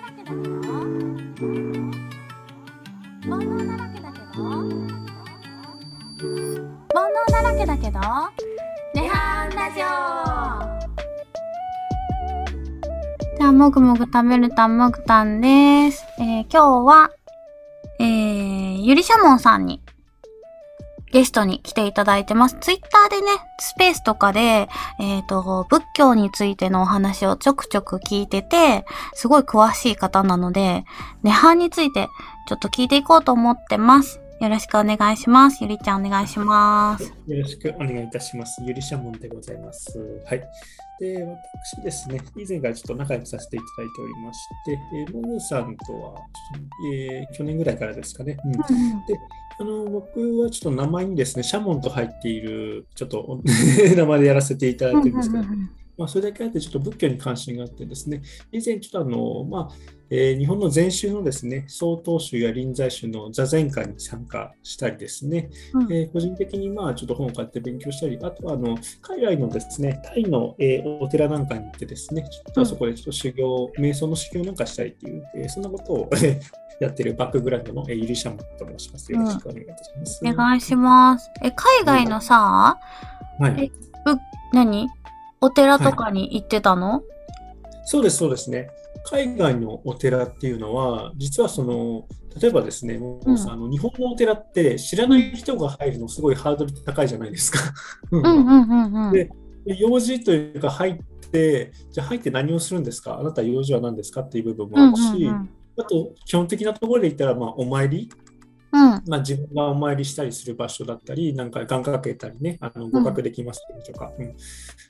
[0.00, 0.30] だけど
[3.22, 4.42] 煩悩だらけだけど。
[6.94, 8.00] 煩悩だらけだけど
[8.94, 9.84] ネハンラジオ。
[13.38, 17.10] じゃあもぐもぐ食べるたんもぐたんです、えー、今日は
[17.98, 19.79] えー、ゆりしゃもんさんに
[21.12, 22.56] ゲストに来ていただいてます。
[22.60, 24.68] ツイッターでね、スペースとかで、
[24.98, 30.84] えっ、と、仏教についてのお話をちょくちょく聞いてて、すごい詳しい方なので、
[31.24, 32.08] 涅槃について
[32.46, 34.19] ちょっと聞いていこうと思ってます。
[34.40, 35.58] よろしくお願いします。
[35.60, 37.04] ゆりちゃんお願いします。
[37.04, 38.62] よろしくお願いいたします。
[38.66, 39.98] ゆりしゃもんでございます。
[40.24, 40.42] はい。
[40.98, 41.26] で、
[41.76, 46.14] 私ですね、以前からちょっと仲良くさせていただいておりまして、えー、さんとは、
[46.94, 48.38] えー去年ぐらいからですかね。
[48.42, 48.58] うん、で、
[49.58, 53.42] あの、僕はちょっと名前にですね、シャモンと入っている、ちょっと
[53.94, 55.44] 名前でやらせていただいてるんですけど、
[56.00, 59.74] まあ、それだけあってちょっと仏教に関心があってですね、以前ちょっとあの、まあ、
[60.08, 76.10] えー日本の禅宗のですね、曹洞宗や臨済宗の座禅会に参加したりですね、うんえー個人的にまあちょっと本を買って勉強したり、あとはあの海外のですね、タイの、えーお寺なんかに行ってですね、ちょっとそこでちょっと修行、瞑想の修行なんかしたりっていう、えーそんなことを
[76.80, 79.12] やってるバックグラウンドの、えー、ゆりしと申します。
[79.12, 80.20] よろしくお願いいたします。
[80.24, 81.30] お願いします。
[81.42, 82.78] え、海外のさ、
[83.38, 83.70] はいえ
[84.52, 84.88] 何？
[85.40, 87.02] お寺とかに行ってたの、
[87.84, 88.70] そうです、そうですね。
[89.04, 92.06] 海外のお寺っていうのは、実はその、
[92.40, 97.58] 例えばですね、もうさあの日本のお寺って知らない人が入るのすごいハードル高いじゃないですか。
[98.12, 98.22] うん。
[98.26, 99.12] うんうんうんうん。
[99.12, 99.30] で
[99.64, 103.18] 用事というか入って、じゃあ入って何をするんですか？
[103.18, 104.20] あなた用事は何ですか？
[104.20, 105.28] っていう部分もあるし、
[105.78, 108.08] あと基本的なところで言ったら、まあ、お参り、
[108.72, 108.80] うん。
[109.06, 114.34] まあ、自分がお参りしたりする場所だったり、なんか願掛けたりね、あの合格できますよとか、うん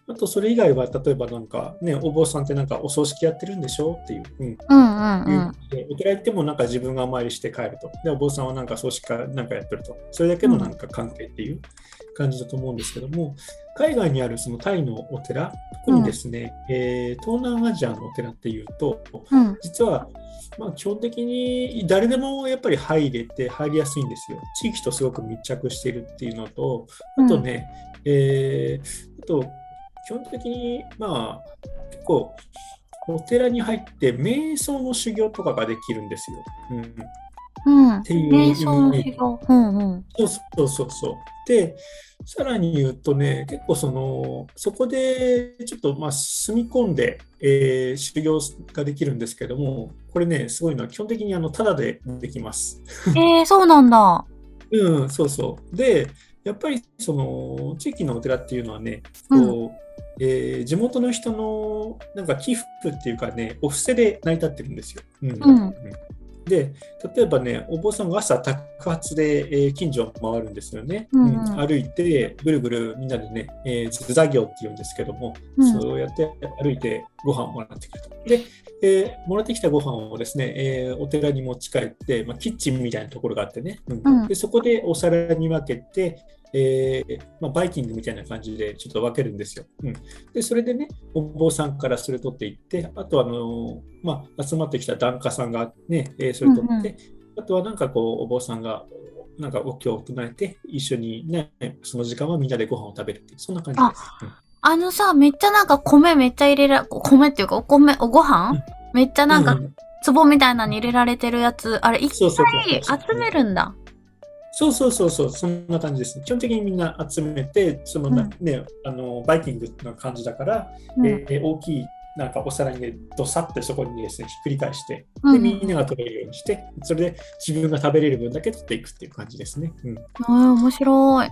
[0.09, 5.53] あとそれ以外は、例えばなんかね、お坊さんってなんかお葬式やってるんでしょっていう、うんうんうんうん。
[5.71, 7.91] でお寺行ってもなんか自分がお参りして帰ると。
[8.03, 9.97] で、お坊さんはなんか葬式かなんかやってると。
[10.11, 11.61] それだけのなんか関係っていう
[12.17, 13.37] 感じだと思うんですけども、
[13.77, 15.53] 海外にあるそのタイのお寺、
[15.87, 19.57] 特にですね、えー東南アジアのお寺っていうと、うん。
[19.63, 20.09] 実は、
[20.59, 24.39] まあ、基本的に誰でもやっぱり入れて入りやすいんですよ。
[24.61, 27.67] 地域とすごく密着しているっていうのと、あとね、
[28.05, 29.45] えーあと
[30.07, 32.35] 基本的にまあ結構
[33.09, 36.39] お寺に入って瞑想の修行とかができるんですよ。
[37.67, 38.03] うん、うん。
[38.03, 39.41] ていう瞑想の修行。
[39.49, 40.05] うんうん。
[40.17, 41.15] そうそうそうそう。
[41.49, 41.77] で、
[42.25, 48.39] さらに言うとね、結構その、そこでちょっとまあ住み込んで、えー修行
[48.73, 52.83] ができるんですけども、これね、すごいのは基本的にあの、タダでできます。
[53.09, 54.25] えー、そうなんだ。
[54.71, 55.77] うん、そうそう。
[55.77, 56.09] で、
[56.45, 59.81] やっぱりその、地域のお寺っていうのはね、うんこう、
[60.23, 65.03] えー地元の人のなんか寄付っていうかね、お布施で成り立ってるんですよ。
[65.23, 65.75] うんうん
[66.51, 66.73] で、
[67.15, 71.09] 例えばね、お坊さんが朝、宅発で、えー近所を回るんですよね。
[71.13, 71.57] うんうん。
[71.57, 75.81] 歩いて、ぐるぐるみんなでね、えー、座業って言うんですけども、うん。
[75.81, 76.31] そうやって
[76.61, 78.11] 歩いてご飯をもらってくると。
[78.29, 78.41] で、
[78.83, 84.03] えーもらってきたご飯をですね、えーお寺に持ち帰って、まあ、キッチンみたいなところがあってね、うん。
[84.05, 84.27] うん。
[84.27, 86.19] でそこでお皿に分けて、
[86.53, 89.65] えーまあ、バイキングみたいな感じでちょっと分けるんですよ。
[89.83, 89.95] うん、
[90.33, 96.97] で、それでね、お坊さんからそれ取っていって、あとはあのーまあ、集まってきた檀家さんがね、えーそれ取って、
[97.37, 98.85] あとはなんかこう、お坊さんが
[99.39, 101.53] なんかお経を唱えて、一緒にね、
[101.83, 104.03] その時間はみんなでご飯を食べるってそんな感じです。
[104.23, 104.33] うん
[104.63, 108.63] あのさ、めっちゃなんか米めっちゃ入れら、米っていうかお米、おご飯、うん
[108.93, 109.73] めっちゃなんかうう
[110.13, 113.75] 壺みたいなのに入れられてるやつ、あれ一回集めるんだ。
[114.61, 116.21] そうそうそうそう、そんな感じです。
[116.23, 127.17] 基本的にみんな集めて、そのな、うんね、あのバイキングな感じだから、うんえー大きいなんかお皿にね、どさってそこにですね、ひっくり返して、で、みんなが取れるようにして、それで
[127.47, 129.73] 自分が食べれる分だけ取っていくっていう感じですね。
[129.85, 129.99] うん、
[130.29, 131.29] うん、面白い。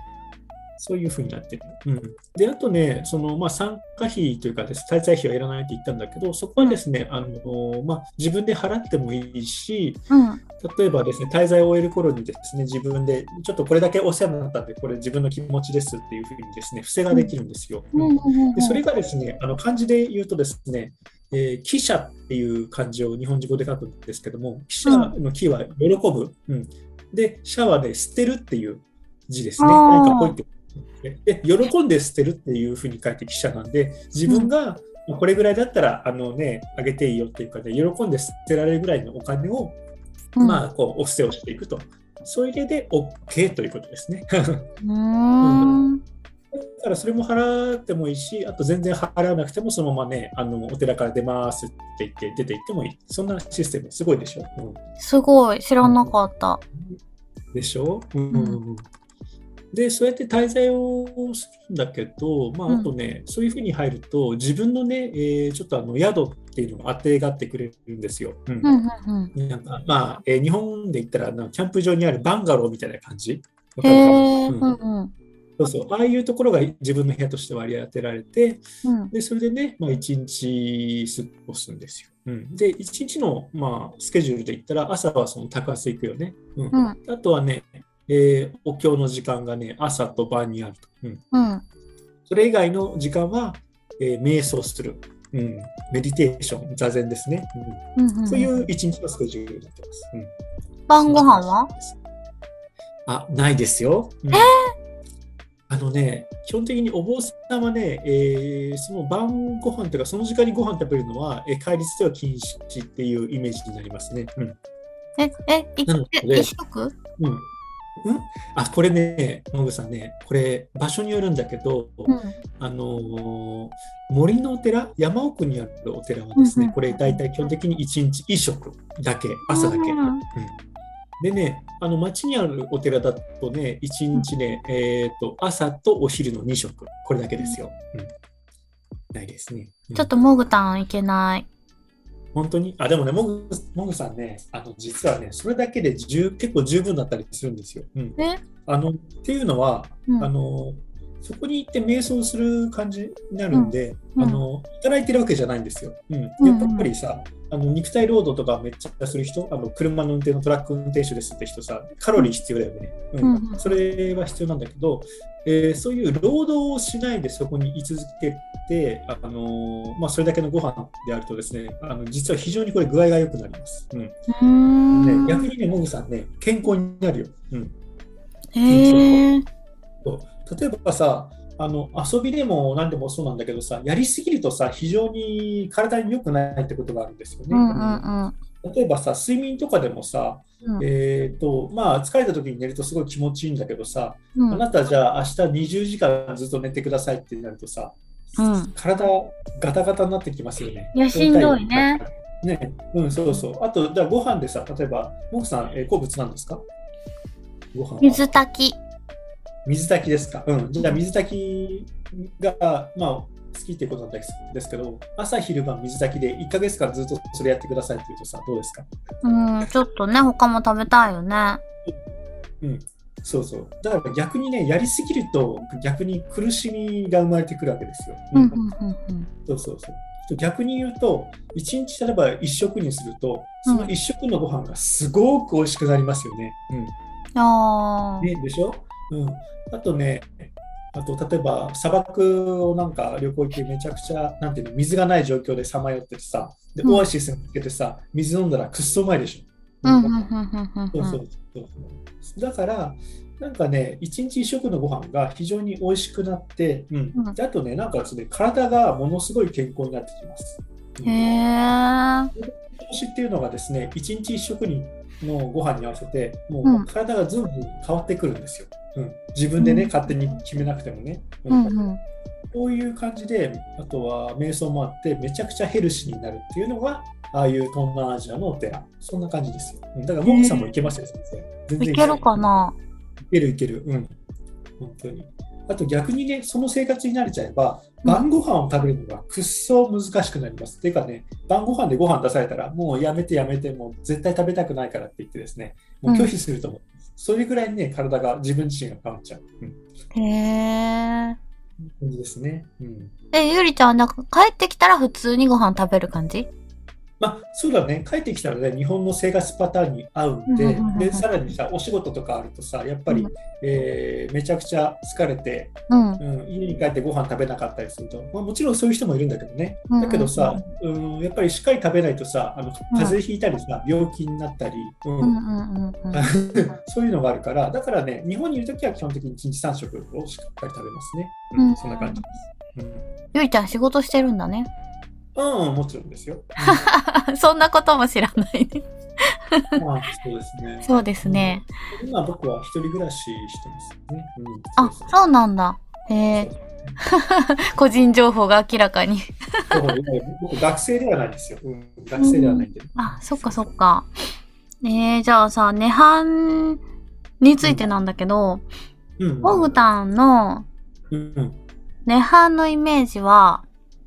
[0.78, 1.62] そういうふうになってる。
[1.86, 2.02] うん、
[2.36, 10.40] で、あとね、そのまあ、参加費というかです、滞在費はいらないって言ったんだけど、そこはですね、あのまあ、自分で払ってもいいし、うん。
[10.78, 17.84] 例えばですね、滞在を終える頃にですね、自分で、ちょっとこれだけお世話になったんで、これ自分の気持ちですっていうふうにですね、伏せができるんですよ。
[17.92, 20.92] うんうんうんでそれがですね、あの漢字で言うとですね、
[21.30, 26.32] えー、記者っていう漢字を日本語で書くんですけども、記者の記は喜ぶ。
[26.48, 26.68] うん、
[27.12, 28.80] で、社はね、捨てるっていう
[29.28, 29.68] 字ですね。
[29.68, 30.44] 何かポイって。
[31.24, 34.78] で、喜んで捨てるっていうふうに書いて記者なんで、自分が、
[35.08, 39.72] まあこれぐらいだったら、あのね、あげていいよっていうかね、喜んで捨てられるぐらいのお金を、
[40.36, 41.78] うんまあ、こう、お布施をしていくと。
[42.24, 44.26] それで OK ということですね。
[44.30, 45.98] うーん。
[45.98, 46.04] だ
[46.84, 52.98] からそれも払ってもいいし、あと全然払わなくても、そのままね、あのお寺から出ますって言って、出て行ってもいい。
[53.06, 54.44] そんなシステム、すごいでしょ。
[54.58, 55.60] うん、すごい。
[55.60, 56.60] 知らなかった。
[57.54, 58.40] でしょ、うんうんう
[58.72, 58.76] ん、
[59.72, 68.34] で、そうやって滞在をするんだけど、まあ、あとね、そういうふうに入ると、自分のね、えーちょっとあの宿っていうのを当てがってくれるんですよ。
[68.46, 69.48] うんうんうんうん。
[69.48, 73.42] なんかまあ、えー日本で言ったらなんかキャンプ場にあるバンガローみたいな感じ？
[73.76, 74.18] わへかるかな？
[74.18, 74.48] え。
[74.48, 75.12] ううんんうん。
[75.58, 82.08] そうそうああいうところが自分の部屋として割り当てられて、うんでそれでね、まあ、1日過ごすんですよ。
[82.26, 82.76] うん、で、1
[83.06, 86.34] 日の、まあ、スケジュールで言ったら、朝はその高須行くよね。
[86.56, 87.64] うんうんあとはね、
[88.08, 90.88] えーお経の時間がね、朝と晩にあると。
[91.02, 91.62] うん、うん。
[92.24, 93.54] それ以外の時間は、
[94.00, 95.00] えー瞑想する、
[95.32, 95.58] うん。
[95.92, 97.46] メディテーション、座禅ですね。
[97.96, 98.28] うんうんうん。
[98.28, 100.10] そういう一日のスケジュールになってます。
[100.14, 100.26] うん
[100.86, 101.68] 晩ご飯は？
[103.06, 104.10] あ、ないですよ。
[104.24, 104.32] うん
[105.70, 114.24] あのね、基本的にお坊さんはね、えーその晩ご飯というか、その時間にご飯食べるのは、えー戒律では禁止っていうイメージになりますね。
[114.38, 114.56] うん。
[115.18, 115.92] え、え一
[116.42, 116.90] 食？
[117.20, 117.38] うん。
[118.04, 118.20] うん？
[118.54, 122.20] あ、これね、もぐさんね、これ、場所によるんだけど、うん。
[122.60, 123.68] あのー
[124.10, 128.72] 森のお寺、山奥にあるお寺はですね、うんうんこれ、大体基本的に1日1食
[129.02, 129.78] だけ、朝だけ。
[129.90, 130.20] うん
[131.20, 137.70] でね、あの町にあるお寺だとね、1日ね、えー、と朝とお昼の2食、これだけですよ。
[137.94, 138.06] うん、
[139.14, 139.68] ないですね。
[139.90, 141.46] うんちょっとモグタンいけない。
[142.42, 142.74] 本当に？
[142.78, 147.84] あ、でもね、もぐもぐさんね、あの実はね、それだけで十結構十分だったりするんですよ。
[147.96, 150.24] うん、えあのっていうのは、うん。
[150.24, 150.72] あの、
[151.20, 154.22] そこに行って瞑想する感じになるんで、うん。
[154.24, 155.92] あの働いてるわけじゃないんですよ。
[156.10, 162.92] うん、やっぱりさ、あの肉体労働とかめっちゃする人、あの車の運転のトラック運転手ですって人さ、カロリー必要だよね。
[163.14, 165.00] うんうんうんそれは必要なんだけど、
[165.46, 168.34] えーそういう労働をしないでそこに居続け
[168.68, 173.88] て、あのーまあ、それだけのご飯であるとですね、あの実は非常にこれ具合が良くなります。
[173.92, 175.26] うんうーん。
[175.26, 177.26] ね、逆にね、もぐさんね、健康になるよ。
[177.52, 177.70] うん
[178.50, 179.42] へえ。
[180.58, 187.48] 例えばさあの遊びでも何でもそうなんだけどさやりすぎるとさ非常に体に良くないってことがあるんですよね。
[187.50, 188.34] うんうん
[188.64, 188.72] うん。
[188.74, 197.92] 例えばさ睡眠とかでもさ、うんえーとまあ、疲れた時に寝るとすごい気持ちいいんだけどさ、うんあなたじゃあ明日20時間ずっと寝てくださいってなるとさ、
[198.38, 199.04] うん体
[199.60, 200.90] ガタガタになってきますよね。
[200.94, 202.00] いやしんどいね。
[202.44, 203.64] ね、うん、そうそう。
[203.64, 206.56] あと、じゃあご飯でさ、例えば、モクさん、えー好物なんですか？
[207.76, 208.74] ご飯は水炊き。
[209.66, 210.44] 水炊きですか？
[210.46, 210.72] うん。
[210.72, 211.86] じゃあ水炊き
[212.40, 213.26] が、まあ、好
[213.66, 214.22] きっていうことなんで
[214.60, 218.84] すけど、朝昼晩水炊きで1ヶ月間ずっとそれやってくださいって言うとさ、どうですか？
[219.24, 221.58] うん、ちょっとね、他も食べたいよね。
[222.62, 222.78] うん。
[223.22, 223.66] そうそう。
[223.82, 228.16] だから逆にね、やりすぎると逆に苦しみが生まれてくるわけですよ。
[228.32, 229.26] うんうんうんうん。
[229.46, 230.36] そうそうそう。
[230.36, 231.26] 逆に言うと、
[231.56, 236.52] 1日例えば1食にすると、その1食のご飯がすごく美味しくなりますよね。
[236.70, 236.86] うん。
[237.40, 238.74] あーね、でしょ、
[239.10, 239.28] うん、
[239.72, 240.20] あとね、
[240.92, 246.94] あと例えば砂漠をなんか旅行行ってめちゃくちゃなんていうの水がない状況でさまよっててさ、でうん。
[246.94, 249.48] オアシスにつけてさ、水飲んだらくっそうまいでしょ。
[249.82, 252.94] うんうんうんうんうんそうそうそうだから、
[253.40, 257.12] なんかね、一日一食のご飯が非常に美味しくなって、うん。
[257.16, 257.34] うん。
[257.34, 260.60] であとね、なんかですね、体がものすごい健康になってきます。
[261.00, 261.08] うん。
[261.08, 262.50] へえ。
[262.80, 264.84] 調子っていうのがですね、一日一食に
[265.22, 268.68] のご飯に合わせて、もう体がずんずん変わってくるんですよ。
[268.96, 271.22] うん、自分でね、うん勝手に決めなくてもね。
[271.44, 271.98] ううんんうん。
[272.52, 277.02] こういう感じで、あとは瞑想もあって、めちゃくちゃヘルシーになるっていうのが、
[277.34, 278.82] ああいう東南アジアのお寺。
[279.00, 279.82] そんな感じですよ。
[279.96, 281.44] うんだから、モグさんも行けますよ、先生。
[281.68, 282.74] 全然いけるかな？
[283.20, 283.82] いけるいける。
[283.86, 284.08] うん。
[284.80, 285.26] 本当に。
[285.68, 290.78] あと逆にね、その生活に慣れちゃえば、うん晩ご飯を食べるのがくっそ難しくなります。
[290.78, 296.80] っていうかね、晩ご飯でご飯出されたら、もうやめてやめて、もう絶対食べたくないからって言ってですね、もう拒否すると思う。
[297.16, 299.42] それぐらいね、体が、自分自身が変わっちゃう。
[299.60, 300.22] うん。
[300.22, 301.36] へえ。
[301.98, 302.64] 感じですね。
[302.80, 303.10] うん。
[303.32, 306.46] え、ゆりちゃん、なんか帰ってきたら普通にご飯食べる感じ？
[307.20, 313.32] まあ、そうだね、帰ってきたらね、日本の生活パターンに合うんで、うんうんうんうんで、さらにさ、お仕事とかあるとさ、やっぱり、うん
[313.62, 316.12] えーめちゃくちゃ疲れて、うん。
[316.12, 324.74] うん、家に帰ってご飯食べなかったりすると、まあ、もちろんそういう人もいるんだけどね、うんうんだけどさ、うん、やっぱりしっかり食べないとさ、あの風邪ひいたりさ、病気になったり、
[325.06, 325.92] うんうんうんうんうん。
[326.86, 331.28] そういうのがあるから、だからね、日本にいるときは基本的に1日3食をしっかり食べますね。
[331.56, 332.58] ううんん、そんな感じです。
[333.34, 334.66] ゆりちゃん仕事してるんだね。
[335.38, 336.42] うん、うん、もちろんですよ。
[337.36, 338.68] そんなことも知らないね。
[338.74, 340.82] うんまあ、そうですね。
[340.82, 341.64] そうですね。
[342.04, 343.30] 今僕は一人暮らしし
[343.62, 344.24] てますね。
[344.78, 345.78] うん、あそう、なんだ。
[346.08, 346.50] へえ。
[347.76, 349.20] 個人情報が明らかに。
[350.40, 351.58] 僕、学生ではないんですよ。
[351.62, 352.80] うん、学生ではないんで。
[352.96, 354.04] あ、そっかそっか。
[354.84, 356.78] えー、じゃあさ、涅槃
[357.40, 358.60] についてなんだけど、
[359.18, 359.40] うん。
[359.40, 360.64] モグタンの
[361.10, 361.52] うん。
[362.06, 363.64] 涅槃のイメージは、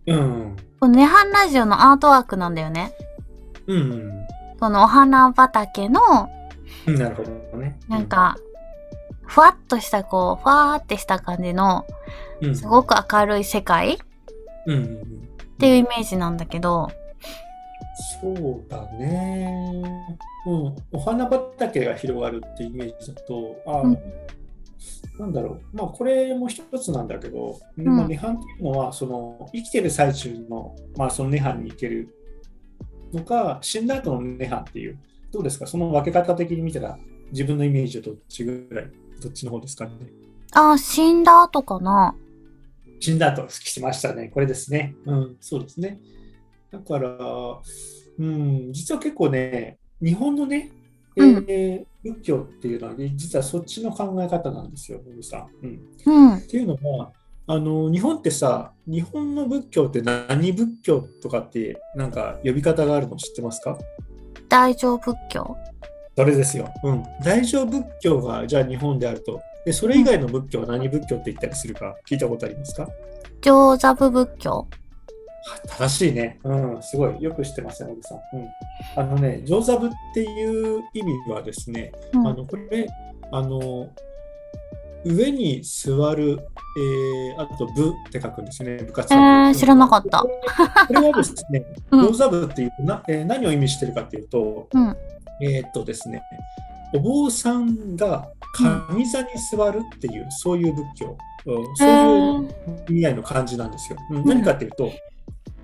[0.08, 0.56] うん。
[0.82, 2.92] この涅槃ラジオのアートワークなんだよね。
[3.68, 4.26] うん。
[4.60, 6.02] このお花畑の、
[6.88, 6.96] うん。
[6.96, 7.80] なるほどね。
[7.88, 8.36] なんか、
[9.28, 11.86] ふわっとしたこう、ふわーってした感じの、
[12.42, 13.98] うん、すごく明るい世界っ
[14.66, 14.76] うん。
[14.76, 14.82] うん。
[14.82, 16.90] うんていうイメージなんだけど、
[18.20, 19.84] そうだね。
[20.48, 20.76] うん。
[20.94, 24.00] お花畑が広がるってイメージだと、あ、うん
[25.22, 25.78] なんだろう。
[25.78, 32.10] まあ、これも一つなんだけど、んまあ、涅槃っていうのは、その、生きてる最中の、まあ、その涅槃に行ける
[33.14, 34.98] のか、死んだ後の涅槃っていう、
[35.32, 35.68] どうですか？
[35.68, 36.98] その分け方的に見たら、
[37.32, 38.90] 自分のイメージはどっちぐらい、
[39.22, 39.92] どっちの方ですかね？
[40.54, 42.16] あー、死んだ後かな。
[43.00, 44.30] 死んだ後聞きましたね。
[44.34, 44.96] これですね。
[45.06, 46.00] うん、そうですね。
[46.72, 47.10] だから、
[48.20, 50.81] うん、実は結構ね、日本のね、え
[51.16, 55.50] うんー仏教っていうのは、ね、実はそっちの考え方なんですよ、さん。
[55.64, 56.38] うん、うん。
[56.38, 57.12] っていうのは、
[57.48, 63.78] あの日本ってさ、日本の仏教って何仏教とかって、なんか呼び方があるの知ってますか？
[64.50, 65.56] 大乗仏教？
[66.18, 66.74] それですよ。
[66.84, 67.04] うん。
[67.24, 69.42] 大乗仏教がじゃあ日本であると。
[69.66, 72.88] で、それ以外の仏教は何仏教って言ったりするか聞いたことありますか？
[73.42, 74.68] 上座部仏教。
[75.68, 76.40] 正しいね。
[76.44, 77.22] うん、すごい。
[77.22, 78.18] よく知ってますね、小木さん。
[78.18, 78.50] うん。
[78.96, 82.28] あのね、上座部っていう意味はですね、うん。
[82.28, 82.88] あの、これ、
[83.32, 83.90] あの、
[85.04, 86.40] 上に座る、
[86.78, 90.20] えー、あと部って書くんですね、部活えー知らなかった。
[90.22, 90.30] こ
[90.94, 94.96] れはですね、 うん上座部っていうな、えー何を意味してるかっていうと、うん。
[95.42, 96.22] えーっとですね、
[96.94, 98.30] お坊さんが
[98.92, 101.18] 上座に座るっていう、そういう仏教、
[101.48, 102.50] うんそういう
[102.90, 103.98] 意味合いの感じなんですよ。
[104.12, 104.92] うん何かっていうと、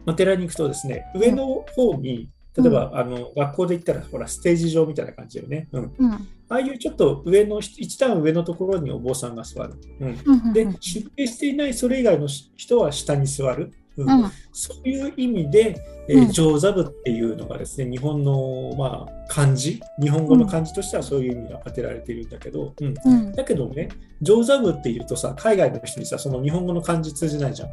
[0.08, 5.68] お寺に行くとですね、上の方に、例えば、あの学校で行ったら、ほら、ステージ上みたいな感じだよね。
[5.72, 6.12] うん、うん。
[6.14, 6.20] あ
[6.56, 9.76] あいうちょっと上の、一段上のところにお坊さんが座る。
[10.00, 10.54] うん、うん。
[10.54, 13.74] で、出家していないそれ以外の人は下に座る。
[13.98, 14.32] うんうん。
[14.54, 15.76] そういう意味で、
[16.10, 23.32] え上座部っていうのがですね、日本の、まあ、漢字、日本語の漢字としてはそういう意味が当てられているんだけど、うん、うん。
[23.34, 23.90] だけどね、
[24.22, 27.70] 上座部っていうとさ、海外の人にさ、その日本語の漢字通じないじゃん。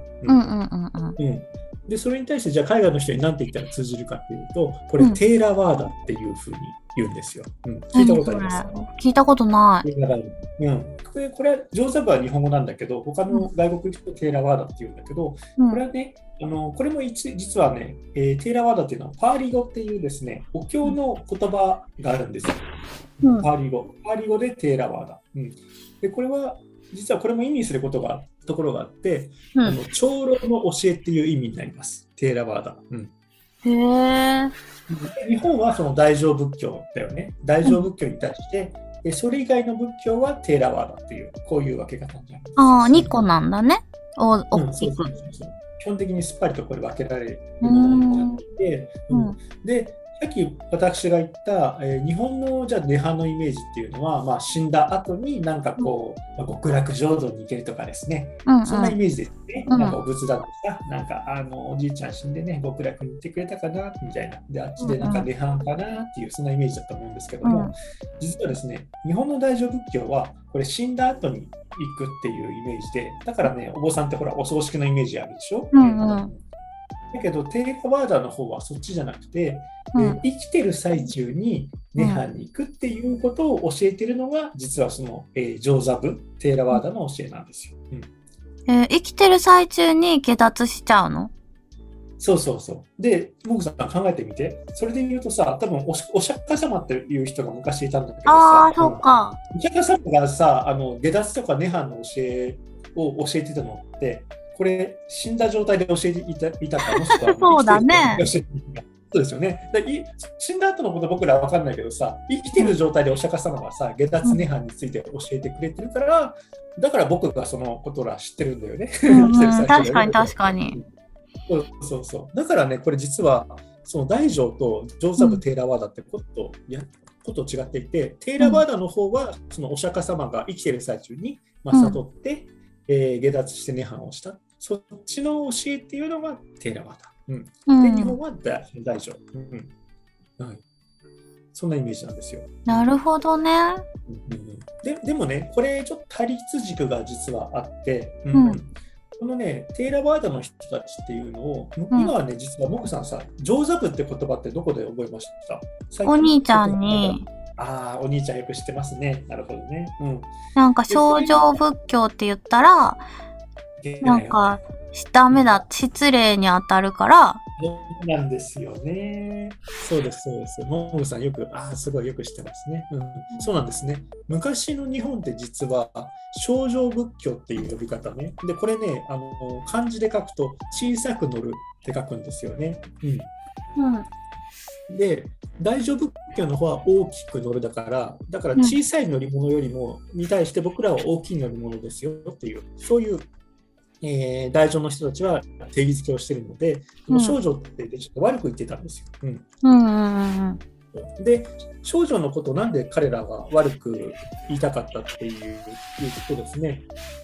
[1.89, 6.57] で、それに対して、じゃあ海外の人に何て言ったら通じるかっていうと、これ、うんテーラワーダっていうふうに
[6.97, 7.45] 言うんですよ。
[7.67, 8.67] うん、聞いたことあります？
[9.01, 9.91] 聞いたことない。
[9.91, 22.55] うん、これ、これは上座部は日本語なんだけど、他の外国行くとテーラワーダって言うんだけど、うんこれはね、あのこれも一実はね、えーテーラワーダっていうのはパーリ語っていうですね、お経の言葉があるんですよ。
[23.25, 23.95] うんパーリ語。
[24.03, 25.21] パーリ語でテーラワーダ。
[25.37, 25.51] うん、
[26.01, 26.57] でこれは、
[26.93, 29.65] 実はこれも意味することがところがあって、うん。
[29.67, 32.09] あの長老の教えっていう意味になります。
[32.17, 32.77] テーラワーダ。
[32.91, 33.11] うん
[33.67, 34.51] へ
[35.27, 37.35] 日本はその大乗仏教だよね。
[37.45, 38.73] 大乗仏教に対して、
[39.05, 42.53] えそれ以外の仏教はテーラワーダっていう、こういう分け方になります。
[42.57, 43.81] ああ、2個なんだね。
[44.19, 45.17] お、うん大きくそうそう。
[45.17, 45.49] そうそう
[45.81, 58.67] 基本的にすっぱりとこれ分けられるものになっていて、うんうんでさっき私が言った、えー日本のじゃあ涅槃のイメージっていうのは、まあ、死んだ後になんかこう、まあ極楽浄土に行けるとかですね、うんうん。
[58.67, 59.67] そんなイメージですね。
[59.69, 64.39] うんなんかお仏壇でさ、なんかあのおじいちゃん死んでね、極楽に行ってくれたかなみたいな。
[64.49, 67.73] で、あっちでなんか涅槃かなっていう、そんなイメージだと思うんですけども、うん
[68.21, 71.47] 実はですね、日本の大乗仏教は、これ死んだ後に行
[71.99, 75.69] くっていうイメージで、だからね、お坊さんってほら、お葬式のイメージあるでしょ？
[75.71, 76.33] うんうん
[77.15, 79.59] だけど、テーラワーダの方はそっちじゃなくて、
[79.95, 87.79] うんえー生きてる最中に涅槃に行くっていうことを教えてるのが、実はその、えー、上座部、テーラワーダの教えなんですよ。
[87.93, 88.01] うん
[88.67, 91.31] えー生きてる最中に下脱しちゃうの？
[92.19, 93.03] そうそうそう。
[93.03, 94.65] で、モグさん考えてみて。
[94.73, 99.39] それで言うとさ、多分おしお釈迦様っていう人が昔いたんだけどさ、ああ、そうか。
[99.53, 102.57] うんお釈迦様がさ、あの下脱とか涅槃の教え
[102.97, 104.25] を教えてたのって、
[104.57, 108.17] これ、死んだ状態で教えていたいたか、もしくは そうだね
[109.15, 109.71] そうですよね。
[109.73, 110.05] だい
[110.39, 116.35] 死んだ後のこと僕らは分かんないけどさ、生きてる状態でお釈迦様がさ、下脱涅槃について教えてくれてるから、
[116.81, 118.91] だから僕がそのことら知ってるんだよね。
[119.05, 120.85] うん生きてる最中だよね確かに確かに。
[121.49, 122.37] そうそうそう。
[122.37, 123.47] だからね、これ実は、
[123.85, 126.81] その大乗と上座部テーラワーダってこと,、や
[127.25, 132.47] こと違っていて、テーラワーダの方は、そのお釈迦様が生きている最中に、まあ、うん悟って、
[132.89, 134.39] えー下脱して涅槃をした。
[134.67, 137.13] そっちの教えっていうのがテーラワーダ。
[137.29, 139.13] うん、うで、日ん本は大大乗。
[139.35, 140.59] うんはい、
[141.53, 142.41] そんなイメージなんですよ。
[142.65, 143.51] なるほどね。
[144.09, 148.75] うんででもね、これちょっと対立軸が実はあって、うんうん
[149.21, 156.05] このね、テイラバードの人たちっていうのを、うん今はね、実はモクさんさ、上座部って言葉ってどこで覚えました？
[156.07, 157.23] お兄ちゃんに、
[157.59, 159.25] ああ、お兄ちゃんよく知ってますね。
[159.29, 159.87] なるほどね。
[160.01, 160.21] うん。
[160.55, 162.97] なんか症状仏教って言ったら、
[164.03, 164.61] なんか、
[165.13, 167.35] ダメだ、失礼に当たるから、
[168.07, 169.51] なんですよね。
[169.89, 170.61] そうです、そうです。
[170.65, 173.01] モグさんよく、ああ、すごいよく知ってますね、うん。
[173.41, 174.05] そうなんですね。
[174.29, 175.91] 昔の日本って実は、
[176.45, 178.35] 症状仏教っていう呼び方ね。
[178.47, 179.31] で、これね、あの
[179.67, 182.81] 漢字で書くと、小さく乗るって書くんですよね。
[183.03, 183.11] うん。
[184.91, 185.25] うん、で、
[185.61, 193.21] 大乗仏教の方は大きく乗るだから、だから小さい乗り物よりも、に対して僕らは大きい乗り物ですよっていう、そういう、
[194.05, 195.41] えー大乗の人たちは
[195.73, 197.21] 定義づけをしているので、うん。
[197.21, 199.07] 少女ってちょっと悪く言ってたんですよ。
[199.23, 199.47] うん。
[199.63, 200.59] うんうんうん
[201.25, 201.45] で、
[201.83, 204.15] 少女のことをなんで彼らが悪く
[204.49, 205.59] 言いたかったっていういう
[206.29, 206.83] とですね、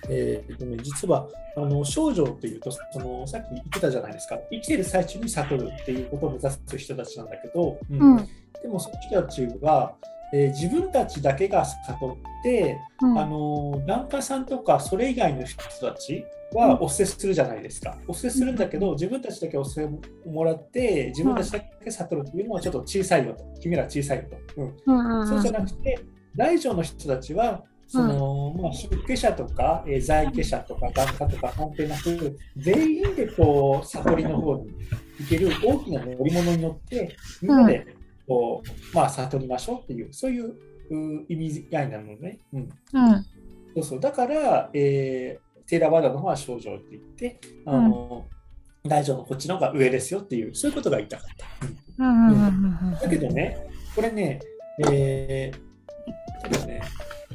[0.09, 8.17] えーとね実はあの少女というとその、さっき言ってたじゃないですか、生きてる最中に悟るっていうことを目指す人たちなんだけど、うん。
[8.17, 8.29] うん。
[8.61, 9.95] でもその人たちは、
[10.33, 13.19] えー自分たちだけが悟って、うん。
[13.19, 16.25] あの檀家さんとかそれ以外の人たち
[16.59, 17.97] はお布施するじゃないですか。
[18.07, 23.45] お布施するんだけど、自分たちだけお布施をもらって、自分たちだけ悟るっていうのはちょっと小さいよと。
[23.61, 24.63] 君ら小さいよと。
[24.63, 25.99] うんうんうんそうじゃなくて、
[26.37, 34.71] 大乗の人たちは、そのまあ、出家者とか、えー在家者とか、檀家とか関係なく、全員でこう悟りの方に
[35.19, 37.97] 行ける大きな乗り物に乗って、みんなで
[38.29, 42.39] こう、まあ、悟りましょうっていう、そういうう意味合いなのね。
[42.53, 42.69] うんうん。
[43.75, 48.27] そうそうだから、えーテーラバーダの方は症状って言って、あの
[48.85, 51.47] 大乗のこっちの方が上ですよっていう、そういうことが言いたかった。
[52.05, 53.57] うんうんうんうんだけどね、
[53.95, 54.41] これね、
[54.91, 56.83] えー、ただね、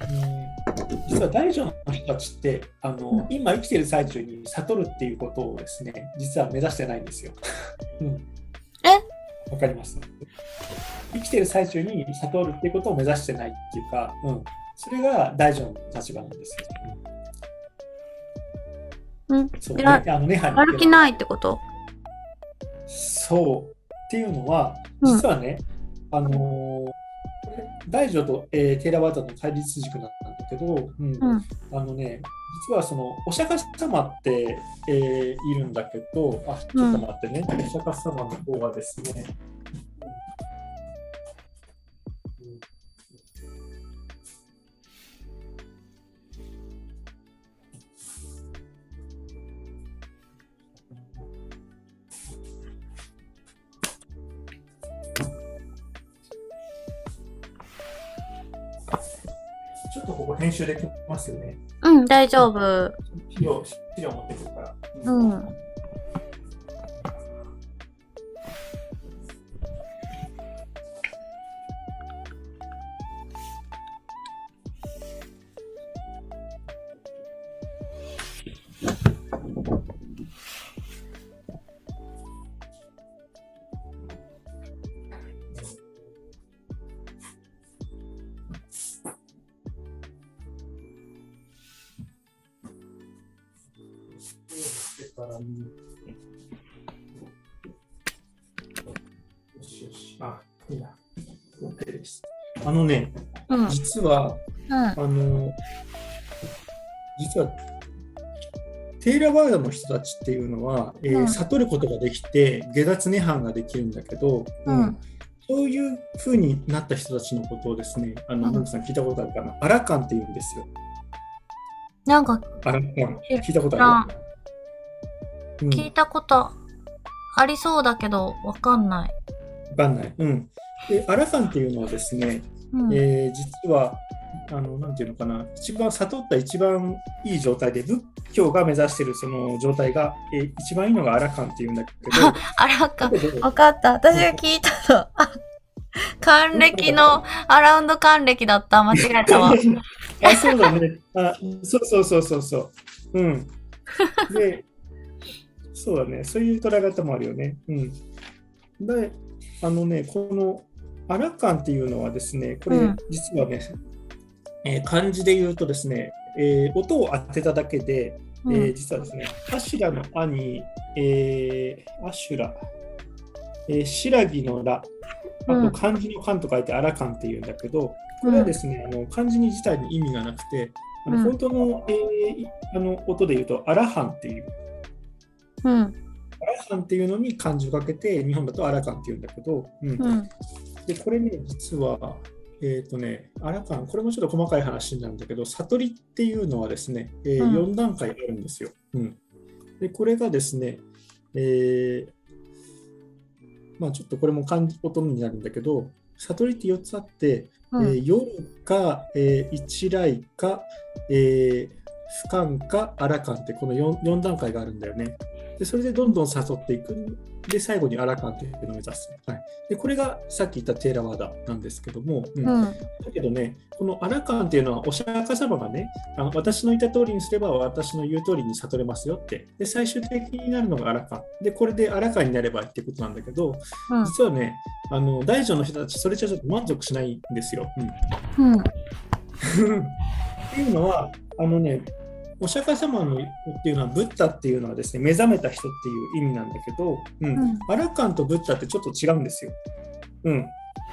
[0.02, 7.32] うん、実は大乗の人たちってあの、うん今生きてる最中に悟るっていうことをですね、実は目指してないんですよ。
[8.02, 8.28] うん、
[8.84, 9.98] えわかります？
[11.14, 14.44] 生きてる最中に悟るっていうことを目指してないっていうか、うん、
[14.76, 16.66] それが大乗の立場なんですよ。
[19.30, 19.50] うん。
[19.60, 21.60] そうね、あのね、歩きないってこと？
[22.88, 23.72] そう。
[23.72, 25.16] っていうのは、うん。
[25.16, 25.58] 実はね、
[26.12, 26.32] あのー
[26.86, 26.92] こ
[27.58, 30.10] れ大乗と、えーテーラワーダの対立軸なんだ
[30.50, 31.16] けど、うん。
[31.16, 31.46] うん。
[31.72, 32.22] あのね、
[32.70, 34.58] 実はそのお釈迦様って、
[34.90, 39.26] えーいるんだけど、あちょっと待ってね、お釈迦様の方はですね、
[62.06, 62.92] 大丈夫。
[63.38, 64.76] 資料資料持ってくるから。
[65.04, 65.56] うん。
[103.96, 104.38] 実は、
[104.70, 104.76] うん。
[104.76, 105.54] あの、
[107.20, 107.52] 実は、
[109.00, 114.98] テイラバードの人たちっていうのは、えーうん悟ることができて、下脱涅槃ができるんだけど、うん
[115.48, 120.68] そういう風になった人たちのことをですね、あの、うんさん聞いたことあるかな、アラカンって言うんですよ。
[122.06, 123.20] なんかアラカン。
[123.44, 124.18] 聞いたことあある、
[125.62, 126.52] うん、聞いたこと
[127.38, 129.10] ありそうだけど、わかんない。
[129.72, 130.14] わかんない。
[130.18, 130.50] うん。
[130.90, 132.42] で、アラカンっていうのはですね、
[132.74, 132.94] うん。
[132.94, 133.98] えー実は、
[134.52, 138.02] あの、なんていうのかな、一番悟った一番いい状態で、仏
[138.34, 143.20] 教が目指しているその状態が、えー一番いいのがアラカンっていうんだけど、あらかだ。
[143.20, 143.94] けどわかった。
[143.94, 145.00] 私が聞いたの。
[145.16, 145.32] あ、
[146.20, 148.84] 還暦のアラウンド還暦だった。
[148.84, 149.54] 間違えたわ。
[150.24, 151.00] あ、そうだね。
[151.16, 152.58] あ、そうそうそうそうそ
[153.14, 153.20] う。
[153.20, 153.48] うん。
[154.34, 154.66] で、
[155.74, 156.24] そうだね。
[156.24, 157.58] そういう捉え方もあるよね。
[157.68, 157.92] うん。
[158.86, 159.12] で、
[159.62, 160.64] あのね、この
[161.08, 162.96] アラカンっていうのはですね、これ、うん。
[163.10, 163.60] 実はね、
[164.66, 168.56] えー漢字で言うとですね、えー音を当てただけで、うん。
[168.56, 170.64] えー実はですね、アシュラの「ア」に、
[170.98, 172.54] えーアシュラ、
[173.70, 174.84] えー、シラギの「ラ」
[175.48, 180.72] あと漢字の漢と書いてアラカンっていうんだけど、これはですね、あの漢字に自体に意味がなくて、
[181.06, 181.24] あのうん。
[181.24, 184.46] 本当の,、えーあの音で言うと、アラハンっていう、
[185.64, 185.74] うん。
[185.74, 185.92] アラ
[186.68, 189.90] ハンっていうのに漢字をかけて、日本だとアラカンっていうんだけど、うん。
[189.90, 190.30] うん。
[190.88, 192.18] でこれね、実は、
[192.62, 198.70] えっ、とね、アラカン、これもちょっと細かい話なんだけど、悟りっていうのはですね、えーうん4段階あるんですよ。
[198.94, 199.18] うん、
[199.80, 200.80] で、これがですね、
[201.34, 202.16] えー
[203.78, 208.26] まあちょっとこれも漢字音になるんだけど、悟りって4つあって、うんえー夜
[208.64, 210.62] か、えー一来か、
[211.10, 211.70] えー、
[212.30, 215.18] 俯瞰か、アラカンってこの 4, 4段階があるんだよね。
[215.60, 217.18] で、それでどんどん誘っていく。
[217.48, 219.10] で、最後にアラカンっていうのを目指す。
[219.28, 222.64] はい、で、これがさっき言ったテーラワーダなんですけども、うんうん。
[222.64, 225.88] だけどね、このアラカンっていうのはお釈迦様がね、
[226.18, 229.48] あの私の言った通りにすれば私の言う通りに悟れますよって。
[229.60, 231.44] で、最終的になるのがアラカン。
[231.44, 233.56] で、これでアラカンになればっていうことなんだけど、
[233.92, 234.06] うん。
[234.06, 234.56] 実はね、
[234.92, 237.70] あの大乗の人たち、それじゃちょっと満足しないんですよ。
[238.38, 238.60] うんうん。
[238.60, 238.64] っ
[240.54, 241.82] ていうのは、あのね、
[242.40, 243.20] お釈迦様のっ
[243.64, 249.52] ていうのは、ブッダっていうのはですね、目覚めた人っていう意味なんだけど、うんうんアラカンとブッダってちょっと違うんですよ。
[250.26, 250.50] うん、って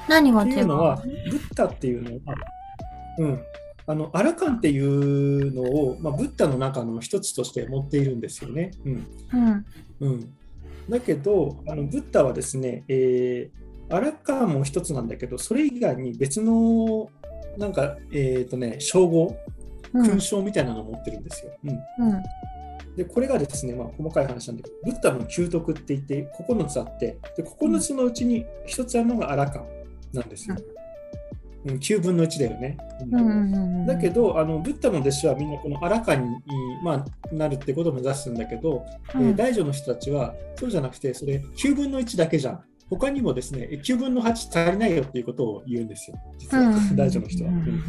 [0.09, 2.35] 何が違いううのは、ブッダっていうのは、
[3.19, 3.43] うん、
[3.87, 8.71] あのアラカンっていうのを、まあ、ブッダの中の一つとして持っているんですよね。
[8.85, 9.67] うんうん。
[10.01, 10.35] うん、
[10.89, 17.11] だけどあのブッダはですね、えーアラカンも一つなんだけどそれ以外に別の
[17.59, 19.37] なんか、えーとね、称号うん。
[19.93, 21.53] 勲章みたいなのを持ってるんですよ。
[21.65, 22.23] うんうん。
[22.97, 29.67] でこれがですね、まあ、細かい話なんだけどブッダの究徳って言って9つあってで9つのうちに1つあるのがアラカン
[30.13, 30.57] なんですよ。
[31.65, 32.77] うん、9分の1だよね。
[33.11, 33.87] うん。
[33.87, 36.37] だけどあのブッダの弟子はみんなこのアラカンに、
[36.83, 44.33] まあ、なるってことを目指すんだけど、えー大乗の人たちはそうじゃなくてそれ9分の1だけじゃん他にもですねえ9分の8
[44.67, 47.83] 足りないよっていうことを言うんですよ実は、大乗の人は、うん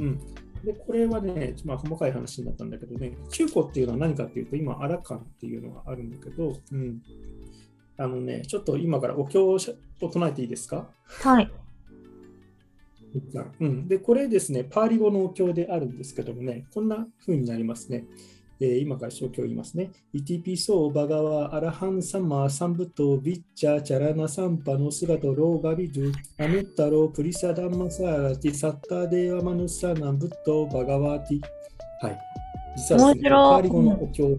[0.00, 0.31] うん
[0.64, 7.02] でこれはね、まあ、細かい話になったんだけどね9個っていうのは何かっていうと今アラカンっていうのがあるんだけど、うん、
[7.96, 10.88] あのねちょっと今からお経を唱えていいですか？
[11.06, 11.50] はい。
[13.60, 18.06] うん、でこれですね、パーリ語のお経であるんですけどもね、こんな風になりますね。
[18.62, 19.90] えー今からお経を言いますね。
[20.12, 31.40] イティピソーバガワアラハンサマーサンブトビッチャチャラナサンパノスガトローガビドゥアヌッタロープリサダンマサーラティサッタデーアマヌサナンブットバガワティ。
[32.00, 32.18] はい。
[32.76, 34.38] 実はね、パーリ語のお経を、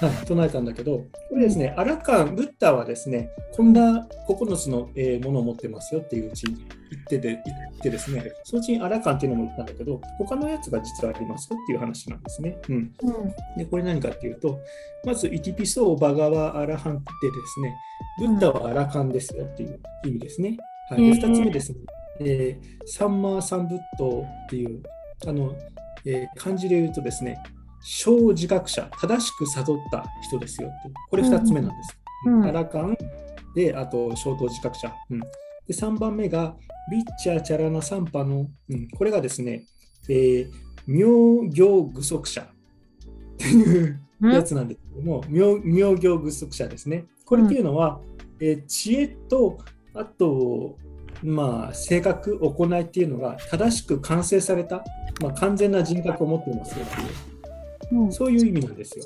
[0.00, 6.56] はい、唱えたんだけど、これですね、アラカン、ブッダはですね、こんな9つの、えーものを持ってますよっていううちに
[6.90, 12.58] 言ってで言ってですね、そのうちにアラカンっていうのも言ったんだけど、他のやつが実はありますよっていう話なんですね。
[12.68, 12.92] うん、うん。
[13.56, 14.58] でこれ何かっていうと、
[15.04, 17.74] まず、イティピソーバガワアラハンってですね、
[18.18, 20.56] ブッダはアラカンですよっていう意味ですね。
[20.90, 21.78] はい、でへー2つ目ですね、
[22.20, 24.82] えーサンマーサンブットっていう、
[25.26, 25.54] あの、
[26.04, 27.38] えー漢字で言うとですね、
[27.82, 30.90] 小自覚者、正しく悟った人ですよって。
[31.10, 31.98] これ2つ目なんです。
[32.26, 32.96] うんアラカン
[33.54, 34.94] で、あと、小等自覚者。
[35.10, 35.26] うん、で
[35.70, 36.56] 3番目が、
[36.90, 39.66] ビッチャーチャラナサンパの、うん、これがですね、
[40.08, 40.50] えー、
[40.86, 42.46] 妙行具足者っ
[43.38, 47.06] ていうやつなんですけども、妙妙行具足者ですね。
[47.24, 48.00] これっていうのは、
[48.40, 49.58] えー知恵と、
[49.94, 50.76] あと、
[51.22, 54.84] まあ、性格、行いっていうのが正しく完成された、
[55.20, 57.31] まあ、完全な人格を持っていますよっていう。
[57.92, 58.12] うん。
[58.12, 59.04] そういう意味なんですよ。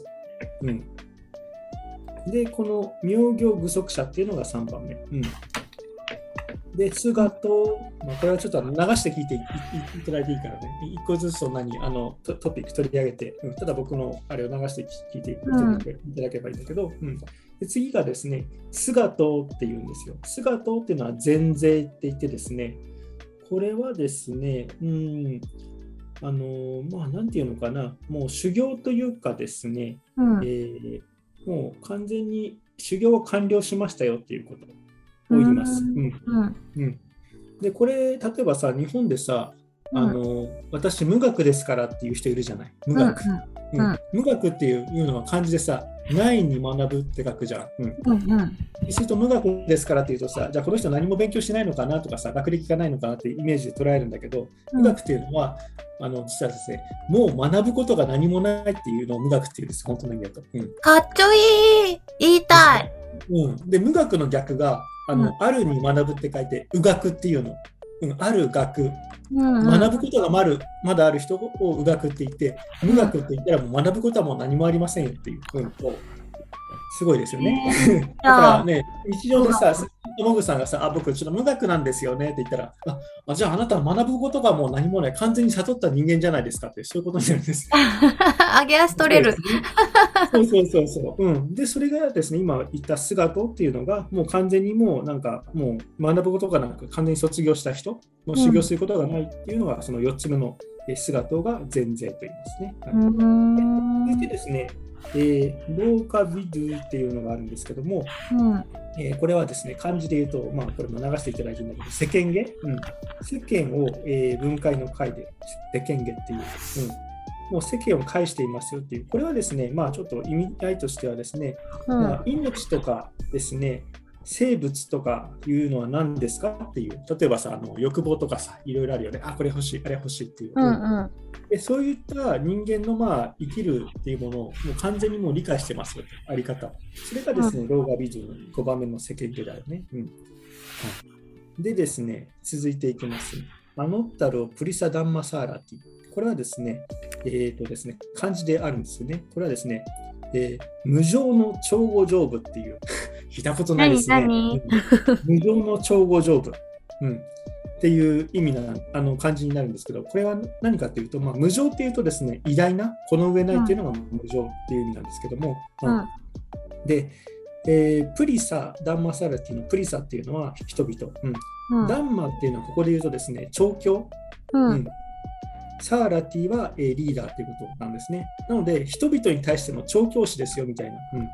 [0.62, 0.84] うん、
[2.30, 4.94] で、この妙行具足者っていうのが3番目。
[4.94, 5.22] うん、
[6.76, 9.40] で、姿を、まあ、これはちょっと流して聞いていい
[10.00, 10.60] いただいていいからね、
[10.94, 13.54] 一個ずつそんなにあのトトピック取り上げて、うん。
[13.54, 17.18] ただ僕のあれを流して聞いていただけばいいんだけど、うん。
[17.60, 20.16] で次がですね、姿っていうんですよ。
[20.24, 22.76] 姿っていうのは前税って言ってですね、
[23.48, 25.40] これはですね、うん、
[26.22, 30.44] あのまあ、なんていうのかな、もう修行というかですね、うん。
[30.44, 31.00] えー
[31.46, 35.82] もう完全に修行を完了しましたよっていうことを言います。
[35.82, 36.56] うん。
[36.76, 37.00] うん。
[37.60, 39.54] で、これ、例えばさ、日本でさ、
[39.94, 42.72] あの私、無学ですからっていう人いるじゃない。
[42.86, 43.22] 無学。
[44.12, 47.68] 無学っていういうのは漢字でさ、ないに学ぶって書くじゃん。
[47.78, 48.32] うんうん。
[48.32, 48.92] うん。
[48.92, 55.58] すると無学ですからっていうとさ、じゃあこの人何も勉強してないのかなとかさ、学歴がないのかなってイメージで捉えるんだけど、無学っていうのは、
[56.00, 60.42] あの実はですね、もう学ぶことが何もないっていうのを無学っていうんです、本当の意味だと。
[60.54, 62.92] うんかっちょいい言いたい
[63.30, 67.54] うん、で、無学の逆が、あの、うんあるに学ぶって書いて、う学っていうの。
[68.02, 68.90] うん、ある学、
[69.32, 69.80] うんうん。
[69.80, 75.72] 学ぶことがまるまだある人をう学って言って、無学って言ったらもう学ぶことはもう何もありませんよっていう、うん、
[76.98, 78.14] すごいですよね。
[78.22, 78.82] だからね、
[79.22, 79.74] 日常でさ、
[80.18, 87.68] もぐさんがさ、あ、僕、ちょっと無学なんですよねって言ったら、ああじゃああなたは学ぶことがもう何もない、完全に悟った人間じゃないですかって、そういうことになるんです。
[87.74, 89.34] あげ足取れる。
[90.32, 91.24] そうそうそうそう。
[91.24, 91.54] うん。
[91.54, 100.56] で、それがですね、今言った姿っていうのが、もう完全にもうなんか、もう学ぶことがなく、完全に卒業した人、もう修行することがないっていうのが、その4つ目の
[100.94, 102.74] 姿が前税と言いますね。
[102.80, 102.90] は
[104.06, 104.68] い、続いてですね、
[105.14, 108.64] えー、ローカビドゥっていうのがあるんですけども、うん。
[108.98, 112.76] えー、これはですね、漢字で言うと、まあ、これも流していただいてるんだけど、世間下、うん、
[113.22, 115.28] 世間を、えー、分解の解で、
[115.74, 123.84] 世間下っていう、うん、もう世間を介していますよっていう、これはですね、まあちょっと意味合いとしてはですね、うん、まあ、命とかですね、
[124.28, 130.52] 生物とかいうのは何ですかっていう、例えばさ、あの欲望とかさ、いろいろあるよね、あ、これ欲しい、あれ欲しいっていう。
[130.56, 131.10] うんうん、
[131.48, 136.72] でそういった人間のまあ生きるっていうものをもう完全にもう理解してますよ、あり方。
[136.92, 139.84] それがですね、うん、ローガビジョンの5番目の世間形だよね。
[139.92, 140.06] うんは
[141.60, 143.36] い、でですね、続いていきます。
[143.76, 145.78] アノッタロプリサダンマサーラティ。
[146.12, 146.80] これはですね、
[147.24, 149.22] えっ、ー、とですね、漢字であるんですよね。
[149.32, 149.84] これはですね、
[150.34, 152.78] えー、無常の調合上部っていう
[153.36, 154.22] 聞いたことないですね。
[155.24, 156.50] 無常の調合上部、
[157.02, 158.62] うん、っていう意味な
[158.94, 166.04] あの漢字になるんですけど、これは何かというと、まあ、無常っていうとですね、偉大な、この上ないっていうのが無常っていう意味なんですけども、うん、
[166.86, 167.10] で、
[167.68, 171.12] えー、プリサ、ダンマサラティのプリサっていうのは人々、
[171.70, 174.08] うん、ダンマっていうのはここで言うとですね、調教、
[174.54, 174.86] うん
[175.80, 178.26] サーラティは、えー、リーダーということなんですね。
[178.48, 181.28] なので、人々に対しての調教師ですよみたいな、うん、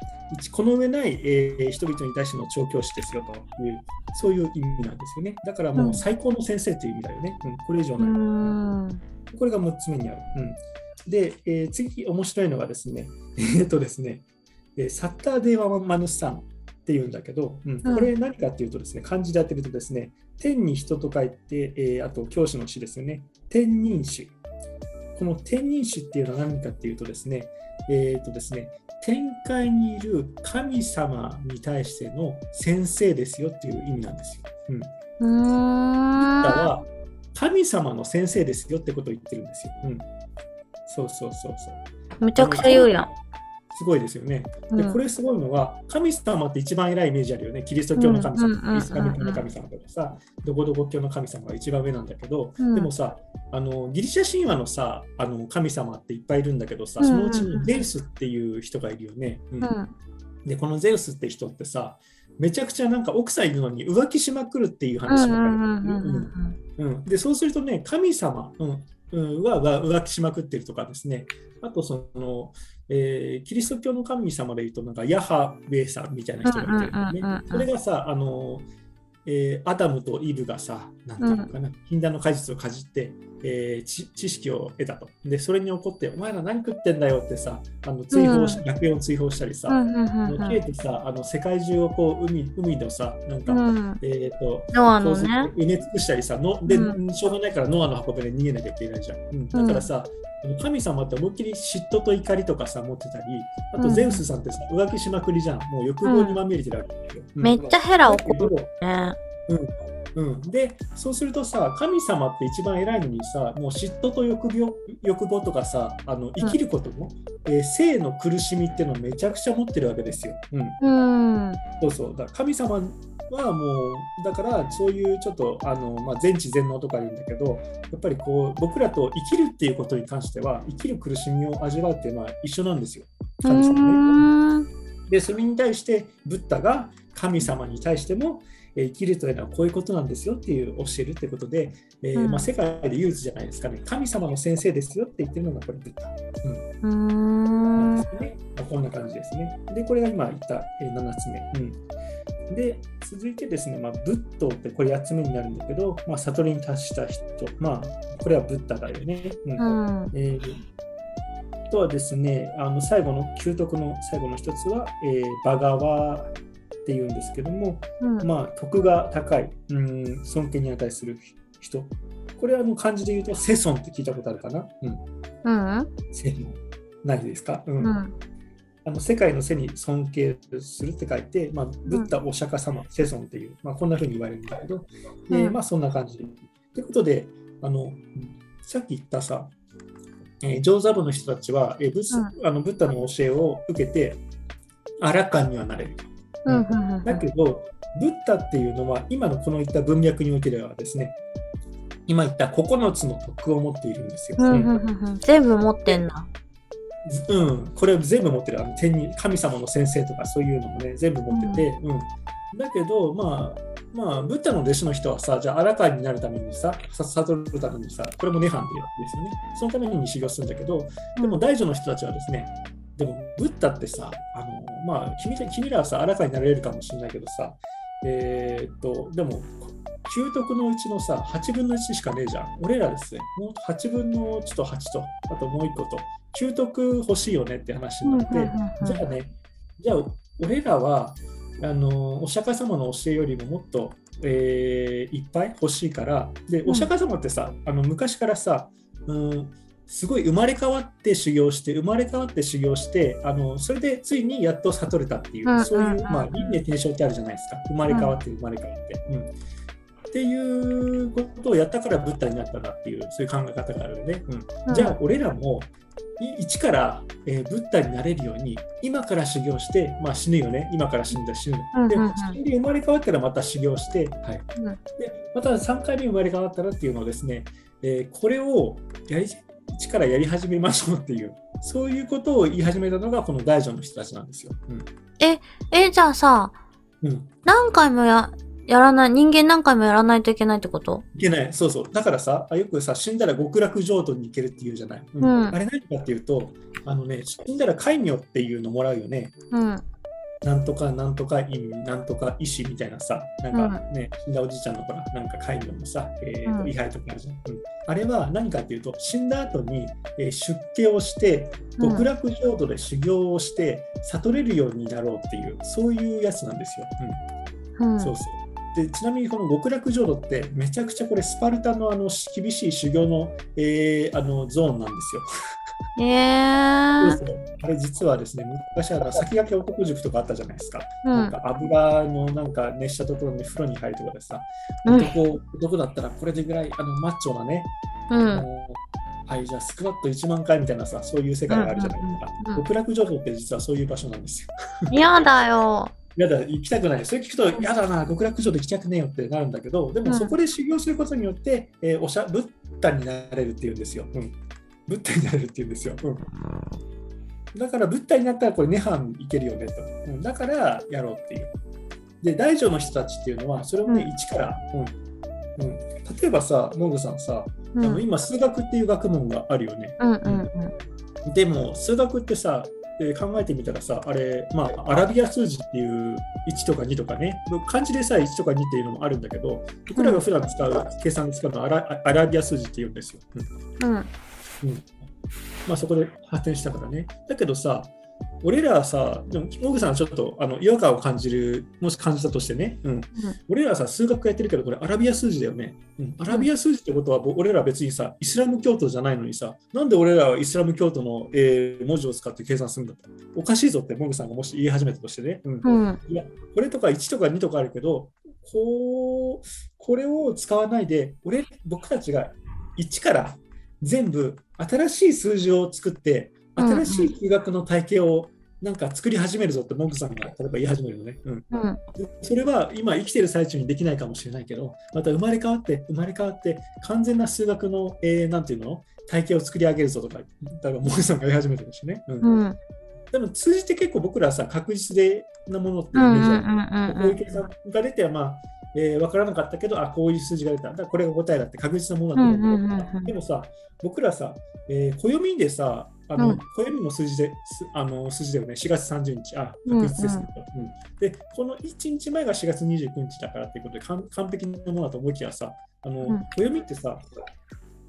[0.50, 3.80] この上ない、えー、人々に対しての調教師ですよという、
[4.20, 5.34] そういう意味なんですよね。
[5.46, 7.38] だからもう最高の先生という意味だよね。
[7.44, 9.38] うん、これ以上ない。
[9.38, 10.18] これが6つ目にある。
[10.36, 13.08] うん、で、えー、次、面白いのがですね、
[13.58, 14.22] えっとですね、
[14.76, 23.22] えー、サッターデーワマヌスさんっていうんだけど、うん、これ何かっていうとですね、漢字で当てるとですね、天に人と書いて、えー、あと教師の詩ですよね、
[23.52, 24.26] 天人種。
[25.18, 27.46] この天人種っていうのは何かっていうとですね、
[27.90, 28.70] えーとですね、
[29.04, 34.44] 天界にいる神様に対しての先生ですよっていう意味なんですよ。
[34.70, 34.78] うん。
[34.78, 34.86] ブ
[35.26, 36.84] ッダは
[37.34, 39.72] 神様の先生ですよってことを言ってるんですよ。
[39.84, 39.98] うん。
[40.96, 42.24] そうそうそうそう。
[42.24, 43.08] むちゃくちゃ言うやん。
[43.82, 44.44] すごいですよね。
[44.70, 47.64] で、これすごいのは、神様って一番偉いイメージあるよね。
[47.64, 53.16] キリスト教の神様、イスラム教の神様とかさ、どこどこ教の神様が一番上なんだけど、うん、でもさ、
[53.50, 59.40] あのギリシャ神話のさあの神様っていっぱいいるんだけどさ、そのうちにゼウスっていう人がいるよね。
[59.50, 59.88] うん、うん、
[60.46, 61.98] で、このゼウスって人ってさ、
[62.38, 65.48] めちゃくちゃなんか奥さんいるのに浮気しまくるっていう話があ
[66.78, 67.04] る。
[67.04, 68.82] で、そうするとね、神様、うん
[69.42, 71.26] は浮気しまくってるとかですね、
[71.60, 72.52] あとその、
[72.88, 77.40] えー、キリスト教の神様でいうと、なんかヤハウェイさんみたいな人がいてるね。
[77.48, 78.60] それがさ、あの
[79.24, 83.12] えー、アダムとイブがさ、なんていうのかな、禁断の果実をかじって、
[83.44, 85.08] えー、知識を得たと。
[85.24, 89.68] で、それに怒って、お前ら何食ってんだよってさ、あの追放し、うん、楽園を追放したりさ、
[90.48, 95.28] ケイってさ、あの世界中をこう海海のさ、なんか、うん、えっ、ー、と、ノアのね。
[95.56, 99.18] 埋め尽くしたりさ、ので、うん、しょうがないからノアの箱舟で逃げなきゃいけないじゃん。
[99.18, 100.04] うん、だからさ、
[100.60, 103.24] 神様って思いっきり嫉妬と怒りとかさ持ってたり
[103.74, 109.14] あとゼウスさんってさ、浮気しまくりじゃんもう欲望にまみれてるわけよ、めっちゃヘラ怒るね。
[109.48, 109.92] うん。
[110.14, 117.10] うん、でそうするとさ神様って一番偉いのにさもう嫉妬と欲望欲望とかさあの生きることも、
[117.46, 120.34] うん、えー、性の苦しみっていうのをめちゃくちゃ持ってるわけですよ。
[120.52, 122.16] うん、うん、そうそう。
[122.16, 122.82] だ神様
[123.36, 133.06] はもうだからそういうちょっとあの、まあ、全知全能とか言うんだけどやっぱりこう僕らと生きるっていうことに関しては生きる苦しみを味わうっていうのは一緒なんですよ
[133.42, 134.70] 神様ね。
[135.10, 146.88] でそれに対してブッダが神様に対してもえ生きるというのはこういうことなんですよっていう教えるってことで、えー、まあ、世界で唯一じゃないですかね、神様の先生ですよって言ってるのがこれブッダ。
[146.88, 147.94] うん。
[147.94, 149.60] んですねまあ、こんな感じですね。
[149.74, 151.52] で、これが今言った、えー、7つ目。
[152.48, 152.78] うん、で、
[153.10, 157.24] 続いてですね、まあ、ブッドってこれ8つ目になるんだけど、まあ、悟りに達した人、
[157.58, 157.82] まあ、
[158.18, 159.22] これはブッダだよね。
[159.46, 160.72] うん、えー
[161.72, 166.26] とはですね、あの最後の、究徳の最後の一つは、えー、バガワ
[166.82, 171.18] っていうんですけども、うん、まあ徳が高い、うん、尊敬に値する
[171.60, 171.84] 人。
[172.40, 174.66] これはあの漢字で言うとセソンって聞いたことあるかな、
[175.44, 176.54] うん、うん、セソン
[177.04, 178.14] ないですか、うん、うん、
[178.84, 184.84] あの世界の背に尊敬するって書いて、まあ、ブッダお釈迦様、セソンっていう、まあ、こんなふうに言われるんだけど、
[185.30, 186.18] うん、まあそんな感じ。
[186.18, 186.24] で。
[186.74, 187.26] ということで
[187.60, 187.92] あの
[188.62, 189.48] さっき言ったさ、
[190.42, 194.16] えー、上座部の人たちは、えーブ,、うん、あのブッダの教えを受けて
[195.00, 195.96] アラカンにはなれる。
[196.44, 197.62] うんうんうんだけど、
[198.00, 201.14] ブッダっていうのは、今のこの言った文脈においてではですね、
[202.06, 204.38] 今言った9つの徳を持っているんですよ。
[204.40, 205.18] うんうんうんうん。
[205.20, 206.26] 全部持ってんだ。
[207.28, 211.98] うん、これを全部持ってるあの天に神様の先生とかそういうのもね全部持ってて、うん。
[212.58, 213.60] だけどまあ
[213.92, 218.68] まあブッダの弟子の人はさじゃあアラカンになるためにささ悟るためにさこれもネハンで
[219.08, 219.30] すよね。
[219.58, 220.86] そのために修行するんだけど
[221.20, 222.46] でも大乗の人たちはですね
[223.04, 224.46] でもブッダってさあの
[224.86, 227.52] まあ君ら君らはさアラカンになれるかもしれないけどさ
[228.04, 229.42] えーっとでも
[230.16, 232.58] 9徳のうちのさ8分の1しかねえじゃん。
[232.60, 233.20] 俺らですね。
[233.38, 235.98] もう8分の1と8とあともう1個と
[236.38, 238.50] 9徳欲しいよねって話になって、
[238.84, 239.30] じゃあね、
[239.80, 240.04] じゃあ
[240.40, 241.14] 俺らは
[241.62, 246.68] あのお釈迦様の教えよりももっと、えーいっぱい欲しいからでん。
[246.68, 248.68] お釈迦様ってさ、あの昔からさ、
[249.06, 249.50] うん、
[249.86, 255.64] すごい生まれ変わって修行して生まれ変わって修行してあのそれでついにやっと悟れたっていう、うんうんうん。
[255.64, 257.56] そういう、まあ、輪廻転生ってあるじゃないですか。
[257.68, 259.06] 生まれ変わって生まれ変わって。
[259.10, 259.20] うん。
[259.20, 264.24] っていうことをやったからブッダになったなっていうそういう考え方があるのね。
[264.28, 264.46] うん。
[264.68, 264.74] うん。
[264.74, 265.60] じゃあ俺らも
[266.20, 270.70] い一から、えーブッダになれるように今から修行して、まあ、死ぬよね。
[270.72, 271.56] 今から死んだ死ぬ、
[271.88, 272.14] でうんうんうん。
[272.16, 274.40] 死んで生まれ変わったらまた修行して、はい。
[274.58, 274.64] うん。
[274.64, 274.78] で
[275.34, 277.44] また3回目生まれ変わったらっていうのをですね、
[277.82, 278.76] えーこれを
[279.08, 279.26] やり
[279.74, 284.52] 一からやり始めましょうっていうそういうことを言い始めたのがこの大乗の人たちなんですよ。
[285.20, 286.52] え、じゃあさ、
[287.02, 288.30] うんうん何回もや、
[288.66, 291.02] やらない、人間何回もやらないといけないってこと？
[291.16, 291.84] いけない、そうそう。
[291.92, 295.02] だからさ、あよくさ、死んだら極楽浄土に行けるっていうじゃない。
[295.14, 296.52] うんうんあれ何かっていうと、
[296.84, 299.32] あのね、死んだら戒名っていうのもらうよね。
[299.50, 299.82] うん。
[300.44, 307.34] なんとかなんとか院、なんとか医師みたいなさ、なんかね、死んだおじいちゃんのほら、なんか戒名のさ、えーとうん位牌とかあるじゃん。
[307.34, 309.86] うんあれは何かっていうと、死んだ後に、
[310.18, 311.50] えー出家をして、
[311.80, 316.86] 極楽浄土で修行をして、悟れるようになろうっていう、そういうやつなんですよ。
[317.80, 318.00] うんうん。
[318.00, 318.26] そうそう。
[318.74, 325.22] でちなみにこの極楽浄土ってめちゃくちゃこれスパルタのあの厳しい修行の,、えーあのゾーンなんですよ。
[326.00, 327.10] えー。
[327.10, 328.44] そうそうあれ実はですね
[328.76, 330.80] 昔あの先駆け男塾とかあったじゃないですか。
[331.04, 331.12] うん。
[331.12, 334.40] なんか油のなんか熱したところに風呂に入るとかでさ、
[334.86, 337.64] うん男男だったらこれでぐらいあのマッチョなね、
[338.10, 338.28] うん。
[338.28, 338.68] あの
[339.26, 342.26] はいじゃあスクワット1万回みたいなさそういう世界があるじゃないですか。
[342.46, 344.48] うんうんうんうん極楽浄土って実はそういう場所なんですよ。
[344.90, 345.88] 嫌だよ。
[346.16, 347.06] やだ、行きたくない。
[347.06, 352.48] それ聞くと、やだな、極楽浄土行きたくねえよってなるんだけど、でうんもそこで修行することによって、えーおしゃブッ
[352.80, 354.04] ダになれるっていうんですよ。
[354.12, 354.32] うん。
[354.88, 355.94] ブッダになれるっていうんですよ。
[356.02, 357.58] うん。
[357.58, 359.72] だから、ブッダになったら、これ、涅槃いけるよねと。
[360.06, 361.52] うん、だから、やろうっていう。
[362.22, 364.80] で、大乗の人たちっていうのは、それをね、うん一から、うん。
[364.80, 365.78] うん、
[366.16, 367.84] 例えばさ、モンゴさんさ、うん。
[367.84, 369.96] あの今、数学っていう学問があるよね。
[370.00, 371.34] うんうんうん。
[371.34, 372.64] でも数学ってさ、
[373.00, 376.16] えー考えてみたらさあれ、まあ、アラビア数字っていう
[376.50, 377.34] 1とか2とかね
[377.66, 383.20] 漢字でさえ1とか2っていうのもあるんだけど僕らが普段使う計算で使うのはアラアラビア数字って言うんですよ、
[383.80, 384.06] うんうん。
[384.64, 384.82] うん
[385.68, 387.82] まあ、そこで発展したからねだけどさ
[388.42, 393.00] 俺らはさ、でも、モグさんはちょっとあの違和感を感じる、もし感じたとしてね、うん、
[393.48, 395.74] 俺らはさ、数学やってるけど、これアラビア数字だよね。
[395.98, 403.08] うん、アラビア数字ってことは、ぼ俺らは別にさ、イスラム教徒じゃないのにさ、なんで俺らはイスラム教徒の、えー文字を使って計算するんだと。
[403.36, 405.40] おかしいぞって、モグさんがもし言い始めたとしてね。
[405.44, 406.00] うんうん。
[406.08, 408.10] いや、これとか1とか2とかあるけど、
[408.52, 409.46] こう、
[409.78, 412.32] これを使わないで、俺、僕たちが
[412.78, 413.36] 1から
[413.82, 418.28] 全部新しい数字を作って、新しい数学の体系を
[418.60, 421.18] なんか作り始めるぞって、モグさんが例えば言い始めるのね。
[421.24, 421.74] うんうん。
[421.96, 428.84] でそれは今生きてる最中にできないかもしれないけど、また生まれ変わって、生まれ変わって、完全な数学の、えーなんていうの？
[429.08, 432.04] 体系を作り上げるぞとか、だから、モグさんが言い始めてるしね。
[432.06, 432.56] うんうん。
[433.10, 435.92] でも、数字って結構僕らさ、確実でなものってイ。
[435.94, 436.94] メージうある。
[436.94, 437.02] ん。
[437.02, 438.34] こういう計算が出ては、まあ、
[438.76, 440.70] えー、分からなかったけど、あ、こういう数字が出た。
[440.70, 442.54] だからこれが答えだって確実なものだと思う。
[442.54, 443.42] うんうんうんうんでもさ、
[443.82, 444.34] 僕らさ、
[444.68, 456.98] えー、暦でさ、あのうん暦の数字で、すあの数字だよね、4月30日、あ、確実ですけど、うんで、この1日前が4月29日だからっていうことで、完完璧なものだと思いきやさ、あのうん暦ってさ、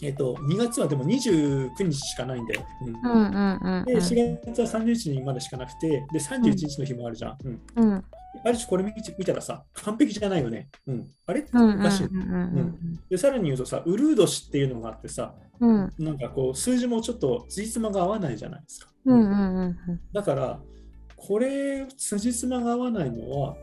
[0.01, 2.65] えっ、と、2月はでも29日しかないんだよ。
[2.81, 3.31] うんうん。
[3.31, 3.79] うん。
[3.79, 3.85] うん。
[3.85, 7.37] で、4月は30日にまでしかなくて、で、31日の日もあるじゃん。
[7.45, 8.03] うんうん。
[8.43, 10.69] ある種これ見見たらさ、完璧じゃないよね。
[10.87, 11.79] うん、あれってうん。
[11.79, 12.05] おかしい。
[12.05, 12.99] うん。
[13.09, 15.93] で、さらに言うとさ、ウルード氏っていうのがあってさ、うん。
[15.99, 18.91] なんかこう、数字もちょっと辻褄が合わないじゃないですか。
[19.05, 19.19] うん。
[19.19, 19.77] うん。
[20.11, 20.59] だから、
[21.15, 23.55] これ、辻褄が合わないのは、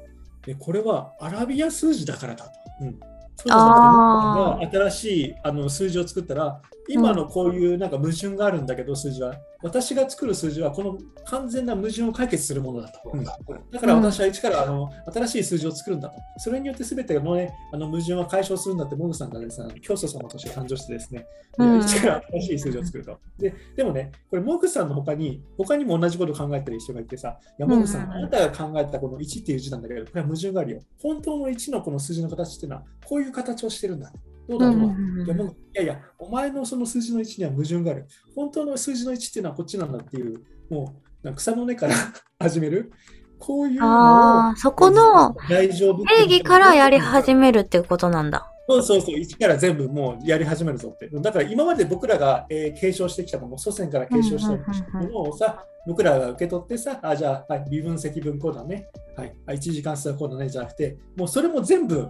[0.46, 2.50] えこれはアラビア数字だからだと。
[2.82, 3.00] うん
[3.48, 9.34] そ新しいあの数字を作ったら、今のこういうなんか矛盾があるんだけど、数字は。
[9.62, 13.10] 私が作る数字はこの完全な矛盾を解決するものだと。
[13.12, 16.16] うんだから私は一からあの新しい数字を作るんだと。
[16.38, 21.26] それによって全ての,、ね、あの矛盾は解消するんだって、モグさんがですね、教祖様として誕生してですね、
[21.58, 23.18] うん一から新しい数字を作ると。
[23.38, 30.80] ででもね、これ、モグさんの他に、他にも同じことを考えてる人がいてさ、いや、モグさんあなたが考えたこの1っていう字なんだけど、これは矛盾があるよ。
[31.02, 34.12] 本当の1のこの数字の形っていうのは、こういう形をしてるんだ。
[34.48, 38.06] どうだろう、いやもういやいや、お前のその数字の1には矛盾がある。
[38.34, 41.94] 本当の数字の1っていうのはこっちなんだっていう、もう草の根から
[42.40, 42.92] 始める。
[43.38, 48.50] こういうのをそこの大丈夫定義からやり始めるっていうことなんだ。
[48.68, 51.08] そうそうそう、一から全部もうやり始めるぞって。
[51.08, 54.50] だから今まで僕らが、えー継承してきたもの、祖先から継承した
[54.98, 58.88] ものをさ、僕らが受け取ってさ、あ、じゃあ、はい、微分積分こうだね。
[59.16, 62.08] はい、あ一時間数はこうだねじゃなくて、もうそれも全部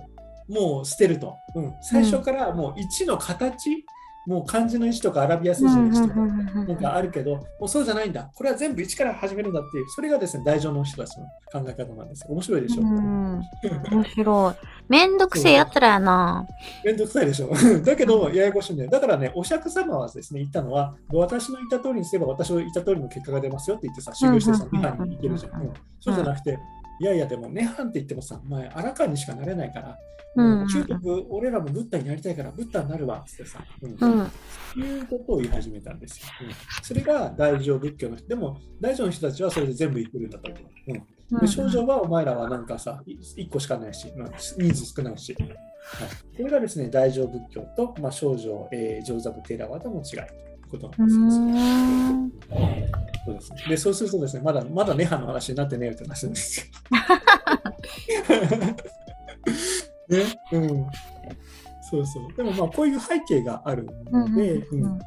[0.49, 1.36] もう捨てると。
[1.55, 3.84] うん、最初からもう1の形、
[4.26, 6.20] もう漢字の1とかアラビア数字の1とか。
[6.20, 6.76] なん。
[6.76, 8.12] かあるけど、もうそうじゃないん。
[8.12, 8.30] だ。
[8.34, 9.53] これは全部一から始めるん。
[9.55, 12.09] だっていう、それがですね、大乗の人たちの考え方なん。
[12.09, 12.26] です。
[12.28, 12.82] 面白いでしょ。
[12.82, 13.43] うん。
[13.91, 14.55] 面白い。
[14.88, 15.16] めん。
[15.16, 16.47] どくせえやったらやな。
[16.84, 16.97] めん。
[16.99, 17.51] どくさいでしょ。
[17.82, 18.76] だけど、ややこしいん。
[18.76, 18.91] だよ。
[18.91, 24.84] だからね、お釈迦様はですね、言ったのは、私の言った通りにすれば、私の言った通りの結果が出ますよって言ってさ、修行してさ、涅うん。
[24.84, 24.93] うん。
[24.93, 25.01] うん。
[25.01, 25.62] 槃に行けるじゃん。
[25.62, 25.72] うん。
[25.99, 26.59] そうじゃなくて、
[27.01, 29.98] いやいや、でも、涅槃って言ってもさ、まあ、あらかにしかなれないから、
[30.36, 34.30] うん究極、俺らもブッダになりたいから、ブッダになるわってさ、うんうん。
[34.76, 36.26] いうことを言い始めたんですよ。
[36.42, 36.51] うん
[36.82, 38.28] それが大乗仏教の人。
[38.28, 40.92] でも、大乗の人たちはそれで全部言ってるんだと思う。
[40.92, 41.07] うん
[41.40, 45.34] で症状はお前らはなんかさ、1個しかないし、まあ、人数少ないし。
[45.34, 45.48] はい、
[46.36, 51.24] これがですね、大乗仏教と、まあ、少女、えー、上座部テーラワダの違いことなんですよ。
[51.24, 52.32] うん
[53.26, 56.66] そうですねでそうするとですね、まだまだネハの話になってねえよって話なんですよ。
[60.08, 60.86] ね、うん。
[61.90, 62.32] そうそう。
[62.36, 64.98] でもまあこういう背景があるので、うん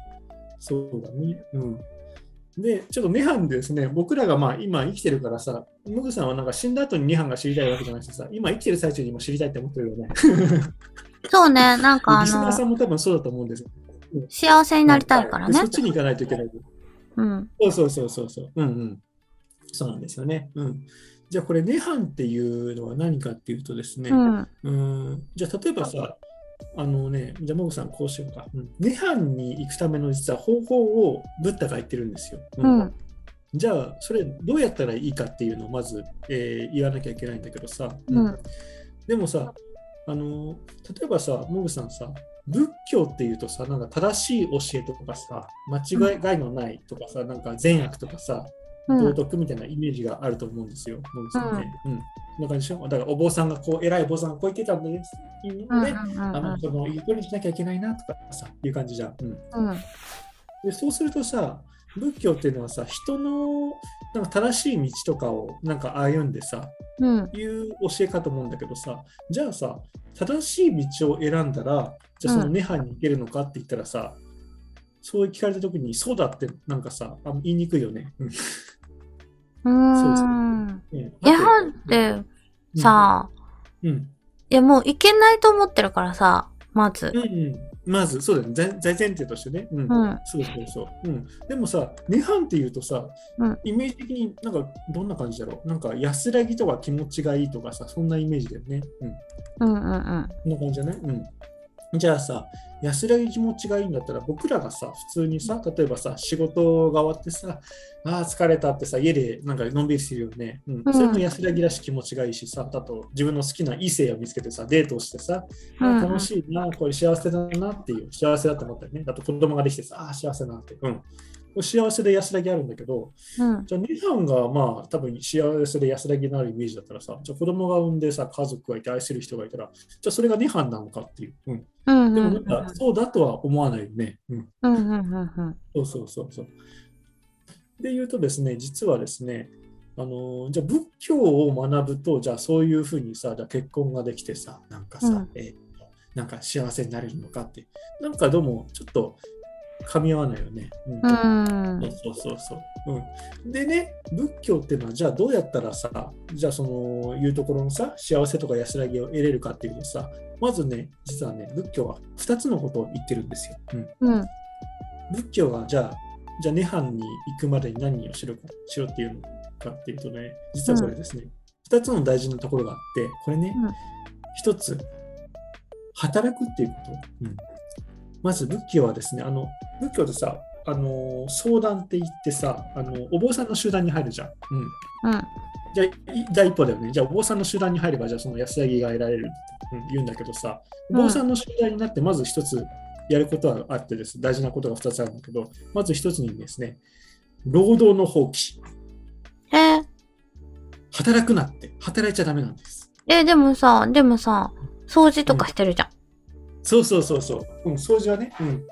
[0.60, 1.44] そうだね。
[1.52, 1.78] うん。
[2.56, 10.08] で、ちょっと涅槃でですね、僕らがまあ今生きてるからさ、ムグさんはなんか死んだ後に涅槃が知りたいわけじゃなくてさ、今生きてる最中にも知りたいって思ってるよね。
[11.28, 13.68] そうね、なんかあリスナーさの、んも多分そうだと思うんですよ。
[14.28, 15.68] 幸せになりたいからねでそっ。
[15.68, 16.50] ちに行かないといけない。
[17.16, 17.50] うん。
[17.60, 18.52] そうそうそうそうそう。
[18.54, 19.02] うんうん。
[19.72, 20.50] そうなんですよね。
[20.54, 20.82] うん。
[21.30, 24.48] じゃあこれ、涅槃っていうのは何かっていうとですね、うん。
[24.62, 24.70] う
[25.16, 26.16] ん、じゃあ例えばさ、
[26.76, 28.46] あのね、じゃあモグさんこうしようか。
[28.54, 32.40] うん涅槃に行くための実は方法をブッダが言ってるんですよ。
[32.58, 32.94] ううんん。
[33.52, 38.38] じゃあそれどうやったらいいかっていうのをまず、えー言わなきゃいけないんだけどさ、うん
[39.06, 39.52] でもさ、
[40.06, 40.56] あの
[40.88, 42.10] 例えばさ、モグさんさ、
[42.46, 48.46] 仏教っていうとさ、なんか正しい教えとかさ、間違いのないとかさ、なんか善悪とかさ、
[48.86, 48.98] うん。
[48.98, 51.72] 道徳みたいなイメージがあると思うんですよ、モグさんね。
[51.86, 51.98] うん。
[52.40, 52.86] な感じでしょ？
[52.86, 55.78] だからお坊さんがこう、偉いお坊さんがこう言ってたんだよっていううん。
[55.78, 56.20] ので、うん。
[56.20, 59.14] あのその言う通りにしなきゃいけないなとかさ、いう感じじゃん。
[59.18, 59.24] う
[59.62, 59.76] ん、うん。
[60.64, 61.62] でそうするとさ、
[61.96, 63.72] 仏教っていうのはさ、人の
[64.14, 66.68] なんか正しい道とかをなんか歩んでさ、
[66.98, 67.30] うん。
[67.32, 69.78] いう教えかと思うんだけどさ、じゃあさ、
[70.14, 74.14] 正しい道を選んだら、じゃあその涅槃に行けるのかって言ったらさ、
[75.00, 78.14] そう聞かれたときに、そうだってなんかさ、あ言いにくいよね。
[78.18, 78.28] うん。
[78.28, 80.82] うーん。
[80.92, 81.12] うん。
[81.22, 82.24] え、はって、
[82.80, 83.28] さ、
[83.82, 84.08] うん。
[84.50, 87.12] いやもういけないと思ってるからさ、まず。
[87.14, 87.22] うん。
[87.22, 87.54] うん、
[87.86, 89.68] まず、そうだね、大大前提としてね。
[89.70, 90.18] うんうん。
[90.24, 91.08] そうそうそう。
[91.08, 93.06] うん、でもさ、涅槃っていうとさ、
[93.38, 95.68] うんイメージ的になんかどんな感じだろう？
[95.68, 98.80] なんか安らぎとか気持ちがいいとかさ、そんなイメージだよね。
[99.60, 99.68] うん。
[99.68, 100.28] うんうんうん。
[100.42, 101.22] こんな感じじゃないうん。
[101.96, 102.46] じゃあさ、
[102.82, 107.60] 安らぎ気持ちがいいんだったら、僕らがさ、普通にさ、例えばさ、仕事が終わってさ、
[108.04, 110.62] ああ、疲れたってさ、家でなんかのんびりするよね。
[110.66, 110.82] うん。
[110.84, 115.44] うんそれも安らぎだし気持ちがいいしさ、あと自分の好きな異性を見つけてさ、デートをしてさ、
[115.80, 119.04] あうんー楽しいな、これ幸せだなっていう、幸せだと思ったよね。
[119.06, 120.76] あと子供ができてさ、ああ、幸せだなって。
[120.82, 121.00] うん。
[121.62, 123.66] 幸せで安らぎあるんだけど、うん。
[123.66, 131.34] じゃあ、涅槃がまあ、多分幸せで安らぎのあるイメージだったらさ、じゃあ子供が産んでさ、家族がいて愛する人がいたら、じゃあそれが涅槃なのかっていう。
[131.46, 131.66] うん。
[131.86, 134.18] うんうんでもなんか、そうだとは思わないよね。
[134.30, 134.48] うん。
[134.62, 135.56] うんうんうんうん。
[135.74, 136.46] そうそうそうそう。
[137.80, 139.50] で言うとですね、実はですね、
[139.96, 145.64] あのーじゃあ仏教を学ぶと、じゃあそういうふうにさ、じゃあ結婚ができてさ、なんかさ、うんえー
[146.14, 147.66] なんか幸せになれるのかって、
[148.00, 149.16] なんかどうもちょっと
[149.82, 150.70] 噛み合わないよね。
[151.02, 151.80] うんうん。
[151.82, 153.02] そうそうそうそう。
[153.44, 160.10] うん、でね、仏教っていうのは、じゃあどうやったらさ、じゃあそのいうところのさ、幸せとか安らぎを得れるかっていうとさ、
[160.40, 163.56] まずね、実はね、仏教は2つのことを言ってるんですよ。
[164.00, 164.24] うん、うん。
[165.12, 165.92] 仏教はじゃあ、
[166.42, 167.06] じゃあ涅槃に行
[167.40, 169.20] くまでに何をしろかしろっていうの
[169.58, 171.28] かっていうとね、実はこれですね、
[171.70, 173.72] 2つの大事なところがあって、これね、うん
[174.42, 174.78] 1つ、
[175.94, 176.92] 働くっていうこと。
[177.22, 177.36] うん
[178.24, 179.48] まず仏教はですね、あの
[179.80, 184.28] 仏教でさ、あの相談って言ってさあの、お坊さんの集団に入るじゃん。
[185.04, 185.22] うんうん。
[185.74, 185.84] じゃ
[186.32, 186.90] 第一歩だよね。
[186.90, 192.64] じゃあ、お坊さんの集団に入れば、じゃあ、その安らぎが得られるって、うん言うんだけどさ、お坊さんの集団になって、まず一つ
[193.10, 196.78] やることはあってです、大事なことが二つあるんだけど、まず一つにですね、
[197.44, 198.60] 労働の放棄。
[199.52, 199.82] え？
[200.92, 202.90] 働くなって、働いちゃダメなんです。
[203.06, 204.52] え、でもさ、でもさ、
[204.86, 205.88] 掃除とかしてるじゃん。
[206.64, 207.70] そうそうそうそう。
[207.70, 208.32] うん、掃除はね。
[208.40, 208.64] うん。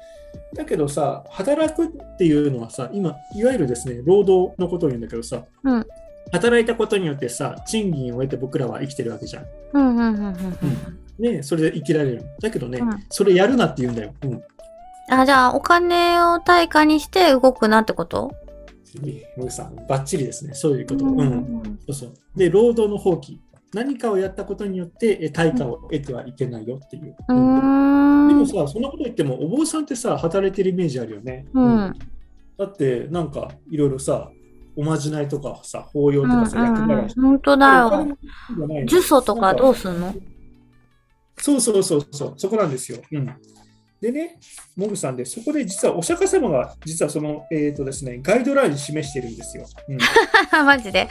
[0.57, 1.89] だけどさ、働くっ
[2.19, 5.87] ていうのはさ、今、いわゆるですね、労働のことを言うんだけどさ、うん
[6.31, 9.45] 働いたことによってさ、賃金を得て僕らは生きてるわけじゃん。
[9.75, 10.37] うんうんうんうんうん。
[11.19, 12.25] ね、それで生きられる。
[12.41, 14.15] だけどね、うんそれやるなって言うんだよ。
[14.23, 14.43] うん。
[15.11, 18.33] あ、じゃあ、お金を対価にして動くなってこと？
[19.37, 20.55] ムーさん、バッチリですね。
[20.55, 21.05] そういうこと。
[21.05, 21.19] ううん。
[21.19, 21.79] ん。
[21.87, 22.13] そうそう。
[22.35, 23.37] で、労働の放棄。
[23.75, 27.17] 何かをやったことによってえ対価を得てはいけないよっていう。
[27.29, 28.39] ううんでーん。
[28.39, 31.47] もさ、そんなこと言っても、お坊さんってさ、働いてるイメージあるよね。
[31.53, 31.95] うん。
[32.59, 34.31] だって、なんか、いろいろさ、
[34.77, 37.21] おまじないとかさ、法要とかさ、厄払いして。
[37.21, 38.17] 本当だよ。
[38.57, 40.15] 呪詛とかどうすんの？
[41.39, 42.99] そうそうそうそう、そこなんですよ。
[43.11, 43.35] うん。
[44.01, 44.39] でね、
[44.77, 49.65] モグさんで、そこで実はお釈迦様が、実はその、えっ、とですね、ガイドラインに示してるんですよ。
[49.89, 49.99] うん。
[50.67, 51.09] マジで。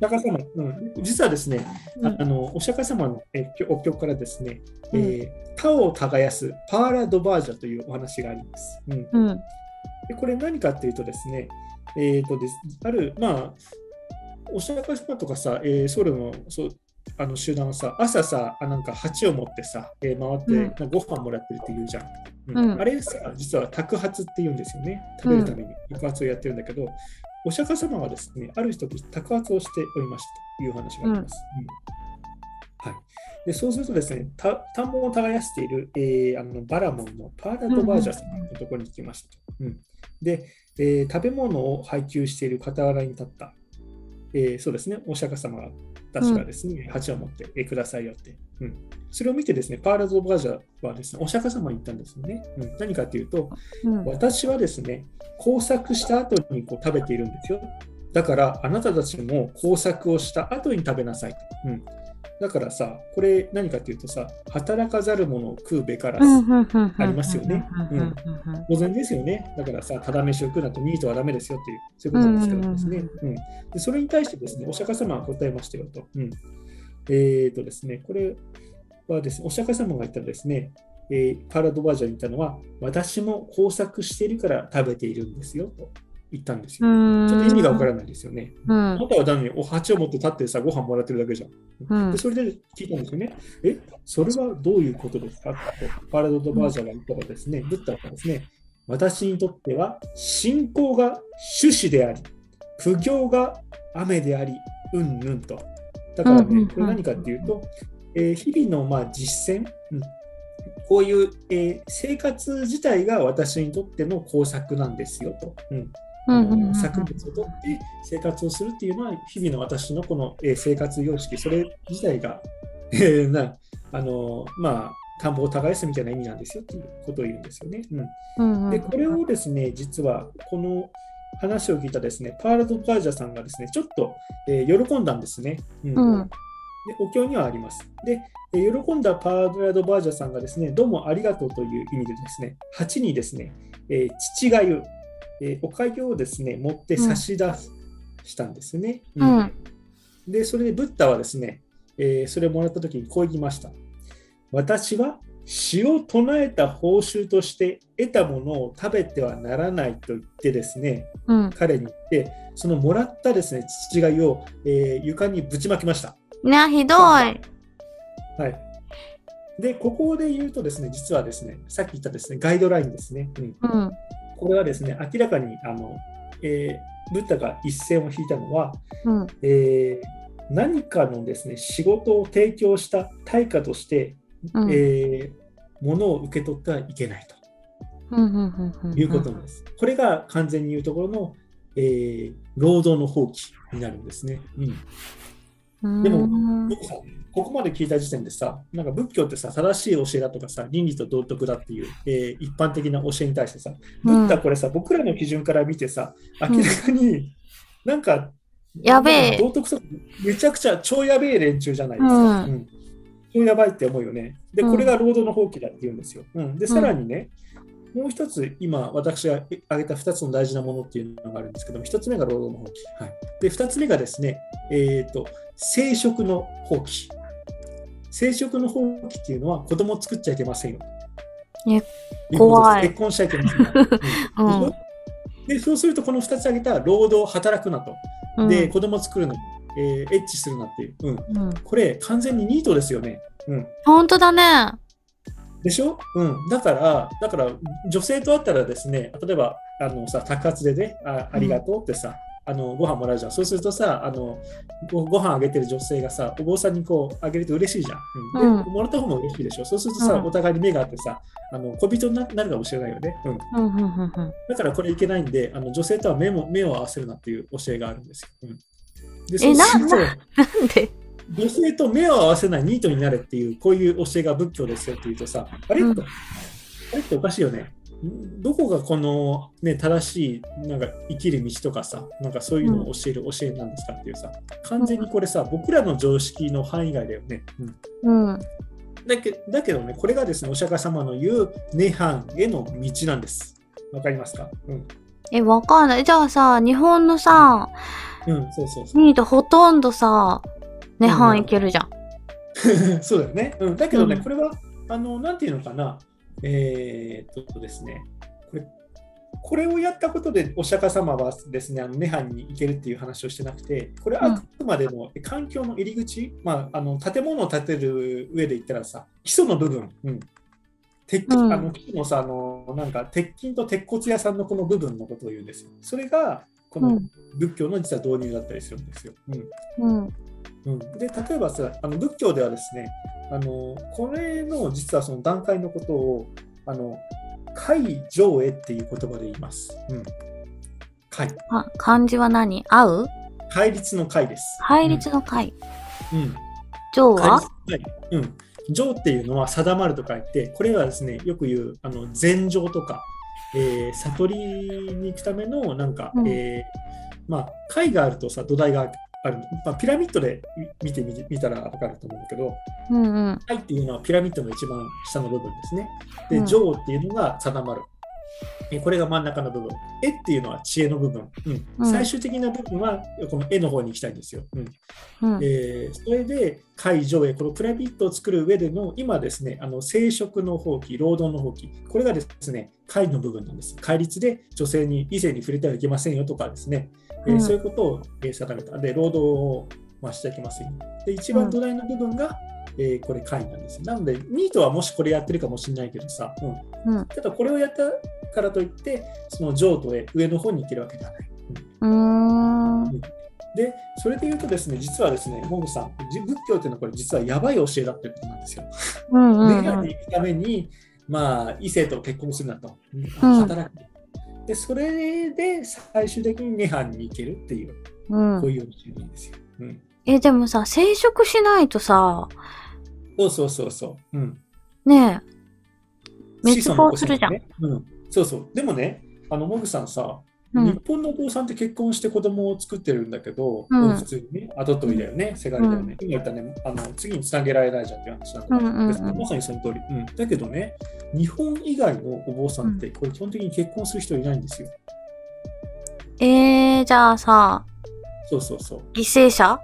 [0.00, 1.66] お釈迦様、うん、実はですね、
[2.02, 4.60] ああのお釈迦様の、えーお経からですね、
[4.94, 8.80] えー他を耕すパーラ・ドバージャというお話があります。
[8.88, 9.40] うん、うん。
[10.08, 11.48] でこれ何かっていうとですね、
[11.98, 13.54] えーとですある、まあ、
[14.52, 16.70] お釈迦様とかさ、えーソウルのそう
[17.18, 22.04] あの集団はさ、朝さ、あなんか鉢を持ってさ、えー回って、ご飯もらってるって言うじゃん。
[22.48, 22.72] うん。
[22.72, 22.80] うん。
[22.80, 25.02] あれさ、実は托発って言うんですよね。
[25.22, 25.68] 食べるために。
[25.90, 26.86] 托発をやってるんだけど、
[27.44, 31.36] お釈迦様はですね、ある時托発をしておりましたという話があります。
[31.58, 32.92] うん。
[32.92, 39.36] はい、でそうするとですね、た田んぼを耕している、えーあのバラモンのパーラドバージャ様のところに来ましたと。
[39.60, 39.80] うん
[40.22, 40.46] で、
[40.78, 43.54] えー食べ物を配給している傍らに立った、
[44.34, 45.70] えーそうですね、お釈迦様た
[46.20, 48.74] ちがですね、鉢を持って、えーくださいよって、うん。
[49.10, 52.42] それを見てですね、パーラドバージャはですね、お釈迦様に言ったんですよね。
[52.58, 53.50] うん、何かというと、
[53.84, 54.04] うん。
[54.04, 55.04] 私はですね、
[55.38, 57.60] 工作した後にこう食べているんですよ。
[58.12, 61.38] だから、あなたたちも工作をした後に食べなさいと。
[61.66, 61.84] うん、
[62.40, 66.44] だからさ、これ何かというとさ、働かざる者を食うべからず。
[66.96, 68.14] ありますよねうん
[68.68, 69.54] 当然ですよね。
[69.58, 73.10] だからさ、ただ飯を食うなとミートはダメですよっていう、そういうことなんですけどですね。
[73.22, 76.08] うんでそれに対してですね、お釈迦様は答えましたよと。
[76.14, 76.30] うん、
[77.10, 78.36] えっ、とですね、これ
[79.06, 80.72] はですね、お釈迦様が言ったらですね、
[81.10, 85.90] えーパラドバージャに言ったのは、私も工作しているから食べているんですよと
[86.32, 86.88] 言ったんですよ。
[87.28, 88.54] ちょっと意味がわからないですよね。
[88.66, 91.50] うんあなたは何お鉢を持って立ってさ、ご飯もらってるだけじゃん。
[91.88, 92.42] うんでそれで
[92.78, 93.36] 聞いたんですよね。
[93.64, 95.52] え、それはどういうことですか？
[95.52, 95.56] と、
[96.10, 98.44] パラドドバージャが言ったらですね、ブッダはですね、
[98.86, 101.20] 私にとっては信仰が
[101.60, 102.22] 種子であり、
[102.78, 103.60] 苦行が
[103.94, 104.52] 雨であり、
[104.92, 105.60] うんぬんと。
[106.16, 107.62] だからね、これ何かっていうと、
[108.14, 110.00] えー日々のまあ実践、うん
[110.88, 115.54] こういう、えー生活自体が私にとっての工作なんですよと。
[115.70, 115.92] うん
[116.38, 121.36] あの作物を取って生活をするっていうのは日々の私のこの、えー生活様式。
[121.36, 122.40] それ自体が、
[122.92, 123.56] えーな
[123.92, 126.62] あのまあ田んぼを耕すみたいな意味なんですよ。
[126.62, 127.82] っていうことを言うんですよね。
[128.38, 130.90] うん、でこれをですね実はこの
[131.40, 134.14] 話を聞いたですねパールド・バージャさんがですねちょっと、
[134.48, 135.58] えー喜んだんですね。
[135.84, 135.94] うん。
[135.94, 136.28] うん。
[136.28, 136.34] で
[136.98, 137.86] お経にはあります。
[138.06, 138.20] で、
[138.52, 143.52] えー喜んだパードラドバージャさんがですね、どうもありがとうという意味でですね、鉢にですね、
[143.90, 144.82] えー父がゆ、
[145.40, 147.44] えーおかゆをですね、持って差し出
[148.24, 149.02] したんですね。
[149.16, 149.52] ううんん
[150.28, 151.62] で、それでブッダはですね、
[151.98, 153.70] えーそれをもらったときにこう言いました。
[154.52, 166.16] 私は詩を唱えた報酬として得たものを食べてはならないと言ってですね、うん彼に言って、そのもらったですね、父がゆを、えー床にぶちまきました。
[166.44, 166.98] ねひどい。
[166.98, 167.32] は
[168.48, 168.60] い。
[169.60, 173.30] で、ここで言うとですね、実はですね、さっき言ったですね、ガイドラインですね。
[173.38, 173.90] うん、うん
[174.40, 175.96] これはですね、明らかに、あの、
[176.42, 178.72] えーブッダが一線を引いたのは、
[179.04, 179.26] うん。
[179.42, 180.20] えー
[180.52, 184.16] 何かのですね、仕事を提供した対価として、
[184.54, 184.70] うん。
[184.72, 185.32] えー
[185.82, 187.36] 物を受け取ってはいけないと。
[188.96, 189.64] いうことなんです。
[189.78, 191.36] これが完全に言うところの、
[191.76, 194.40] えー労働の放棄になるんですね。
[195.82, 196.02] うん。
[196.02, 196.28] でも
[197.32, 203.72] ここまで聞いた時点でさ、なんか仏教ってさ、正しい教えだとかさ、倫理と道徳だっていう、えー一般的な教えに対してさ、
[204.02, 207.32] ブッダこれさ、僕らの基準から見てさ、明らかに
[207.84, 208.30] なんか、
[208.82, 209.80] やべえ道徳と
[210.24, 212.14] めちゃくちゃ超やべえ連中じゃないですか。
[212.14, 212.68] うんうん
[213.32, 214.36] これやばいって思うよね。
[214.52, 216.24] で、うんこれが労働の放棄だって言うんですよ。
[216.34, 217.28] うん、で、さらにね、
[217.94, 223.04] もう一つ、今、私が挙げた2つの大事なものっていうのがあるんですけども、1つ目が労働の放棄。
[223.04, 224.38] はい、で、2つ目がですね、
[224.70, 225.26] えっ、と、
[225.56, 227.08] 生殖の放棄。
[228.10, 230.78] 生殖の放棄っていうのは子供を作っちゃいけませんよ。
[231.68, 231.82] え
[232.36, 233.70] 怖い結婚しちゃいけませんよ。
[234.38, 234.72] うんうん
[235.48, 237.96] でそうすると、この2つ挙げた労働、働くなと。
[238.36, 238.48] うん。
[238.48, 239.34] で、子供を作るな、
[239.76, 240.94] えーエッチするなっていう。
[241.02, 241.46] うん。
[241.46, 241.54] うん。
[241.64, 243.18] これ、完全にニートですよね。
[243.48, 243.66] うん。
[243.84, 244.70] ほんとだね。
[245.64, 245.98] でしょ？
[246.14, 246.48] うん。
[246.50, 247.48] だから、だから、
[247.90, 252.14] 女性と会ったらですね、例えば、あのさ、宅発でね、あありがとうってさ、
[252.46, 253.30] あのご飯もらうじゃん。
[253.30, 254.38] そうするとさ、あの
[254.90, 258.00] ごご飯あげてる女性がさ、お坊さんにこうあげると嬉しいじゃん。
[258.42, 259.64] うんもらった方も嬉しいでしょ。
[259.64, 261.20] そうするとさ、うんお互いに目があってさ、
[261.52, 263.14] あの小人にななるかもしれないよね。
[263.24, 263.28] う
[263.60, 263.64] ん。
[263.64, 264.12] うん、うん、うん、うん。
[264.48, 268.28] だからこれいけないんで、あの女性とは目も目を合わせるなっていう教えがあるんですよ。
[268.42, 270.90] うん、でえそうするとなんで
[271.30, 274.76] 女性と目を合わせないニートになれっていう、こういう教えが仏教で？
[274.76, 276.04] すよっていうとさ、あれ、うんあ
[276.94, 277.72] れっておかしいよね。
[278.06, 284.32] んどこがこの、ね、正しいなんか生きる道とかさ、なんかそういうのを教える教えなんですかっていうさ、
[284.64, 287.42] 完全にこれさ、僕らの常識の範囲外だよね。
[288.02, 288.40] うんうん。
[289.06, 293.60] だけだけどね、これがですね、お釈迦様の言う涅槃への道なんです。
[293.92, 294.48] わかりますか？
[294.68, 294.86] うん。
[295.32, 296.04] え、わかんない。
[296.04, 297.68] じゃあさ、日本のさ、
[298.26, 299.02] うん、そうそうそう。
[299.02, 300.42] ニートほとんどさ、
[300.98, 301.88] 涅槃いけるじゃん。
[303.02, 303.56] そうだよね。
[303.60, 304.50] うん、だけどね、うんこれは、
[304.88, 305.98] あの、なんていうのかな、
[306.42, 308.02] えーっとですね、
[308.50, 308.66] これ、
[309.42, 320.20] これをやったことでお釈迦様はですね、あの涅槃に行けるっていう話をしてなくて、これはあくまでも環境の入り口、まあ、あの建物を建てる上で言ったらさ、基礎の部分、うん、
[321.06, 321.52] 鉄筋うん。
[321.52, 325.70] あの基礎のさあの、なんか鉄筋と鉄骨屋さんのこの部分のことを言うんですよ。
[325.80, 327.10] それが、このうん。
[327.38, 329.12] 仏教の実は導入だったりするんですよ。
[329.78, 330.00] うん。
[330.00, 330.14] うん。
[330.66, 332.88] うん、で例えばさあの仏教ではですね
[333.30, 336.26] あのこれの実はその段階のことを
[336.66, 336.98] あの
[337.54, 339.76] 解上へっていう言葉で言います。
[339.88, 340.02] うん、
[341.10, 342.64] 解あ、漢字は何？
[342.68, 343.06] 合う？
[343.52, 344.42] 戒律の解です。
[344.62, 345.52] 配列の解。
[346.12, 346.34] うん、
[346.94, 347.40] 上は？
[348.10, 348.34] うん、
[348.70, 353.04] 上っていうのは定まると書いてこれはですねよく言うあの禅上とか、
[353.54, 354.36] えー悟り
[354.94, 356.28] に行くためのなんか、うん。
[356.28, 356.90] えー
[357.28, 358.90] まあ解があるとさ土台が
[359.22, 360.42] ある、まあ、ピラミッドで
[360.82, 362.54] 見てみて見たら分かると思うんだけど
[362.90, 363.38] うんうん。
[363.48, 365.88] 愛っていうのはピラミッドの一番下の部分ですね。
[366.30, 367.82] で、うん上っていうのが定まる。
[368.72, 369.70] えこれが真ん中の部分。
[370.02, 371.28] 絵っていうのは知恵の部分。
[371.46, 374.44] うんうん最終的な部分はこの絵の方に行きたいんですよ。
[374.52, 375.44] うんうん。
[375.44, 383.76] えーそれで、解上へ、このピラミッドを作る上での、今ですね、あの生殖の放棄、労働の放棄、これがですね、解の部分なんです。
[383.76, 386.88] 戒律で女性に異性に触れてはいけませんよとかですね、
[387.26, 388.78] えーうんそういうことを、えー定めた。
[388.78, 389.68] で、労働を、
[390.00, 390.72] まあ、しちゃいけませんよ。
[391.06, 392.38] で、一番土台の部分が、
[392.78, 393.82] えーこれ解なんです。
[393.82, 396.34] なので、ニートはもしこれやってるかもしれないけどさ、
[396.86, 397.06] うん、うん。
[397.06, 397.90] ただこれをやった
[398.34, 401.30] からといって、その上とへ上の方に行けるわけではない。
[401.80, 401.88] うー
[402.96, 403.00] ん。
[403.56, 408.64] で、それで言うとですね、実はですね、モグさん、じ仏教っていうのはこれ実はやばい教えだってことなんですよ。
[409.10, 409.82] うんうんうん。
[409.82, 410.70] に行くために、
[411.08, 413.89] まあ、異性と結婚するなと、うん働く。
[414.50, 417.74] で、それで最終的に涅槃に行けるっていう、
[418.08, 419.36] うんこういう教えなんですよ。
[419.60, 419.80] うん。
[420.06, 422.26] え、でもさ、生殖しないとさ、
[423.16, 424.18] そうそうそうそう。
[424.18, 424.40] うん。
[424.84, 427.32] ねえ、滅亡するじゃん。
[427.34, 427.42] ね。
[427.60, 427.86] うん。
[428.10, 428.48] そうそう。
[428.52, 430.18] でもね、あの、モグさんさ、
[430.52, 435.96] うん日本のお父さんって結婚して子供を作ってるんだけど、うん普通にね、後取りだよね、せがれだよね。
[436.00, 440.06] 今言ったね、あの次につなげられないじゃんって話なんだけど、うんうんまさにその通り、うん。
[440.06, 440.74] だけどね、
[441.14, 444.68] 日本以外のお坊さんって、これ基本的に結婚する人いないんですよ。
[446.18, 447.64] えー、じゃあさ、
[448.28, 448.80] そうそうそう。
[448.92, 449.60] 犠牲者？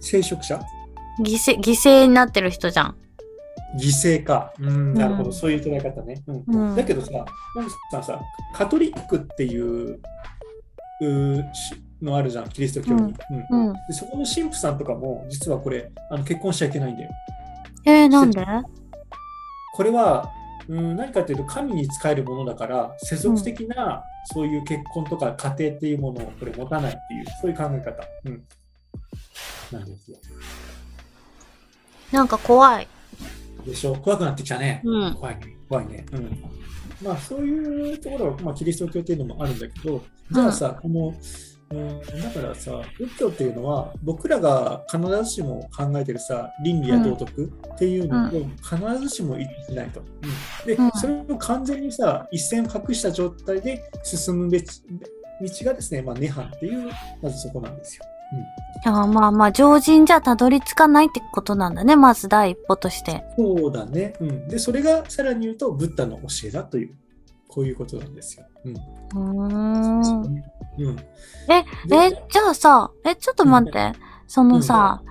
[0.00, 0.60] 聖職者？
[1.20, 2.96] 犠牲、犠牲になってる人じゃん。
[3.76, 4.52] 犠牲か。
[4.58, 6.22] うん、なるほど、うんそういう捉え方ね。
[6.26, 7.12] うんうんだけどさ、
[7.54, 8.20] モグさんさ、
[8.54, 10.00] カトリックっていう
[11.00, 11.44] う
[12.00, 13.14] のあるじゃん、キリスト教に。
[13.50, 13.72] うんうん。
[13.72, 17.10] でそこの神父さんとかも実はこれあの結婚しちゃいけないんだよ。
[17.84, 18.44] えー、なんで？
[19.74, 20.30] これは
[20.68, 24.02] うん何かというと神に仕えるものだから世俗的な
[24.32, 28.42] そういう結婚とか家庭っていうものをこれ持たないっていうそういう考え方、うん、
[29.72, 30.16] なんですよ。
[32.12, 32.88] なんか怖い。
[33.64, 34.82] でしょ怖くなってきたね。
[34.84, 35.14] うん。
[35.14, 35.56] 怖いね。
[35.68, 36.06] 怖いね。
[36.12, 36.44] うん。
[37.02, 41.14] まあそういうところは、まあ、キリスト教っていうのもあるんだけどじゃあさ、この
[41.70, 48.30] うん、だからさ仏教っていうのは僕らが必ずしも考えてるさ倫理や道徳っていうのを
[48.62, 50.00] 必ずしも一致しないと。
[50.00, 54.82] うんで、うんそれを完全にさ一線を隠した状態で進むべき
[55.40, 56.90] 道がですね、まあ、涅槃っていう
[57.22, 58.04] まずそこなんですよ。
[58.86, 61.96] あまあまあ、常人じゃたどり着かないってことなんだね。
[61.96, 63.24] まず第一歩として。
[63.36, 64.14] そうだね。
[64.20, 64.48] うん。
[64.48, 66.94] で、それがさらに言うと、ブッダの教えだという、
[67.48, 68.44] こういうことなんですよ。
[68.64, 68.74] うん。
[68.74, 70.44] うーん。
[70.78, 70.96] うん。
[71.48, 73.92] え、でえ、じゃあさ、え、ちょっと待って。
[74.26, 75.02] そのさ、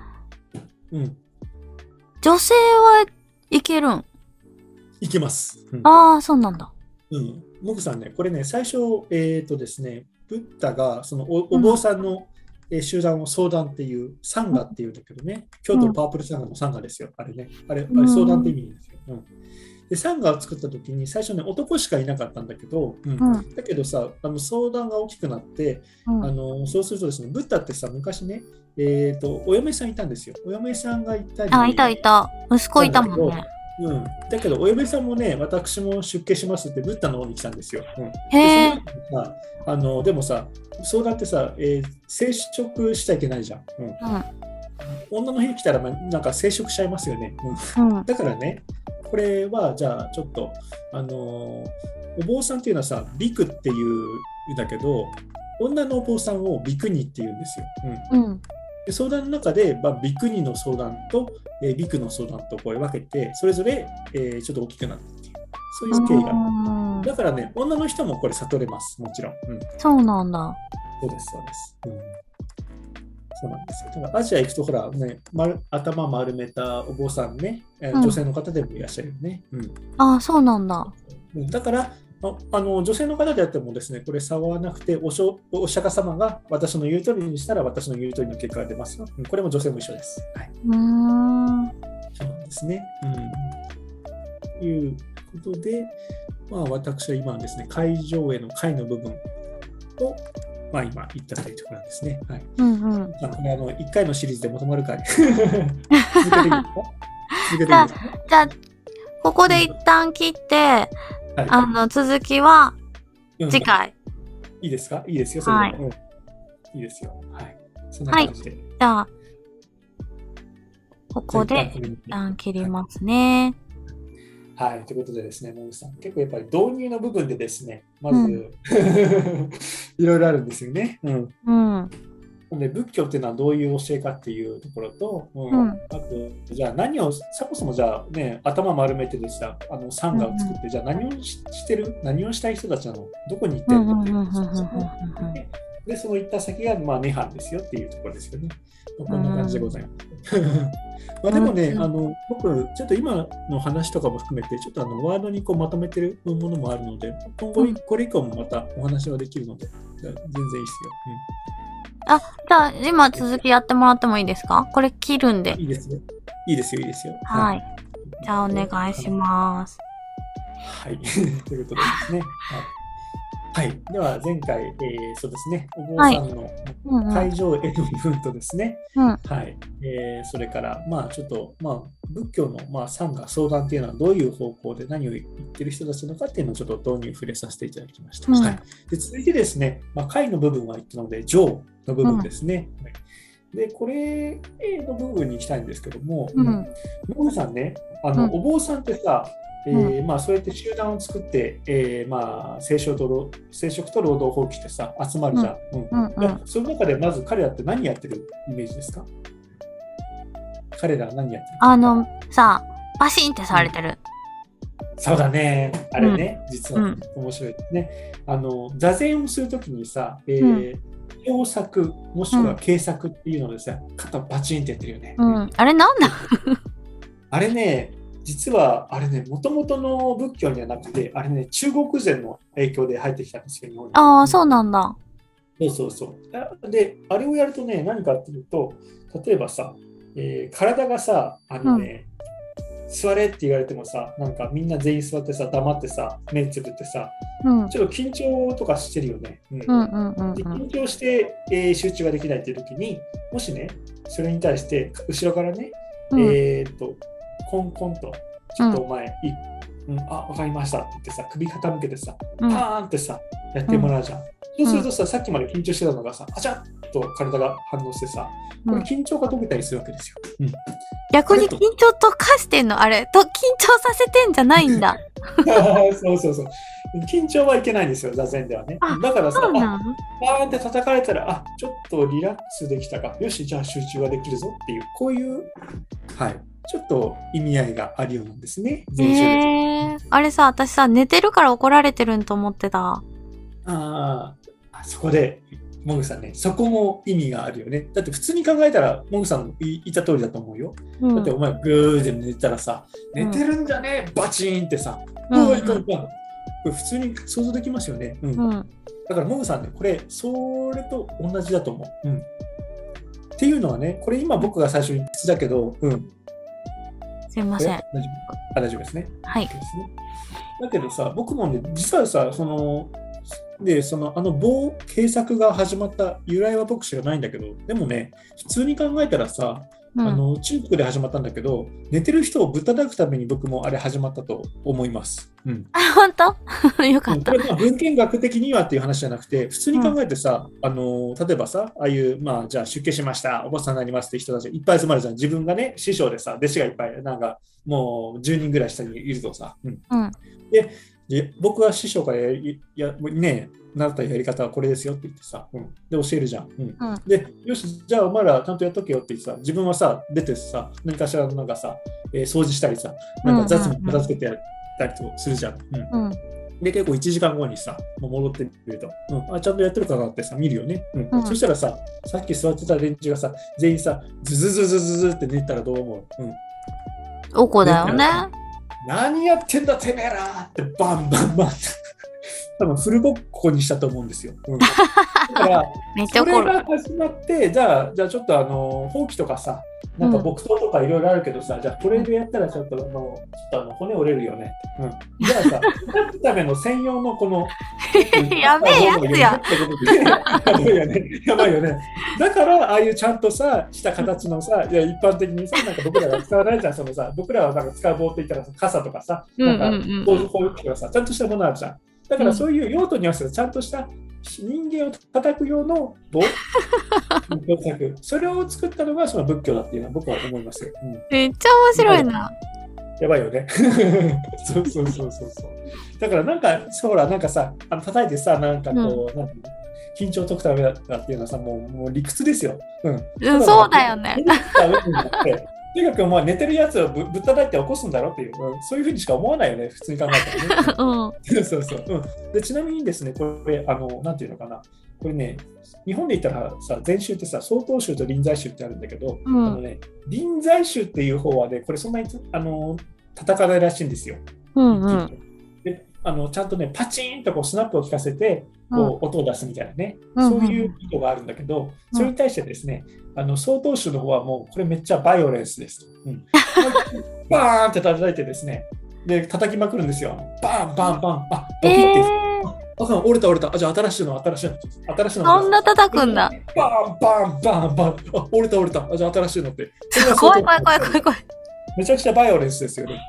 [0.91, 1.17] うん。
[2.21, 3.05] 女性は
[3.49, 4.05] いけるん？
[5.01, 5.59] いけます。
[5.71, 5.81] うん。
[5.87, 6.71] ああ、そうなんだ。
[7.09, 7.43] うん。
[7.61, 8.77] モグさんね、これね、最初、
[9.09, 12.27] えっ、とですね、ブッダが、そのおお坊さんの、
[12.73, 17.49] えー集団を相談っていう、サンガっていうんだけどね、京都パープルサンガのサンガですよ、あれね。
[17.67, 18.99] あれ、あれ相談って意味ですよ。
[19.09, 19.25] うん。
[19.89, 23.55] で、サンガを作った時に、最初ね、男しかいなかったんだけど、うんうん。
[23.55, 28.41] だけどさ、あの相談が大きくなって、うんあのそうするとですね、ブッダってさ、昔ね、
[28.75, 30.35] えっ、と、お嫁さんいたんですよ。
[30.43, 32.31] お嫁さんがいたり、あ、いたいた。
[32.51, 33.43] 息子いたもんね。
[33.79, 34.03] うん。
[34.29, 37.83] だけど、お嫁さんもね、私も出家しますって、ブッダの方に来たんですよ。
[37.97, 38.81] うん、へえ
[39.65, 40.47] あのでもさ、
[40.83, 43.61] 相談ってさ、えー生殖しちゃいけないじゃん。
[43.79, 43.93] うん、う
[45.09, 47.35] 女の日来たら、まあ、なんか生殖しちゃいますよね。
[47.77, 47.97] うんん。
[47.97, 48.05] うん。
[48.05, 48.61] だからね、
[49.03, 50.51] これはじゃあちょっと、
[50.91, 55.07] あのーお坊さんっていうのはさ、ビクっていうんだけど、
[55.59, 57.65] 女のお坊さんをビクニっていうんですよ。
[58.11, 58.41] うんうん。
[58.85, 61.31] で相談の中で、まあ、ビクニの相談と、
[61.61, 65.33] えービクの相談とこれ分けて、それぞれ、えーちょっと大きくなったっていう、
[65.79, 66.37] そういう経緯がある。
[66.37, 69.33] うんだからね、女の人もこれ悟れます、もちろん。
[69.49, 70.55] うん、そうなんだ。
[71.01, 71.77] そうです、そうです。
[71.85, 71.91] うん、
[73.41, 73.91] そうなんですよ。
[74.03, 79.43] だからアジア行くと、ほら、ね、丸頭丸めたお坊さんね、えーうん女性の方でもいらっしゃるよね。
[79.51, 80.85] うんああ、そうなんだ。
[81.35, 81.91] うんだから
[82.23, 89.05] ああの女性の方であってもですね、これ差はなくておしょ、お釈迦様が私の言う通りにしたら私の言う通りの結果が出ますよ。
[89.17, 90.21] うんこれも女性も一緒です。
[90.35, 91.71] はい、うーん。
[92.13, 92.83] そうですね。
[93.03, 94.97] うん、という
[95.43, 95.85] ことで、
[96.49, 99.15] まあ、私は今はですね、会場への会の部分を、
[100.71, 102.21] まあ、今言ったというところなんですね。
[102.29, 102.81] はいうんうん。
[102.99, 105.73] まあ、これあの1回のシリーズでまとまるかい続けていいですか？
[107.51, 107.87] 続けていいですか？
[108.29, 108.47] じゃあ、
[109.23, 110.89] ここで一旦切って、
[111.35, 112.73] はいあの、続きは
[113.39, 113.93] うん次回。
[114.61, 115.03] いいですか？
[115.07, 115.91] いいですよ、それでも、うん
[116.75, 117.21] いいですよ。
[117.31, 117.57] はい。
[117.91, 118.51] そんな感じで。
[118.51, 119.07] じゃあ、
[121.13, 123.53] ここで一旦切りますね。
[124.55, 124.85] はい。
[124.85, 128.29] ということでですね、モグさん、結構やっぱり導入の部分でですね、まず、うん
[129.97, 130.99] いろいろあるんですよね。
[131.03, 131.33] うん。
[131.45, 131.89] うん。
[132.59, 135.51] で仏教っていうのはどういう教えかっていうところと、うん。
[135.51, 135.69] うん。
[135.69, 136.01] あと、
[136.51, 143.07] じゃあ何を、そもそもじゃあね、頭丸めてでさ、あの、サンガを作って、じゃあ何をししてる何をしたい人たちなの？
[143.29, 143.85] どこに行ってる？
[143.85, 145.33] のっていううんうんうんうんうんうん。
[145.33, 145.47] で
[145.85, 148.49] で、その行った先が、まあ、涅槃ですよっていうところですよね。
[148.99, 149.89] まあこんな感じでございま
[150.23, 150.41] す。
[151.21, 157.75] まあでもね、うんあの僕、ちょっと今の話とかも含めて、ちょっとあのワードにこうまとめてるものもあるので、今後うん。
[157.75, 159.67] これ以降もまたお話はできるので、
[160.01, 160.39] 全然いいです
[160.83, 160.91] よ。
[162.07, 164.67] あ、じゃあ、今続きやってもらってもいいですか？
[164.73, 165.61] これ切るんでうん、。
[165.61, 165.97] いいですよ。
[166.47, 167.13] いいですよ、いいですよ。
[167.25, 167.63] はい。
[168.23, 169.77] じゃあ、お願いします。
[170.83, 170.97] はい。
[171.45, 172.19] ということでですね。
[172.19, 172.29] はい。
[173.55, 176.51] はい、では、前回、えーそうですね、お坊さんの
[176.85, 177.13] うんうん。
[177.13, 179.05] 会場への部分とですね、うん。
[179.05, 179.57] はい。
[179.83, 188.31] えーそれから、まあ、ちょっと、まあ、仏教の、まあ、参加、相談っていうのはどういう方向で何を言ってる人たちなのかっていうのをちょっと導入触れさせていただきました。
[188.31, 188.59] うんはい。
[188.89, 192.69] で、続いてですね、まあ、会の部分は言ったので、上の部分ですね。
[192.83, 192.93] はい
[193.53, 194.41] で、これ
[194.87, 197.31] の部分に行きたいんですけども、うん。
[197.31, 199.25] さんね、あの、うんお坊さんってさ、
[199.65, 205.57] えーまあ、そうやって集団を作って、えーまあ、聖職と労聖職と労働放棄してさ、集まるじゃん。
[205.71, 209.05] うんうんうんいやその中でまず彼らって何やってるイメージですか？
[210.77, 211.57] 彼らは何やってる？
[211.61, 212.61] あの、さ、
[212.99, 213.97] バシンってされてる。
[214.97, 215.71] そうだね。
[215.93, 217.89] あれね、実は、うん面白いですね。
[218.25, 220.77] あの、座禅をするときにさ、えー
[221.25, 225.15] 共作、もしくは軽作っていうのでさ、肩バチンってやってるよね。
[225.17, 225.49] うん。
[225.55, 226.07] あれなんだ？
[227.29, 227.91] あれね、
[228.23, 233.91] 実はあれね、もともとの仏教にはなくて、あれね、中国禅の影響で入ってきたんですよ、日本に。
[233.95, 234.95] ああ、そうなんだ。
[235.59, 236.15] そうそうそう。
[236.63, 238.73] あで、あれをやるとね、何かっていうと、
[239.25, 239.73] 例えばさ、
[240.15, 242.05] えー体がさ、あのね、
[242.87, 247.09] 座れって言われてもさ、なんかみんな全員座ってさ、黙ってさ、目つぶってさ、
[247.43, 247.69] うん。
[247.69, 249.41] ちょっと緊張とかしてるよね。
[249.51, 252.99] 緊張して、えー集中ができないっていう時に、
[253.31, 253.67] もしね、
[254.07, 255.71] それに対して、後ろからね、
[256.11, 256.95] うんえーっと、
[257.49, 258.13] コンコンと、
[258.55, 259.09] ちょっとお前、い
[259.87, 263.19] うん、あ、わかりましたって言ってさ、首傾けてさ、うんパーンってさ、
[263.55, 264.19] やってもらうじゃん。
[264.59, 268.29] そうするとさ、さっきまで緊張してたのがさ、あちゃっと体が反応してさ、
[268.65, 270.15] これ緊張が解けたりするわけですよ。
[270.39, 270.51] うん
[271.11, 273.27] 逆に緊張と化してんのあれと緊張
[273.77, 274.97] させてんじゃないんだ。
[276.01, 276.47] そうそうそう。
[277.11, 278.97] 緊張はいけないんですよ、座禅ではねあ。
[278.99, 279.79] だからさ、あそうなの？
[280.21, 285.43] バーンって叩かれたら、あちょっとリラックスできたか、よし、じゃあ集中ができるぞっていう、こういう、
[286.17, 286.35] はい、
[286.69, 289.03] ちょっと意味合いがあるようなんですね、え。
[289.97, 293.03] ー、あれさ、私さ、寝てるから怒られてるんと思ってた。
[293.65, 294.35] あ
[294.71, 295.41] あ、そこで、
[295.85, 297.87] モグさんね、そこも意味があるよね。
[297.93, 300.73] だって普通に考えたら、モグさんの言った通りだと思うよ。
[301.01, 304.99] うんだってお前、グーで寝たらさ、寝てるんじゃねえ、バチーンってさ、
[305.29, 305.61] ううんん。
[306.63, 308.17] これ普通に想像できますよね。
[308.21, 308.29] うん。
[308.31, 308.69] うん。
[309.09, 312.07] だから、モグさんね、これ、それと同じだと思う。
[312.07, 312.17] うん。
[312.17, 312.21] っ
[313.37, 316.09] ていうのはね、これ今僕が最初に言ってたけど、うん。
[317.33, 317.71] すいません。
[317.73, 318.09] え大丈
[318.53, 318.59] 夫？
[318.59, 319.07] あ大丈夫ですね。
[319.23, 319.47] はい。
[319.47, 319.89] ですね。
[320.61, 322.89] だけどさ、僕もね、実はさ、その、
[323.59, 329.63] で、その、あの棒、警作が始まった由来は僕知らないんだけど、でもね、普通に考えたらさ、
[329.95, 335.31] うん、あの中国で始まったんだけど、寝てる人をぶったたくために僕もあれ始まったと思います。
[335.45, 335.65] うん。
[335.71, 336.13] あ、本
[336.77, 336.83] 当？
[336.85, 337.43] よかったうんこ。
[337.43, 345.13] れまあ文献学的にはっていう話じゃなくて、普通に考えてさ、あの例えばさ、ああいう、まあ、じゃあ出家しました、お坊さんになりますって人たちいっぱい集まるじゃん。
[345.13, 349.55] 自分がね、師匠でさ、弟子がいっぱい、なんかもう10人ぐらい下にいるとさ。
[349.63, 350.11] うんうん。
[350.51, 350.69] で
[351.39, 352.37] 僕は師匠からやや
[352.75, 356.75] やね習ったやり方はこれですよって言ってさ、うん、で教えるじゃん、うん。
[356.79, 357.01] うん。
[357.07, 361.75] でよしじゃあお前らちゃんとやっとけよって言ってさ自分はさ出てさ何かしらのなんかさ、
[362.13, 362.93] えー掃除したりさ
[363.23, 364.37] なんか雑務片付けてやっ
[364.77, 365.57] たりとするじゃん、
[365.93, 366.05] うん。
[366.05, 366.11] うん。
[366.61, 371.09] で結構1時間後にさもう戻ってみると、うん、あちゃんとやってるかなってさ見るよね、うん。
[371.11, 371.25] うん。
[371.25, 376.33] そしたらささっき座ってた連中がさ全員さズズズズズズって寝たらどう思う、うん。
[377.41, 378.42] おこだよね。
[378.87, 381.49] 何やってんだてめえらってバンバンバン。
[382.59, 384.33] 多分フルボッコにしたと思うんですよ。
[384.47, 384.67] うんだ
[385.33, 385.63] から
[385.95, 386.43] めっちゃそれ。
[386.43, 389.61] が始まってじゃあじゃあちょっとあの放棄とかさ
[389.97, 394.51] なんか木刀とかいろいろあるけどさ、じゃあこれでやったらちょっとあのちょっとあの骨折れるよね。
[394.79, 395.61] うん、じゃあさ
[396.09, 397.47] 立つための専用のこの
[398.35, 399.41] やべえやつや。
[400.45, 401.21] やばいよね。
[401.25, 401.77] やばいよね。
[402.19, 411.77] だから、ああいうちゃんとさ、した形のさ、いや一般的にさ、なんか僕らが使わないじゃん、そのさ、僕らはなんか使う棒って言ったらさ傘とかさ、なんかうんうんうんこういうこういうとかさ、ちゃんとしたものあるじゃん。
[412.09, 413.87] だからそういう用途に合わせてちゃんとした
[414.39, 416.21] 人間を叩く用の棒
[418.01, 420.71] それを作ったのがその仏教だっていうのは僕は思いますよ。
[420.83, 422.31] うんめっちゃ面白いな。
[423.01, 423.47] やばいよね。
[424.45, 425.51] そ うそうそうそうそう。
[425.99, 429.49] だからなんか、そうほら、なんかさ、あの叩いてさ、なんかこう、なんていうの
[429.97, 432.57] 緊張を解くためだっていうのはさ、もうもう理屈ですよ。
[432.83, 432.93] うん。
[432.93, 434.15] うん、そうだよね。
[435.73, 441.11] とにかくまあ寝てるやつをぶぶったたいて起こすんだろっていう、うんそういうふうにしか思わないよね、普通に考えたらね。
[441.33, 441.43] うん。
[441.43, 442.41] そうそう、うんで。
[442.41, 444.61] ちなみにですね、これ、あの、なんていうのかな。
[444.99, 445.37] これね、
[445.85, 452.77] 日本で言ったらさ、禅宗ってさ、曹洞宗と臨済宗ってあるんだけど、うんあのね、臨済宗っていう方はね、これそんなにあの
[453.15, 454.15] 叩かないらしいんですよ。
[454.55, 455.19] うんうん。
[455.63, 462.83] であのちゃんとね、パチーンとこうスナップを効かせて、こう音を出すみたいなね、うんそういう意図があるんだけど、うんそれに対してですね、
[463.15, 465.85] あの曹洞宗の方はもうこれめっちゃバイオレンスですと。
[466.05, 466.25] うん、
[467.29, 468.65] バーンって叩いてですね、
[469.05, 470.17] で叩きまくるんですよ。
[470.41, 472.47] バンバンバン、あドキって、えー、
[472.83, 474.57] あ折れた折れた、あじゃあ新しいの新しいの
[474.95, 476.31] 新しいのそんな叩くんだ。
[476.55, 479.71] バンバンバンバン、あ折れた折れた、あじゃあ新しいのって。
[480.19, 481.19] 怖い怖い怖い怖い怖い。
[481.77, 482.99] めちゃくちゃバイオレンスですよね。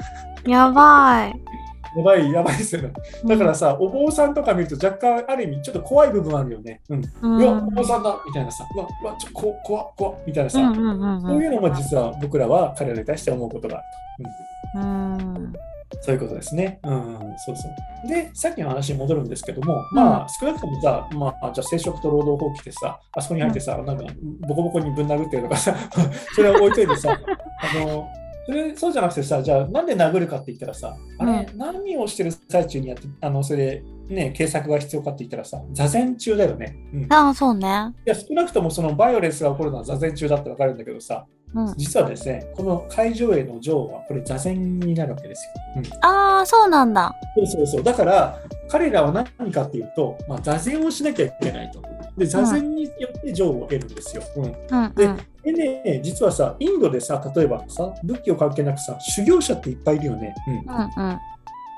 [0.46, 1.49] やばい。
[1.96, 2.92] やばい、やばいですよね。
[3.24, 6.80] だからさ、お坊さんとか見ると若干ある意味ちょっと怖い部分あるよね。
[6.88, 7.04] うん。
[7.22, 13.80] うん、いや、お坊さんだみたいなさ、うわ、うわ、ちょ、こ、怖っ、怖っ、みたいなさ、うんうんうんそういうのも実は僕らは彼らに対して思うことがあ
[14.18, 15.12] るうん。
[15.14, 15.52] うん。
[15.90, 16.02] と。
[16.02, 16.78] そういうことですね。
[16.84, 17.68] うん、そうそ
[18.04, 18.08] う。
[18.08, 24.04] で、さっきの話に戻るんですけども、まあ、少なくともさ、まあ、じゃあ、生殖と労働法規でさ、あそこに入ってさ、なんか、
[24.48, 25.74] ボコボコにぶん殴ってるとかさ、
[26.34, 28.08] それは置いといてさ、 あの、
[28.50, 36.76] それそうじゃなくてさ、じゃあなんで殴るかって言ったらさ、あれ、何をしてる最中にやって、あのそれで、ね、警察が必要かって言ったらさ、座禅中だよね。
[36.92, 37.94] うん、いああ、そうね。
[38.04, 41.74] や少なくともそのバイオレンスが起こるのは座禅中だってわかるんだけどさ、うん。
[41.76, 45.52] 実はですね、この会場への乗はこれ座禅になるわけですよ。
[45.76, 47.14] うんああ、そうなんだ。
[47.36, 47.82] そうそうそう。
[47.84, 48.36] だから、
[48.68, 51.80] 彼らは何かっていうと、まあ、座禅をしなきゃいけないと。
[52.16, 54.22] で、座禅によって乗を得るんですよ。
[54.36, 55.18] うんうんでうん。
[55.42, 60.34] でね、実はさ、インドでさ、例えばさ、仏教関係なくさ、修行者っていっぱいいるよね。
[60.46, 61.18] うん、うんうん。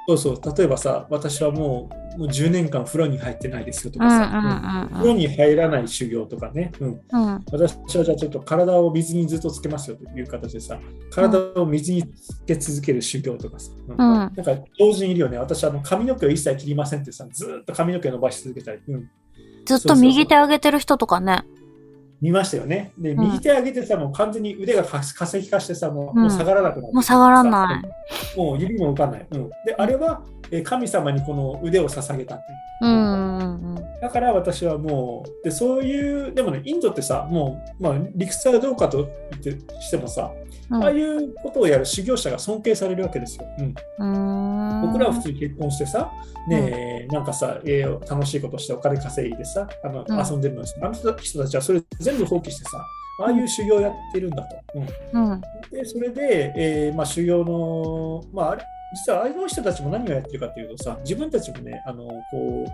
[0.08, 0.56] そうそう。
[0.56, 7.26] 例えばさ、私はもうもう10年間風呂に入ってないですよとうんうんかさ、うん風呂に入らない修行とかね、うん、うん。
[7.26, 7.44] うん。
[7.50, 10.78] 私はじゃあちょっと体を水にずっとつけますよという形でさ、
[11.10, 15.38] 体を水につけ続ける修行とかさ、うんうんなんか同時にいるよね。
[15.38, 19.10] 私はあの髪の毛を一切切りませんってさ、ずーっと髪の毛を伸ばし続けたり、うん、
[19.64, 21.42] ずっと右手上げてる人とかね。
[22.22, 22.92] 見ましたよね。
[22.96, 23.20] で、ん。
[23.20, 26.94] 右手上げてさ、もう完全に腕がか化石化してさ、もう,、下がらなくなって。
[26.94, 27.82] もう下がらな
[28.34, 28.38] い。
[28.38, 29.26] もう指も動かない。
[29.30, 32.38] うん、で、あれはえー神様にこの腕を捧げた
[32.82, 32.86] う。
[32.88, 39.08] んだから私はもう、でそういう、でもね、インドってさ、もう、まあ、理屈はどうかと
[39.42, 40.30] 言ってしてもさ、
[40.72, 40.84] うん。
[40.84, 43.44] ああいうことをやる修行者が尊敬されるわけですよ。
[43.58, 44.82] うん、うん。
[44.82, 46.10] 僕らは普通に結婚してさ、
[46.48, 52.84] ねえなんかさ、えー楽しいことしてお金稼いでさ、あのうん遊んでるのにさ、あの人たちはそれ全部放棄してさ、
[53.20, 54.56] ああいう修行をやってるんだと。
[55.12, 55.40] うんうん。
[55.70, 58.64] でそれで、えーまあ、修行の、まあ、あれ
[59.06, 62.66] 実はあの人たちも何をやってるかというとさ、自分たちもね、あのこ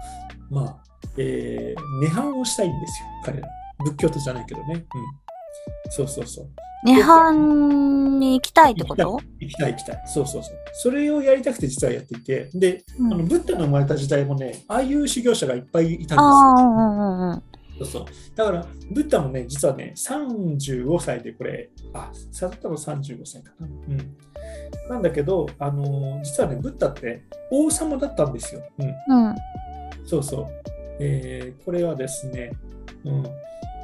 [0.51, 0.77] うまあ
[1.17, 3.49] えー、涅槃をしたいんですよ、彼ら。
[3.85, 4.85] 仏教徒じゃないけどね。
[5.69, 6.47] うん、そうそうそう。
[6.87, 9.19] 涅槃に行きたいってこと？
[9.41, 10.03] 行きたい行きたい。
[10.07, 10.55] そうそうそう。
[10.73, 17.43] それをやりたくて実はやっていて、で、うんあのブッダの生まれた時代もね、ああいう修行者がいっぱいいたんですよ。
[17.81, 18.05] そうそう
[18.35, 23.67] だから、ブッダもね、実はね、35歳でこれ、あ、さったの35歳かな。
[23.67, 24.17] うん。
[24.89, 28.63] なんだけど、あのー実はね、ブッダって王様だったんですよ。
[28.79, 28.87] うん。
[29.29, 29.37] うん。
[30.07, 30.47] そうそう。
[31.01, 32.53] えーこれはですね、
[33.05, 33.23] うん。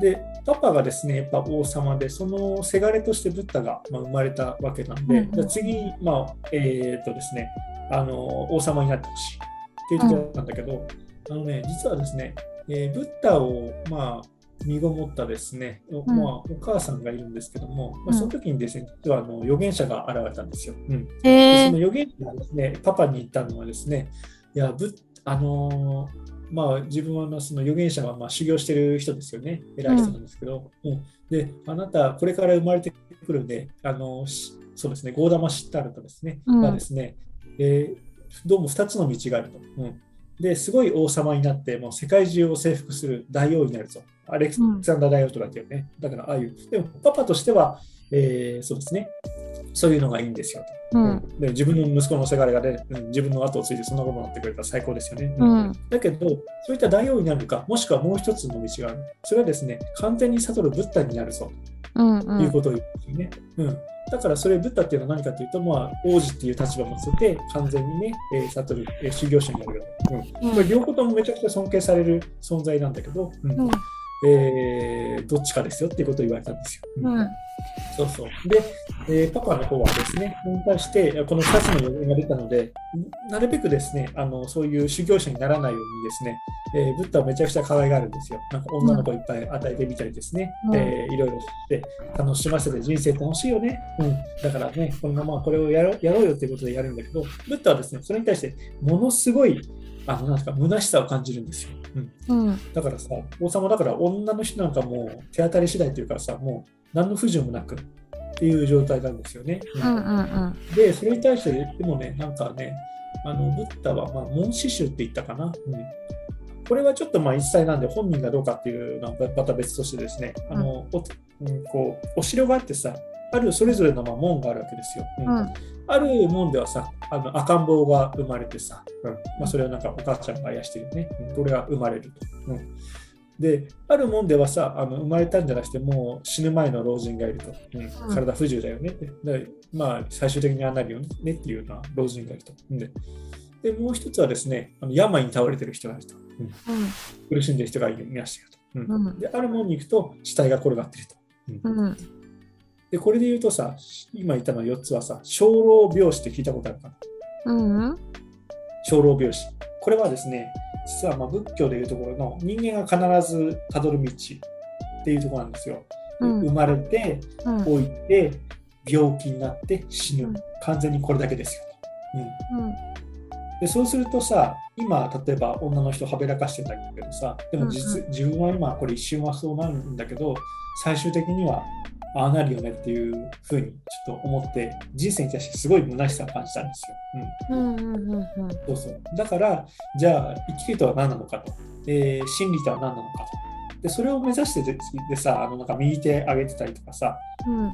[0.01, 5.33] で、パパがですね、やっぱ王様で、そのせがれとしてブッダが、まあ、生まれたわけなんで、うんうん。
[5.33, 7.49] じゃあ次、まあ、えーっとですね、
[7.91, 9.39] あの王様になってほしい。
[9.39, 10.87] っていうところなんだけど、
[11.31, 12.35] あのね、実はですね、
[12.69, 14.29] えーブッダを、まあ、
[14.65, 16.17] 身ごもったですね、おん。
[16.17, 18.15] まあ、お母さんがいるんですけども、まあ、うん。
[18.15, 20.75] その時にですね、実はあの預言者が現れたんですよ。
[20.89, 21.79] うん、へえでその。
[21.79, 24.11] 預言者がですね、パパに言ったのはですね、
[24.55, 32.93] いや、ぶあのーまあ、自分はその預言者がまあ修行してる人ですよね、偉い人なんですけど、うんで、あなた、これから生まれて
[33.27, 37.17] くるんで、あのしそうですね、ゴーダマシッタールとですね、うんがですね、
[37.59, 39.59] えーどうも2つの道があると。
[39.79, 40.01] うん
[40.41, 44.03] ですごい王様になって、もう世界中を征服する大王になるぞ。
[44.27, 45.89] アレクサンダー大王とかっていうね。
[46.01, 46.57] だから、ああいう。
[46.71, 47.79] でも、パパとしては、
[48.11, 49.09] えーそうですね、
[49.75, 50.99] そういうのがいいんですよと。
[50.99, 51.41] うん。
[51.41, 55.35] で自分の息子のせがれがね、うん自分の後を継いでそんなことになってくれたら最高ですよね。
[55.39, 56.37] うんだけど、そ
[56.71, 58.99] ういった大王になるか、もしくはもう一つの道がある。
[59.25, 61.51] それはですね、完全に悟るブッダになるぞ
[61.97, 62.25] うんう。
[62.25, 63.31] というんことを言うんですよね。
[63.59, 63.79] うん
[64.13, 69.85] だからそれ、ブッダっていうのは何かというと、まあ、王子っていう立場を乗せて、完全にね、えー悟る、えー修行者になるよ。
[70.43, 73.71] うんうん両方ともめちゃくちゃ尊敬される存在なんだけど、うんうん
[74.27, 76.83] えーどっちかですよっていうことを言われたんですよ。
[77.03, 77.29] うんうん。
[77.97, 78.49] そうそう。
[78.49, 78.63] で、
[79.09, 82.73] えーパパの方はですね、それに対して、この2つの予言が出たので、
[83.31, 86.39] なるべくですね、あのそういう修行者にならないようにですね、
[86.77, 88.41] えーブッダをめちゃくちゃ可愛がるんですよ。
[88.53, 91.83] なんか女の子いっぱい与えてみたりですね、うんえーいろいろして
[92.19, 93.81] 楽しませて人生楽しいよね。
[94.01, 99.61] うん、だからね、このままこれをやろうやろうよっていうことでやるんだけど、ブッダはですね、それに対してものすごい、
[100.07, 101.71] あのなんですか、虚しさを感じるんですよ。
[102.29, 102.73] うんうん。
[102.73, 103.09] だからさ、
[103.41, 107.79] 王様だから女の人なんかもう手当たり次第というかさ、もう何の不自由もなくっ
[108.37, 109.61] ていう状態なんですよね。
[109.75, 110.75] うんうんうん。
[110.75, 112.75] で、それに対して、でもね、なんかね、
[113.25, 115.47] あのブッダは、まあ、紋刺繍って言ったかな。
[115.47, 115.53] うん
[116.69, 121.05] これはちょっとまあ一切なんで本人がどうかっていうのはまた別としてですね、あのお
[121.41, 122.95] うん、こうお城があってさ、
[123.33, 125.05] あるそれぞれのまあ門があるわけですよ。
[125.19, 125.53] うんうん
[125.87, 131.09] ある門ではさ、あの赤ん坊が生まれてさ、うんまあ、それをなんかお母ちゃんがあやしてるよね。
[131.29, 132.53] うんこれが生まれると。
[132.53, 132.77] うん
[133.39, 137.53] で、ある門ではさ、あの生まれたんじゃなくて、もう死ぬ前の老人がいると。
[137.75, 139.11] うん体不自由だよねって。
[139.25, 142.53] でまあ、最終的にああなるよねっていうような老人がいると。
[142.71, 142.91] で
[143.63, 146.15] で、もう一つはですね、あの病に倒れてる人がいると。
[146.15, 146.51] うん
[147.29, 148.51] 苦しんでる人がいましたよ
[148.87, 148.95] と。
[148.95, 151.15] うんうんで、ある門に行くと死体が転がってると。
[151.69, 151.97] うんうん。
[152.91, 153.77] で、これで言うとさ、
[154.13, 156.89] 今言ったの4つはさ、生老病死って聞いたことあるか
[157.45, 157.53] な？
[157.53, 157.99] うん。
[158.89, 159.47] 生老病死。
[159.83, 160.53] これはですね、
[160.87, 165.83] 実はまあ仏教でいうところの人間が必ずたどる道っていうところなんですよ。
[166.21, 167.65] うん生まれて、うん。
[167.65, 168.33] 老いて、
[168.87, 170.35] 病気になって死ぬうん。
[170.63, 171.63] 完全にこれだけですよ
[172.53, 172.59] と。
[172.59, 172.75] うんうん。
[173.61, 180.35] でそうするとさ、今、例えば女の人はべらかしてんだけどさ、でも実、うん自分は今、これ一瞬はそうなるんだけど、
[180.83, 181.63] 最終的には
[182.15, 186.97] ああなるよねっていうふうにちょっと思って、人生に対してすごい虚しさを感じたんですよ。
[187.51, 188.51] うんうんうんうんうん。
[188.67, 189.01] そうそう。
[189.17, 189.67] だから、
[189.99, 191.53] じゃあ、生きるとは何なのかと、
[191.87, 193.81] えー真理とは何なのかと。
[193.83, 194.79] で、それを目指してで
[195.11, 197.73] でさ、あのなんか右手上げてたりとかさ、うん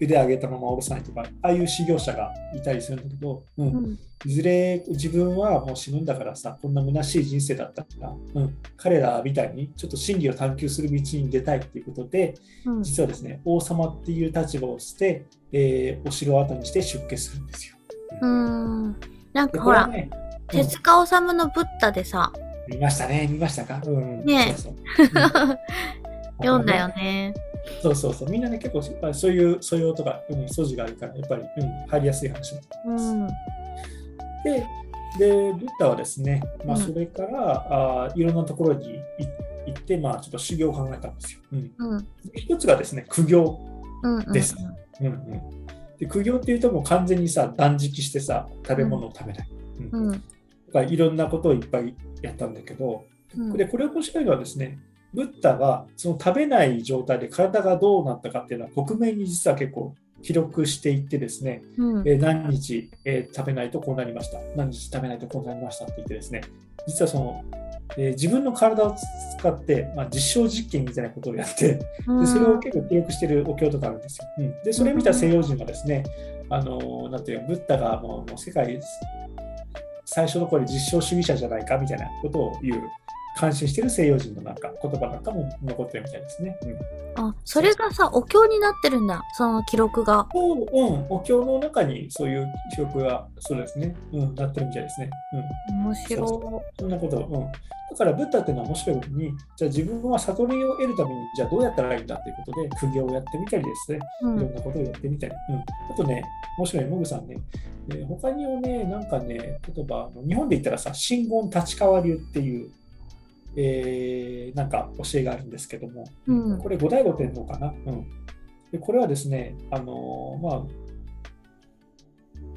[0.00, 3.68] 腕上げたまま下ろさないとか、ああいう修行者がいたりするんだけど、うん。
[3.68, 3.98] うん。
[4.24, 12.82] いずれ自分はもう死ぬんだからさ、こんな虚しい人生だったから、うん、彼らみたいにちょっと真理を探求する道に出たいっていうことで、うん。
[12.82, 17.76] 実はですね、王様っていう立場を捨て、えーお城を後にして出家するんですよ。
[18.22, 18.96] うん。
[19.32, 20.10] なんでかほら、ね、
[20.48, 22.32] 手塚治虫のブッダでさ、
[22.68, 24.54] 見ましたね、見ましたか、うん、ね。
[26.38, 27.32] 読んだよね。
[27.82, 33.04] そうそうそう、みんなね、結構そういう素養とか、うん、素地があるから、やっぱり、うん、入りやすい話だと思います。
[33.04, 33.26] うん。
[34.44, 34.66] で、
[35.18, 39.00] で、ブッダはですね、まあ、うんそれから、あいろんなところにい
[39.66, 41.40] 行って、まあ、ちょっと修行を考えたんですよ。
[41.52, 42.08] うん、うん。
[42.34, 43.58] 一つがですね、苦行。
[44.02, 44.16] うん。
[44.18, 44.32] うん。
[44.32, 44.56] です
[45.00, 45.66] うんうん、
[45.98, 49.48] で苦行っていうと、もう完全にさ、断食してさ、食べ物を食べない。
[49.92, 50.22] うん。
[50.90, 53.04] いろんなことをいっぱいやったんだけど、
[53.36, 53.56] うん。
[53.56, 54.78] でこれ面白いのはですね、
[55.16, 62.08] ブッダがその食べない状態で体がどうなったかっていうのは克明に実は結構記録していってですね、うん。
[62.08, 66.42] えー何日、えー食べないとこうなりました、何日食べないとこうなりましたって言ってですね、
[66.86, 67.44] 実はその、
[67.96, 68.94] えー自分の体を
[69.38, 71.82] 使って、まあ、実証実験みたいなことをやって、で
[72.26, 74.26] それを結構記録しているお経とかあるんですよ。
[74.38, 76.04] うん、でそれを見た西洋人がですね、
[76.50, 78.78] あのーなんていうのブッダがもうもう世界
[80.04, 82.82] 最初の頃実証主義者じゃないかみたいなことを言う、
[83.36, 86.58] 感心している西洋人のなんか言葉なんかも残ってるみたいですね。
[86.62, 86.76] うん
[87.18, 89.22] あ、それがさ、お経になってるんだ。
[89.38, 90.28] その記録が。
[90.34, 95.10] おうん、お経の中にそういう記録がそうですね、うん、なってるみたいですね。
[95.70, 97.32] うん面白そんなこと、うん。
[97.32, 104.24] だから、ブッダっていうのは面白いことに、じゃあ自分は悟りを得るために、じゃあどうやったらいいんだということで、苦行をやってみたりですね、い。
[104.26, 104.54] ういろんん。
[104.54, 105.34] なことをやってみたり。
[105.50, 105.62] うん、あ
[105.96, 106.22] とね、
[106.58, 107.38] 面白い、モグさんね、
[107.90, 112.70] えー他にもね、なんかね、例えば、日本で言ったらさ、真言立川流っていう、
[113.56, 117.74] えーなんか教えがあるんですけども、うんこれ、後醍醐天皇かな？
[117.86, 118.06] うん、
[118.70, 120.60] でこれはですね、あのーまあ、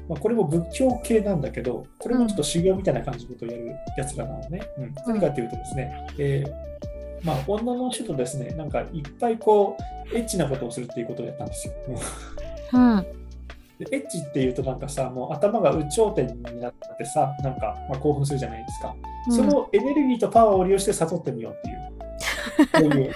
[0.08, 4.60] まあ、これも仏教系なんだけど、これもちょっと修行みたいな感じのことをやるやつらなのね。
[4.78, 9.76] うん、何かというとですね、えーまあ、女の人とですね、なんかいっぱいこ
[10.12, 11.74] う、エッチなことをするっていうことをやったんですよ。
[12.72, 13.02] うんうん。
[13.78, 18.94] でエッチっていうとなんかさ、もう頭が有頂天になってさ、なんか、まあ、興奮するじゃないですか。
[19.28, 22.90] そのエネルギーとパワーを利用して悟ってみようっていう。
[22.90, 23.14] こういう。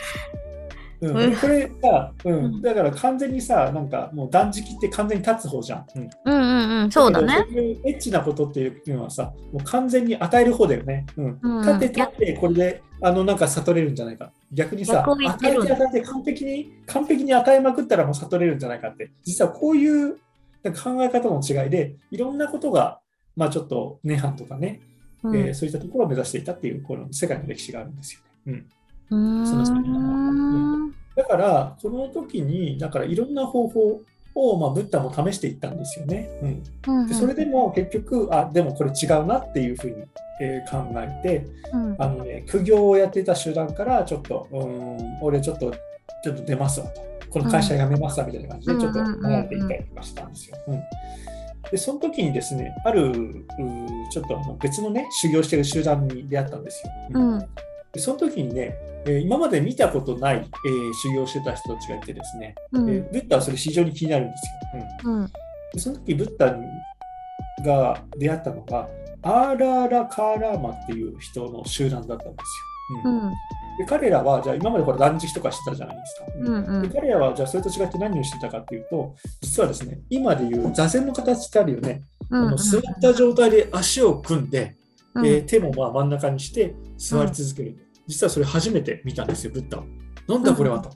[1.01, 5.87] うん、これが、ううんん、だから完全にさ、なんかもう断食って完全に立つ方じゃん。
[5.95, 6.91] うん、うんうんうん。
[6.91, 7.35] そうだね。
[7.37, 11.05] そういうエッチなことっていうのはさ、もう完全に与える方だよね。
[11.17, 14.33] うんうんうん立って立って、これであのなんか悟れるんじゃないか。
[14.53, 20.15] 逆にさ、与えて与えて完璧に完璧に与えまくったらもう悟れるんじゃないかって、実はこういう
[20.83, 23.01] 考え方の違いで、いろんなことが、
[23.37, 24.81] まあちょっと涅槃とかね、
[25.25, 25.37] うん。
[25.37, 28.21] えーそういったところを目指していたっていう、この世界の歴史があるんですよ
[28.53, 28.65] ね。
[29.11, 29.19] うん。
[29.19, 29.47] うーん。
[29.47, 29.65] その
[31.17, 34.01] だから、この時に、だからいろんな方法
[34.35, 36.29] を、まあ、ブッダも試していったんですよね。
[36.43, 36.63] うん。
[36.89, 37.09] うんうん。
[37.09, 39.97] でそれでも結局、あでもこれ違うなっていうふうに、
[40.41, 41.97] えー考えてうん。
[41.99, 45.73] あの、ね、苦行をやっていた集団からちょっと、うーん、俺ちょっと
[46.25, 47.01] ちょっと出ますわと、
[47.31, 50.57] この会社辞めますわみたいな感じで、うんちょっと離れていったりとかしたんですよ。
[50.69, 50.83] うん
[51.71, 53.13] でその時にですね、ある
[54.13, 56.93] ちょっとあの別のね、修行してる集団に出会ったんですよ。
[57.15, 57.49] うんうん
[57.93, 58.75] でその時にね、
[59.07, 64.85] えー今まで見たことない、えー修行してた人たちがいてですね、うんえーブッダはそれ非常に気になるんですよ。
[65.05, 65.27] うんうん
[65.73, 66.57] でその時ブッダ
[67.65, 68.89] が出会ったのが
[69.23, 72.37] アーラーラ・カーラーマっていう人の集団だったんですよ。
[73.05, 73.33] ううんん
[73.79, 76.27] で彼らはじゃあ今までこれ断食とかしてたじゃないですか。
[76.39, 82.03] うんうんで彼らはじゃあそれと違って何をしてたかっていうと実はですね今でいう座禅の形ってあるよね。
[82.31, 84.77] うんあの座った状態で足を組んで、
[85.15, 87.79] うんえー手もまあ真ん中にして座り続ける。
[88.07, 89.85] 実はそれ初めて見たんですよ、ブッダは。
[90.29, 90.91] なんだこれはと。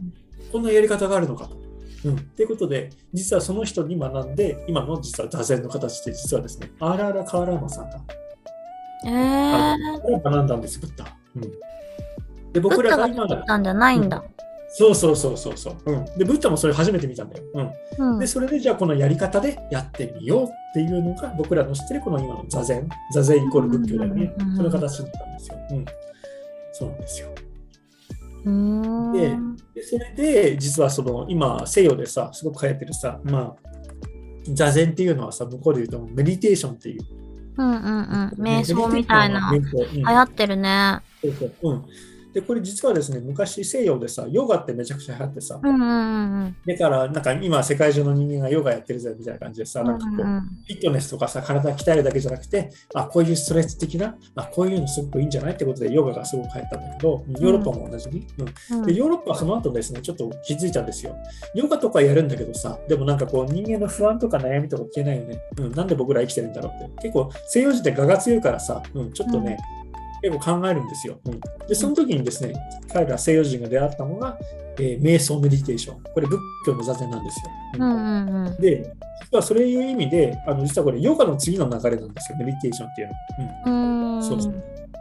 [0.52, 1.56] こんなやり方があるのかと。
[2.04, 7.98] うん、ということで、実はその人に学んで、今の実は座禅の形で、実はですね、アーラーラ・カーラーマさんが
[9.06, 11.16] えあーの学んだんですよ、ブッダは。
[11.36, 11.42] うん、
[12.52, 14.22] で、ブ僕らがが今んじゃないんだ。
[14.70, 16.04] そうそうそうそうそう、うん。
[16.18, 17.44] で、ブッダもそれ初めて見たんだよ。
[17.98, 18.12] うん。
[18.12, 22.86] うんで、それでじゃあこのやり方でやってみようっていうのが僕らの知ってるこの今の座禅。
[23.12, 24.56] 座禅イコール仏教だよねうんうんうん。
[24.56, 25.56] その形だったんですよ。
[25.70, 25.84] うん。
[26.72, 27.28] そうなんですよ。
[28.44, 33.56] うーんででそれで実はその今西洋でさすごく流行ってるさまあ
[34.52, 37.02] 座禅っていうのはさ向こうで言うとメディテーションっていう
[37.56, 38.42] うんうんうん。
[38.42, 39.50] 瞑想みたいな。
[39.52, 41.00] 流行ってるね。
[41.20, 41.84] そうそううん
[42.38, 49.86] でこれ実はですね昔西洋でさヨガってめちゃくちゃ流行ってさ、うんうんうんだからなんか今世界中の人間がヨガやってるぜみたいな感じでさ、うん。
[49.86, 58.26] なんかこう、うんうんフィットネスとかさ、体鍛えるだけじゃなくて、あ、こういうストレス的な、あ、こういうのすごくいいんじゃないってことでヨガがすごく流行ったんだけど、ヨーロッパも同じに。
[58.38, 61.16] うんうんでヨーロッパはその後ですね、ちょっと気づいたんですよ。
[61.54, 65.40] ヨガとかやるんだけどさ、でもなんかこう人間の不安とか悩みとか消えないよね。
[65.58, 67.02] うん、なんで僕ら生きてるんだろうって。
[67.02, 69.56] 結構西洋人って我が強いからさ、うん、ちょっとね、
[70.22, 71.20] 結構考えるんですよ。
[71.24, 72.54] うん、で、その時にですね、
[72.92, 74.38] 彼ら西洋人が出会ったのが、
[74.78, 76.02] えー瞑想メディテーション。
[76.14, 77.50] これ仏教の座禅なんですよ。
[77.78, 78.56] うんうん。
[78.60, 83.08] で、実はそれいう意味で、あの実はこれヨガの次の流れなんですよ、メディテーションっていう
[83.66, 84.16] の。
[84.16, 84.54] うんそう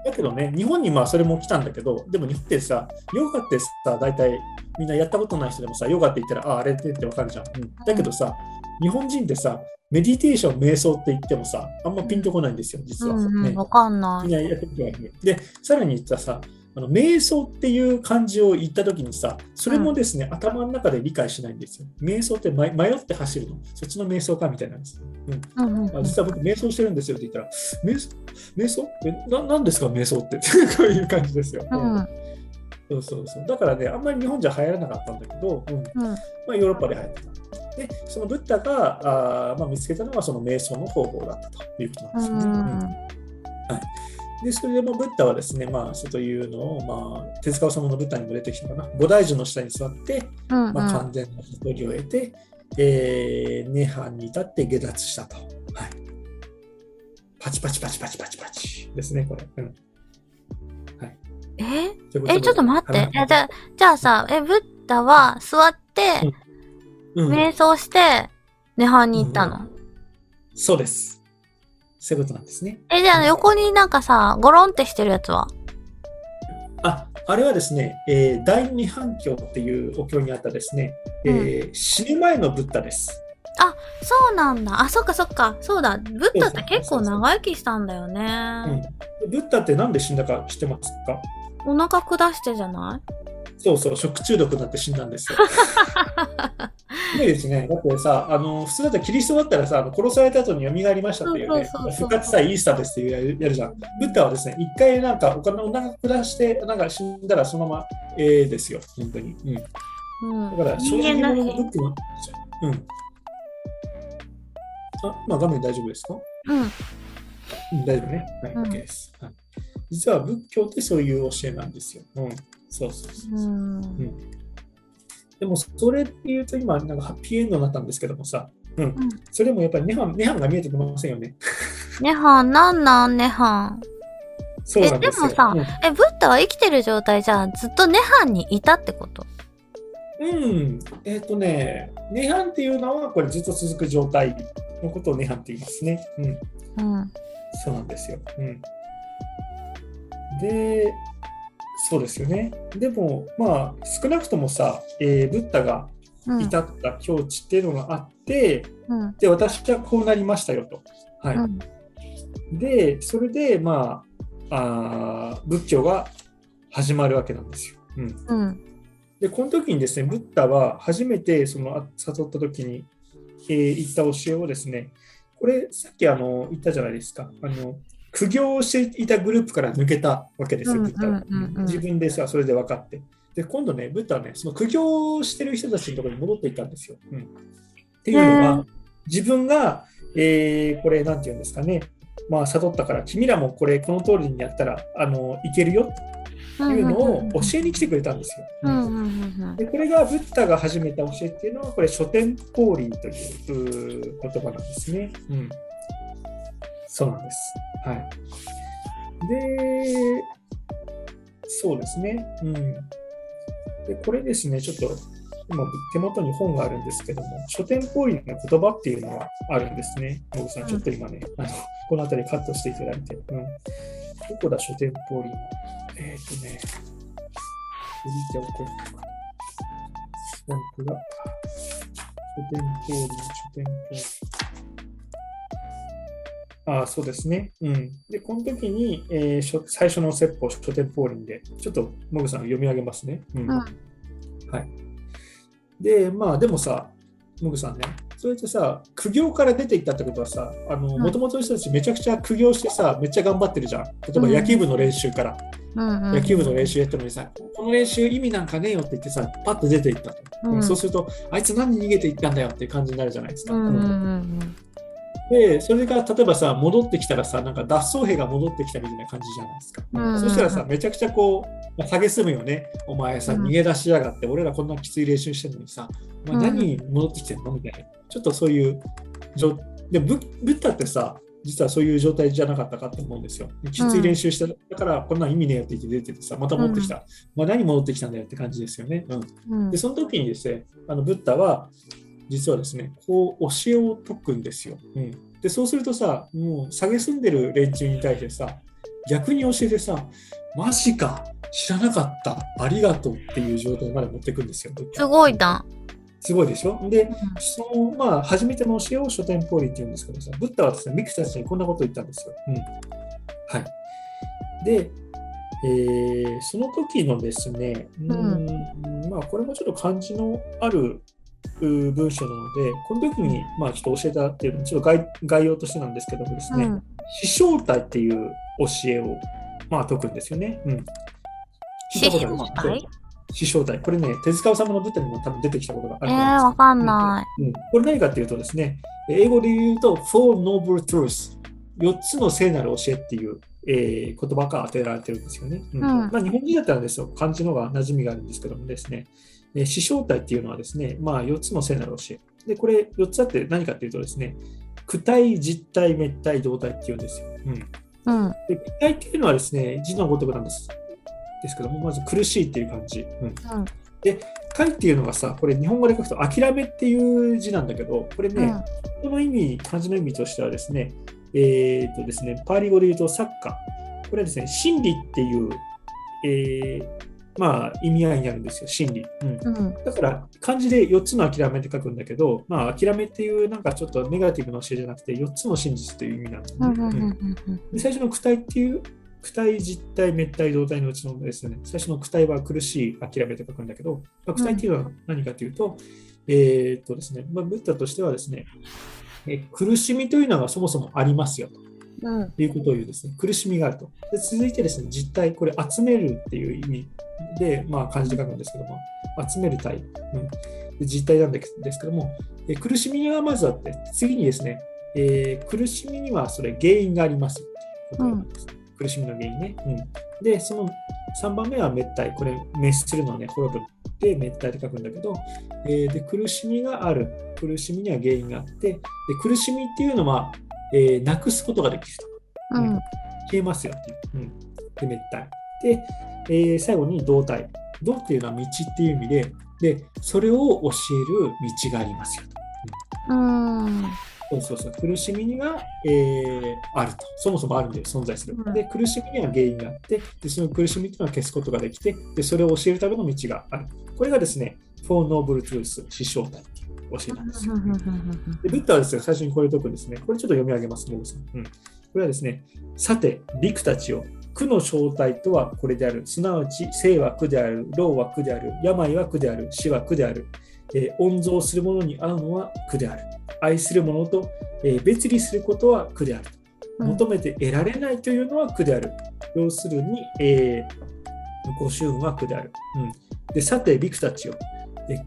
[0.06, 3.68] だけどね、日本にまあそれも来たんだけど、でも日本ってさ、ヨガってさ、
[3.99, 4.39] 大体
[4.80, 7.45] みんなやったことない人でもさ、ヨガって言ったら、ああ、あれってってわかるじゃん。
[7.57, 8.34] うんだけどさ、
[8.81, 13.15] 日本人ってさ、メディテーション、瞑想って言ってもさ、あんまピンとこないんですよ、実は。
[13.15, 14.30] ねうんうん、わかんない。
[14.30, 14.59] いる
[15.23, 16.41] で、さらに言ったさ、
[16.76, 21.88] あの瞑想っていう漢字を言ったときにさ、それもですね、頭の中で理解しないんですよ。
[22.01, 23.57] 瞑想って迷迷って走るの。
[23.73, 25.01] そっちの瞑想かみたいなんです。
[25.27, 27.49] うんうんうんうんあ実は僕、瞑想してるんですよって言ったら、
[27.84, 28.09] 瞑想
[28.57, 28.88] 瞑想？
[29.05, 30.38] えななんですか、瞑想って。
[30.77, 31.65] こういう感じですよ。
[31.72, 32.07] うん
[32.89, 33.45] そうそうそう。
[33.45, 36.15] だからね、あんまり日本じゃ流行らなかったんだけど、うんうんま
[36.49, 37.76] あ、ヨーロッパで流行ってた。
[37.77, 43.01] で、そのブッダがあー、まあ、見つけたのがその瞑想の方法だったということなんですよね。
[43.01, 43.07] うん
[44.43, 52.34] で、それでもブッダはですね、まあ、そうというのを、まあ、手塚治虫のブッダにも出てきたかな、菩提樹の下に座って、うんうんまあ、完全な悟りを得て、
[52.77, 55.38] えー、涅槃に至って下脱したと。
[55.38, 55.47] はい。
[57.39, 59.47] パチパチパチパチパチパチですね、これ。
[59.57, 59.76] うん。
[61.57, 61.91] え？
[62.27, 63.09] え、ちょっと待って。
[63.11, 66.34] じゃあ、じゃあさ、え、ブッダは座って、
[67.15, 68.29] うん、瞑想して、
[68.77, 69.67] 涅槃に行ったの、
[70.55, 71.21] そうです。
[71.99, 72.81] そういうことなんですね。
[72.89, 75.47] え、じゃあ横になんかさ、ゴロンってしてるやつは？
[76.84, 80.93] あ、あれはですね、えー第二反響っていうお経にあったですね、
[81.25, 83.23] えー死ぬ前のブッダです。
[84.03, 84.81] そうなんだ。
[84.81, 85.57] あ、そっかそっか。
[85.59, 85.97] そうだ。
[85.97, 88.88] ブッダって結構長生きしたんだよね。
[89.27, 91.19] ブッダってなんで死んだか知ってますか？
[91.68, 93.60] お腹下してじゃない？
[93.60, 95.38] そうそう、食中毒になって死んだんですよ。
[97.11, 97.68] すごいですね。
[97.68, 101.68] だってさ、あの普通だったらキリストだったらさ、殺された後に蘇りましたっていうね
[101.98, 103.73] 復活祭イースターですっていうやるじゃん。
[103.99, 107.85] ブッダはですね、一回なんかお金お腹下して、なんか死んだらそのまま、
[108.18, 109.35] えー、ですよ、本当に。
[110.23, 110.57] うん、うん。
[110.57, 111.95] だから、正直者のブックも、
[112.64, 112.88] うん。
[115.03, 116.14] あ、まあ画面大丈夫ですか？
[116.49, 116.61] うん。
[116.61, 118.26] うん、大丈夫ね。
[118.44, 119.11] はい、うん OK です。
[119.19, 119.31] はい
[119.89, 122.03] 実は仏教ってそういう教えなんですよ。
[122.15, 122.30] うん。
[122.69, 123.34] そうそうそう。
[123.34, 123.81] うん。
[125.39, 128.85] でも、それで言うと今、なんかハッピーエンドになったんですけどもさ、うん。
[128.88, 128.95] ん
[129.31, 131.35] それもやっぱり涅槃涅槃が見えてきませんよね。
[132.01, 133.73] 涅槃、なんなん涅槃。
[134.65, 135.27] そうなんですよ。
[135.27, 139.26] えでもさうんえ、ブッダは生きてる状態じゃずっと涅槃にいたってこと？
[140.19, 144.35] うん、えっ、とね、涅槃っていうのは、これずっと続く状態
[144.84, 146.05] のことを涅槃って言いますね。
[146.18, 146.22] う
[146.84, 146.95] ん。
[146.95, 147.11] うん。
[147.64, 148.19] そうなんですよ。
[148.39, 148.61] うん。
[150.41, 150.93] で、
[151.89, 152.51] そうですよね。
[152.76, 155.88] でも、まあ、少なくともさ、えーブッダが
[156.26, 156.41] うん。
[156.41, 159.15] 至った境地っていうのがあって、うん。
[159.18, 160.81] で、私はこうなりましたよと。
[161.22, 161.38] はい。
[161.38, 161.59] うん。
[162.59, 164.03] で、それで、ま
[164.49, 166.09] あ、あー仏教が
[166.72, 167.80] 始まるわけなんですよ。
[167.95, 168.15] うん。
[168.27, 168.59] うん。
[169.22, 172.85] で、この時にですね、ブッダは初めてそのあ悟った時に、
[173.49, 174.91] えー言った教えをですね、
[175.39, 177.31] これ、さっきあの言ったじゃないですか。
[177.41, 177.77] あの
[178.18, 181.23] 苦行をしていたグループから抜けたわけですよ、うんブッダは
[181.65, 182.99] 自分でさ、それで分かって。
[183.35, 186.98] で、今度ね、ブッダはね、その苦行をしてる人たちのところに戻っていったんですよ。
[187.11, 187.23] うん、っ
[188.03, 188.65] ていうのへは、
[189.06, 189.85] 自分が、
[190.15, 191.84] えーこれ、なんて言うんですかね、
[192.27, 199.56] まあ、悟ったから、君らもこれ、この通りにやったら、あのいけるよっていうのを教えに来てくれたんですよ。
[199.57, 203.07] でこれがブッダが始めた教えっていうのは、これ、書店ポーリーと
[203.53, 205.11] いう言葉なんですね。
[205.30, 205.49] うん。
[206.88, 207.53] そうなんです。
[207.85, 208.09] はい。
[209.30, 210.23] で、
[211.47, 212.26] そうですね。
[212.43, 212.53] うん。
[212.53, 214.95] で、これですね、ちょっと、
[215.49, 220.22] 今、手元に本があるんですけども、書店ポーリーの言葉っていうのがあるんですね。
[220.34, 221.49] 野口さん、ちょっと今ね、あの
[221.89, 223.15] この辺りカットしていただいて。
[223.15, 223.23] うん。
[224.30, 225.38] どこだ、書店ポーリーの。
[225.95, 229.07] えっ、ー、とね、振り手をこうかな。
[230.47, 231.01] 本当だ。
[232.35, 234.36] 書店ポーリー、書店ポーリー。
[236.68, 237.53] ああ、そうですね。
[237.61, 237.91] うん。
[238.10, 243.23] で、この時に、えー書最初の説法、書店ポーリンで、ちょっと、もぐさん読み上げますね。
[243.34, 243.41] うん。
[243.44, 243.64] うんは
[244.60, 244.69] い。
[245.81, 246.89] で、まあ、でもさ、
[247.41, 247.84] もぐさんね、
[248.18, 253.84] それってさ、苦行から出ていったってことはさ、あの、んもともとの人たちめちゃくちゃ苦行してさ、めっちゃ頑張ってるじゃん。
[253.84, 255.38] 例えばうん野球部の練習から。
[255.76, 256.14] うんうん。
[256.14, 260.18] 野球部の練習やったのにさ、この練習意味なんかねえよって言ってさ、パッと出ていったと。
[260.45, 263.53] うんそうすると、あいつ何逃げていったんだよっていう感じになるじゃないですか。
[263.53, 264.56] うんうんうん
[265.29, 269.83] で、それが例えばさ、戻ってきたらさ、なんか脱走兵が戻ってきたみたいな感じじゃないですか。
[269.93, 271.47] うんうんうんそしたらさ、めちゃくちゃこう、
[271.77, 272.67] まあ、蔑むよね。
[272.87, 275.89] お前さ、うん逃げ出しやがって、俺らこんなきつい練習してるのにさ、
[276.27, 277.51] お前何戻ってきてんの？
[277.51, 277.87] みたいな。
[278.09, 278.81] ちょっとそういう
[279.35, 279.59] 状
[279.91, 283.49] でブ、ブッダってさ、実はそういう状態じゃなかったかと思うんですよ。
[283.71, 287.05] きつい練習してだから、こんなん意味ねえよって言って出ててさ、また戻ってきた。
[287.35, 289.05] まあ、何戻ってきたんだよって感じですよね。
[289.47, 291.69] うんうんで、その時にですね、あのブッダは、
[292.29, 294.77] 実はですね、こう教えを説くんですよ。
[294.95, 298.57] うん、で、そうするとさ、もう、蔑んでる連中に対してさ、
[299.09, 300.05] 逆に教えてさ、
[300.55, 304.73] マジか、知らなかった、ありがとうっていう状態まで持ってくんですよ。
[304.93, 305.65] すごいな。
[306.19, 306.77] すごいでしょ？
[306.89, 307.09] で、
[307.39, 312.33] その、まあ、初めての教えを書店ポーリーって言うんですけどさ、ブッダはですね、ミクたちにこんなことを言ったんですよ。
[312.47, 312.55] うん。
[312.55, 313.65] は
[314.63, 314.65] い。
[314.65, 314.91] で、
[315.65, 321.01] えー、その時のですね、うん、まあ、これもちょっと漢字のある
[321.59, 326.84] 文章なので、この時に、まあ、ちょっと教えたっていうのも、ちょっと概概要としてなんですけどもですね、うん、
[327.21, 329.17] 師匠体っていう教えを、
[329.69, 330.61] まあ、解くんですよね。
[330.65, 330.85] うん。
[331.95, 332.81] 聞いたことある
[333.34, 333.79] 師匠体。
[333.79, 337.53] これね、手塚治虫の舞台にも多分出てきたことがあるえー、わかんない、うん。
[337.53, 338.79] これ何かっていうとですね、
[339.09, 341.38] 英語で言うと、Four Noble Truths。
[341.79, 345.61] 4つの聖なる教えっていう、えー、言葉が当てられてるんですよね。
[345.73, 349.05] うん、うん、まあ、日本人だったらですよ、漢字の方が馴染みがあるんですけどもですね、
[349.57, 352.19] えー、師匠体っていうのはですね、まあ、4つの聖なる教え。
[352.47, 354.38] で、これ4つあって何かっていうとですね、
[354.88, 357.27] 躯体、実体、滅体、動体っていうんですよ。
[357.45, 357.53] うん。
[358.05, 360.69] うん、で躯体っていうのはですね、字のごとくなんです。
[361.41, 363.01] ですけども、まず苦しいっていう感じ。
[363.01, 363.65] うん、うん、
[364.01, 364.19] で、
[364.53, 366.95] 解っていうのがさ、これ日本語で書くと諦めってい
[367.35, 368.63] う字なんだけど、これね、
[369.01, 370.93] この意味、漢字の意味としてはですね、
[371.34, 374.09] えー、とですね、パーリ語で言うとサッカー。
[374.09, 375.49] これはですね、真理っていう、
[376.25, 379.05] えー、まあ、意味合いになるんですよ、真理。
[379.22, 387.59] うん、うん、だから、漢字で4つの諦めって書くんだけど、まあ、諦めっていうなんかちょっとネガティブな教えじゃなくて、4つの真実という意味なんですね。
[387.77, 388.81] 最初の躯体っていう、
[389.23, 395.76] 躯体実体、滅体、動体のうちのですね、最初の躯体は苦しい諦めって書くんだけど、まあ、躯体っていうのは何かというと、うん、
[396.27, 398.45] えー、っとですね、まあ、ブッダとしてはですね、
[399.27, 401.66] え苦しみというのがそもそもありますよと。
[402.02, 403.90] うん、いうことを言うですね、苦しみがあると。
[404.11, 406.88] で続いてですね、実体、これ集めるっていう意味
[407.40, 408.80] で、まあ、漢字で書くんですけども、
[409.28, 409.84] 集める体、うん、
[410.80, 412.11] で実体なんですけども、
[412.48, 414.60] え苦しみがまずあって、次にですね、
[414.95, 417.38] えー、苦しみにはそれ原因があります。
[417.38, 417.48] という
[417.91, 419.56] ことなんです、うん、苦しみの原因ね。
[419.65, 420.69] うん、で、その
[421.22, 423.65] 3番目は滅体、これ、滅するのはね、滅ぶ
[423.99, 425.15] で滅体で書くんだけど、
[425.65, 427.07] えー、で苦しみがある、
[427.40, 428.80] 苦しみには原因があって、で
[429.22, 430.32] 苦しみっていうのは、
[430.73, 432.06] えー、なくすことができると。
[432.56, 432.80] うん、
[433.30, 433.98] 消えますよっていう。
[434.15, 435.30] うん、で、滅体。
[435.64, 435.80] で、
[436.30, 437.49] えー、最後に動体。
[437.84, 439.31] 動っていうのは道っていう意味で、
[439.61, 441.31] で、それを教える
[441.72, 442.23] 道がありますよ
[443.07, 443.14] と。
[443.14, 443.85] うん、うん
[444.30, 446.98] そうそうそう苦しみには、えー、あると。
[447.18, 448.35] そもそもあるんで存在する。
[448.53, 453.68] で、苦しみには原因があって、でその苦しみというのは消すことができてで、それを教えるための道がある。
[453.98, 457.55] これがですね、フォーノーブルトゥース、師匠体っていう教えなんですよ。
[457.55, 461.38] でブッダはですね、最初にこれとくですね、これちょっと読み上げます、モグさん。
[461.38, 461.49] うん、こ
[461.95, 462.43] れはですね、
[462.76, 464.03] さて、ビクたちを
[464.34, 466.05] 苦の正体とはこれである。
[466.05, 470.27] すなわち、生は苦である、老は苦である、病は苦である、死は苦である。
[470.76, 473.01] えー、温存する者に会うのは苦である。
[473.41, 474.30] 愛する者と、
[474.64, 476.26] えー、別離することは苦である。
[476.80, 478.91] 求めて得られないというのは苦である。
[479.35, 482.51] うん、要するに、えー、ごは苦である。
[482.76, 484.35] うん、でさて、ビクたちよ。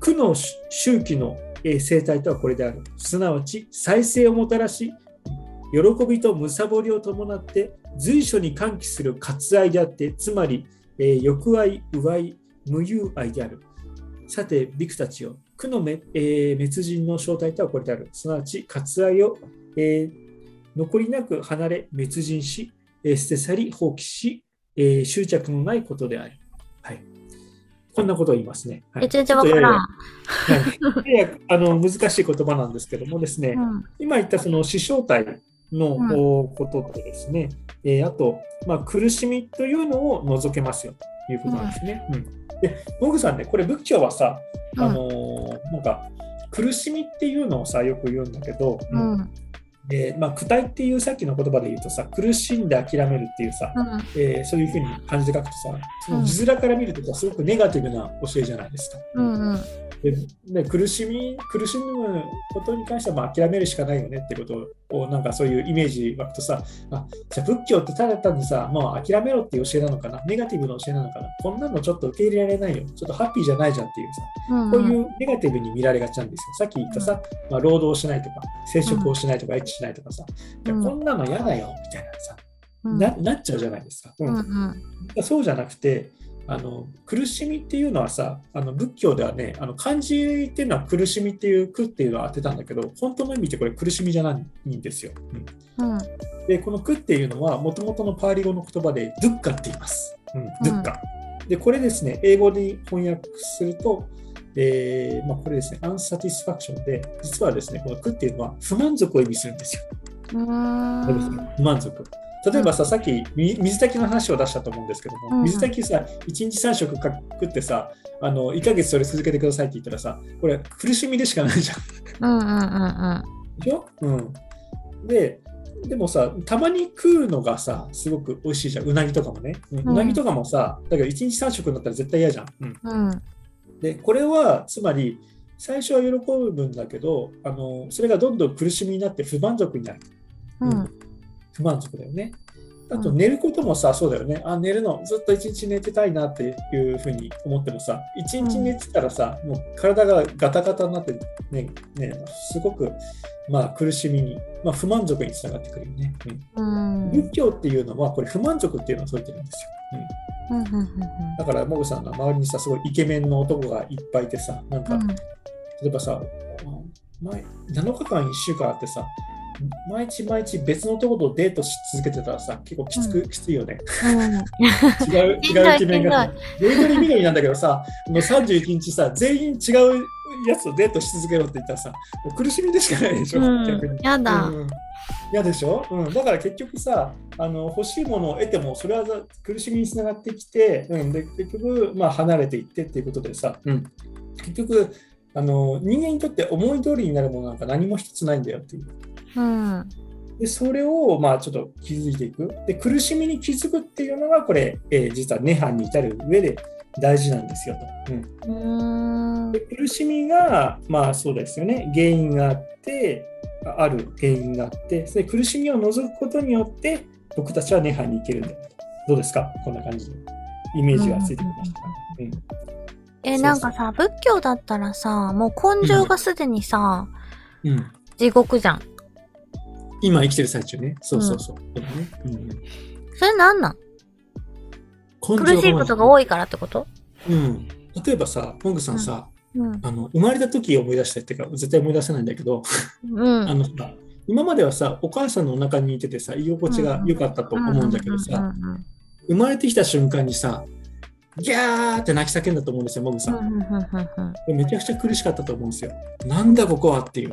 [0.00, 0.34] 苦の
[0.68, 2.82] 周期の生態とはこれである。
[2.96, 4.92] すなわち、再生をもたらし、
[5.72, 10.66] 喜びと貪りを伴って随所に喚起する割愛であって、つまり、
[10.98, 13.60] えー、欲愛、う愛、無友愛である。
[14.26, 15.36] さて、ビクたちよ。
[15.56, 18.08] 苦のめ、えー、滅人の正体とはこれである。
[18.12, 19.38] すなわち、割愛を、
[19.76, 20.12] えー、
[20.76, 22.72] 残りなく離れ、滅人し、
[23.04, 24.44] えー、捨て去り、放棄し、
[24.76, 26.39] えー、執着のないことである。
[27.94, 27.96] はい。
[27.96, 28.82] こんなことを言いますね。
[28.92, 29.72] はい、全然わからん。
[29.74, 29.88] は
[31.06, 35.40] い、や あの難しい言葉なんですけどもですね、うん、今言ったその死生体
[35.72, 35.96] の
[36.54, 37.48] こととですね、
[37.84, 40.94] うん、えー、あと、まあ、苦しみというのを除けますよ
[41.26, 42.02] ということなんですね。
[42.10, 42.24] うん、うん、
[42.60, 44.38] で、モグさんね、これ仏教はさ、
[44.76, 46.08] あのー、なんか
[46.50, 49.30] 苦しみっていうのをさよく言うんだけど、うん、
[49.90, 55.58] でまあ、躯体っていうさっきの言葉で言うとさ苦しんで諦めるっていうさ、うん、えー、そういうふうに感じで書くとさ
[56.06, 58.98] その字面から見るとすごくネガティブな教えじゃないですか。
[59.16, 59.60] うんうん。
[60.02, 60.14] で
[60.46, 62.22] で苦しみ苦しむ
[62.54, 76.64] ことに関してはまあ諦めるしかないよねってことをなんかそういうイメージ湧くとさあじゃあ仏教ってただ単にさもう諦めろっていう教えなのかなネガティブな教えなのかなこんなのちょっと受け入れられないよちょっとハッピーじゃないじゃんっていうさ、うんうん、こういうネガティブに見られがちなんですよ。
[76.64, 78.36] さっき言ったさ、まあ、労働をしないとか
[78.72, 80.24] 生殖をしないとかエッチしないとかさ、
[80.66, 82.36] うん、こんなの嫌だよみたいなさ、
[82.84, 84.34] うん、ななっちゃうじゃないですか、うん。
[84.36, 86.12] うん、そうじゃなくて
[86.46, 95.12] あの苦しみっていうのはさあの仏教ではねあの漢字っていうのは苦しみっていう苦っていうのを当てたんだけど本当の意味ってこれ苦しみじゃないんですよ。
[95.78, 95.98] うん、うん、
[96.48, 100.18] でこの苦っていうのはもともとのパーリ語の言葉でドゥッカって言います。
[100.34, 101.00] うん、ドゥッカ。
[101.48, 104.06] でこれですね英語で翻訳すると
[104.56, 109.82] えーまあ、これですね、アンサティスファクションで、実はですね、この苦っていうのは不満足を意味するんですよ。
[110.28, 110.36] 不
[111.62, 112.04] 満足。
[112.52, 117.90] 例えばさ、さっきみ水炊きの話を出したと思うんですけども、うん水炊きさ、1日3食か食ってさ、
[118.22, 121.74] あの1ヶ月それ続けてくださいって言ったらさ、これ苦しみでしかないじゃ
[122.26, 122.28] ん。
[122.30, 122.54] うんうんう
[123.18, 123.22] ん
[123.58, 123.84] でしょ？
[124.00, 124.32] うん。
[125.06, 125.40] で、
[125.86, 128.86] でもさ、たまに食うのがさ、すごく美味しいじゃん。
[128.86, 129.56] うなぎとかもね。
[129.72, 132.46] うんうんうなぎとかもさ、だけど1日3食になったら絶対嫌じゃん。
[132.60, 133.22] うん、うん。
[133.80, 133.94] うん。
[133.94, 135.18] で、これはつまり、
[135.58, 140.00] 最初は喜ぶんだけど、あのそれがどんどん苦しみになって不満足になる。
[140.60, 140.90] うん。
[141.52, 142.32] 不満足だよね。
[142.90, 144.42] あとうん寝ることもさ、そうだよね。
[144.44, 151.12] あ、寝るの、ずっと一日寝てたいなっていうふうに思ってもさ、一日寝てたらさ、もう体がガタガタになって
[151.50, 152.14] ね、ね
[152.50, 152.90] すごく、
[153.48, 156.14] まあ、苦しみに、まあ、不満足につながってくるよね。
[156.56, 157.10] うんうん。
[157.10, 159.70] 仏教っていうのは、これ不満足っていうのを説いてるんですよ。
[159.92, 160.39] うん。
[160.50, 160.58] うん。
[160.58, 164.98] うん、だから、もぐさんの周りにさ、すごいイケメンの男がいっぱいいてさ、なんか、
[165.82, 166.20] 例えばさ、
[167.22, 169.06] 前7日間1週間あってさ、
[169.88, 173.78] 毎日毎日別の男とデートし続けてたらさ、結構きつく、きついよね。
[174.04, 174.34] うん。
[175.12, 176.32] 違う、違うイケメンがさ。
[176.60, 180.04] 緑緑なんだけどさ、もう31日さ、全員違う
[180.48, 181.90] やつとデートし続けろって言ったらさ、
[182.24, 183.98] もう苦しみでしかないでしょ、うん逆に。
[184.02, 184.66] やだうん
[185.32, 193.84] 嫌でしょ、うん、だから結局さあの欲しいものを得てもそれはざ苦しみにつながってきて、うん、で結局、まあ、離れていってっていうことでさ、うん、
[194.38, 194.92] 結局
[195.34, 198.86] あの人間にとって思い通りになるものなんか何も一つないんだよっていう。
[199.36, 199.88] うん。
[200.38, 202.50] でそれをまあちょっと気づいていく。
[202.66, 206.56] で苦しみに気づくっていうのがこれ、えー実は涅槃に至る上で
[207.00, 207.76] 大事なんですよ
[208.06, 208.12] と。
[208.48, 209.46] うん。
[209.46, 209.52] うん。
[209.52, 209.60] で。
[209.60, 211.90] 苦しみがまあそうですよね。
[211.94, 213.26] 原因があって
[213.76, 217.04] ある原因があってそれ苦しみを除くことによって
[217.36, 218.48] 僕たちは涅槃に行けるんだ
[219.06, 219.52] どうですか？
[219.64, 220.16] こんな感じで
[220.76, 221.88] イメージがついてきましたか、
[222.18, 222.30] うん。
[223.22, 227.08] え、なんかさ、仏教だったらさ、もう根性がすでにさ、
[227.64, 227.86] うん。
[228.16, 228.80] 地獄じゃん。
[230.02, 230.94] 今生きてる最中ね。
[231.02, 232.08] そうそうそう,、そうだね。
[232.24, 232.50] うん。
[233.16, 233.76] それなんなん？
[235.20, 236.86] 苦苦しいことが多いからってこと？
[237.28, 237.68] うん、
[238.04, 239.80] 例えばさモングさんさ、うん。
[239.82, 242.62] あの生まれた時思い出したっていうか絶対思い出せないんだけど、
[243.12, 243.48] うん。
[243.48, 243.92] あのさ
[244.26, 248.54] 今まではさお母さんのお腹にいててさ居心地が良かったと思うんだけどさ、
[249.26, 250.64] 生まれてきた瞬間にさ
[251.36, 253.58] ギャーって泣き叫んだと思うんですよモグさん、
[254.48, 255.92] めちゃくちゃ苦しかったと思うんですよ。
[256.26, 257.30] なんだここはっていう。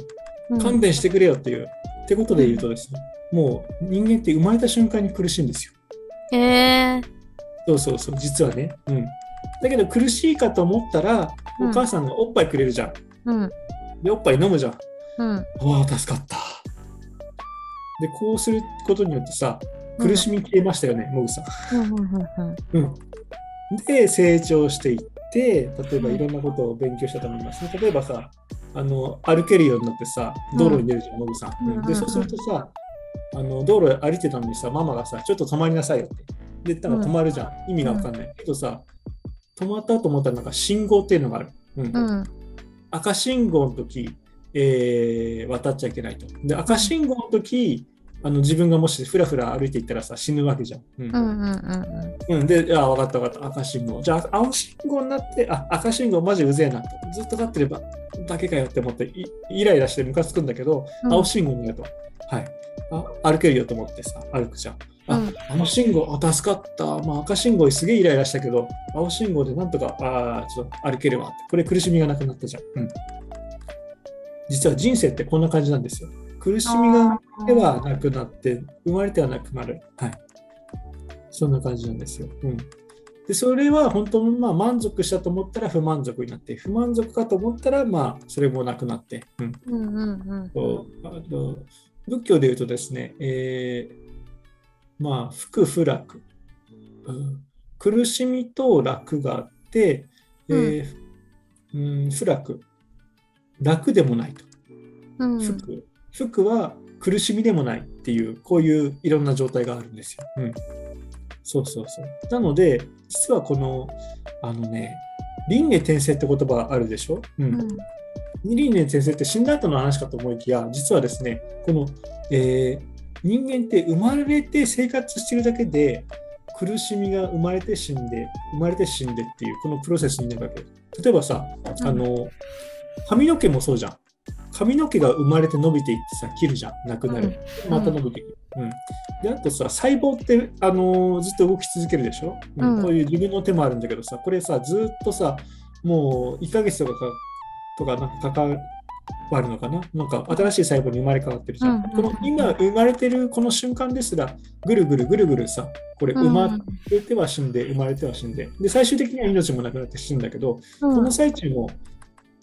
[0.50, 0.60] うん。
[0.60, 1.68] 勘弁してくれよっていう、
[2.08, 3.00] ってことで言うとですね
[3.34, 5.74] もう人間って生まれた瞬間に苦しいんですよ
[6.32, 7.02] へえ。
[7.68, 9.06] そうそうそう実はねうん
[9.62, 11.30] だけど苦しいかと思ったら
[11.60, 12.94] うんお母さんがおっぱいくれるじゃん、
[13.26, 13.50] うん。
[14.04, 14.78] でおっぱい飲むじゃん
[15.18, 15.36] うん。
[15.60, 16.38] わあ、助かった。
[18.00, 19.60] で、こうすることによってさ、
[19.98, 21.46] 苦しみ消えましたよね、モグさん
[22.74, 22.94] うん。
[23.88, 24.98] で、成長していっ
[25.34, 27.72] て、例えばいろんなことを勉強したと思いますね。
[27.82, 28.30] 例えばさ、
[28.78, 31.68] あの歩けるようになってさ、道路に出るじゃん、モグさん。
[31.68, 32.70] うんで、そうするとさ、
[33.36, 36.16] あの道路歩いてたのにさ、ママがさ、ちょっと止まりなさいよって。
[36.16, 36.26] で、
[36.66, 37.72] 言ったら止まるじゃん。
[37.72, 38.34] 意味がわかんない。
[38.38, 38.82] けどさ、
[39.60, 41.50] 止まったと思ったらなんか信号っていうのがある。
[41.78, 42.24] うんうん。
[42.92, 44.16] 赤信号の時、
[44.54, 46.28] えー渡っちゃいけないと。
[46.44, 47.88] で、赤信号の時、
[48.24, 50.82] あの自分がもしふらふら歩いていったらさ、死ぬわけじゃん。
[51.00, 54.02] うんうんうんうんうん、で、あ、分かった分かった、赤信号。
[54.02, 56.88] じゃあ、青信号になって、あ、赤信号マジうぜえなと。
[57.14, 57.80] ずっと立ってれば
[58.28, 61.84] だけかよって思って、いイライラしてムカつくんだけど、うん青信号になると。
[61.84, 62.48] はい。
[62.92, 64.76] あ、歩けるよと思ってさ、歩くじゃん。
[65.08, 66.86] あ、うん青信号、あ、助かった。
[67.00, 71.36] まあ、赤信号すげえイライラしたけど、青信号でなんとか、あーちょっと歩けるわって。
[71.50, 72.64] これ苦しみがなくなったじゃん。
[72.82, 72.90] うん。
[74.50, 76.10] 実は人生ってこんな感じなんですよ。
[76.48, 79.82] 苦しみがではなくなって、生まれてはなくなる。
[79.98, 80.12] はい。
[81.30, 82.30] そんな感じなんですよ。
[82.42, 82.58] うん。
[83.28, 89.26] で、それは本当にまあ満足したと思ったら不満足になって、不満足かと思ったらまあそれもなくなって。
[89.40, 89.52] うん。
[89.66, 91.66] うんうんうん
[92.08, 96.22] 仏教で言うとですね、えーまあ、福不楽、
[97.04, 97.44] うん
[97.78, 100.08] 苦しみと楽があって、
[100.48, 100.96] えー
[101.74, 102.62] うん不楽、
[103.62, 104.46] 楽でもないと。
[105.20, 105.87] うん福
[106.18, 110.24] 福は苦しみでもないっていう、こういういろんな状態があるんですよ。
[110.38, 110.54] うん、
[111.44, 112.08] そうそうそう。
[112.32, 113.88] なので、実はこの、
[114.42, 114.96] あのね、
[115.50, 117.68] 輪廻転生って言葉あるでしょ、うんうん
[118.46, 121.88] 輪廻転生って死んだ後の話かと思いきや、実はですね、この、
[122.32, 126.06] えー人間って生まれて生活してるだけで、
[126.58, 130.64] 苦しみが生まれて死んで、生まれて死んでっていう、このプロセスになるわけ。
[131.02, 131.46] 例えばさ、
[131.82, 132.30] あの、
[133.08, 133.98] 髪の毛もそうじゃん。
[134.52, 136.90] 髪の毛が生まれて伸びていってさ、切るじゃん。
[136.90, 137.40] なくなる。
[137.66, 138.38] うんまた伸びていく。
[138.58, 138.70] うん。
[139.22, 145.38] で、あとさ、細胞って、あのーずっと動き続けるでしょ、うんうんこういう自分の手もあるんだけどさ、これさ、ずっとさ、
[145.84, 147.00] もう1ヶ月とかか
[147.78, 148.58] とかなんかかか
[149.32, 149.82] あるのかな？
[149.94, 151.76] なんか新しい細胞に生まれ変わってるじゃん。
[151.76, 155.68] うんこの今生まれてるこの瞬間ですら、ぐるぐるぐるぐるさ、
[156.00, 156.58] これ生ま
[156.90, 161.70] れては死んで、生まれては死んで、で、最終的には命もなくなって死ぬんだけど、うんこの最中も、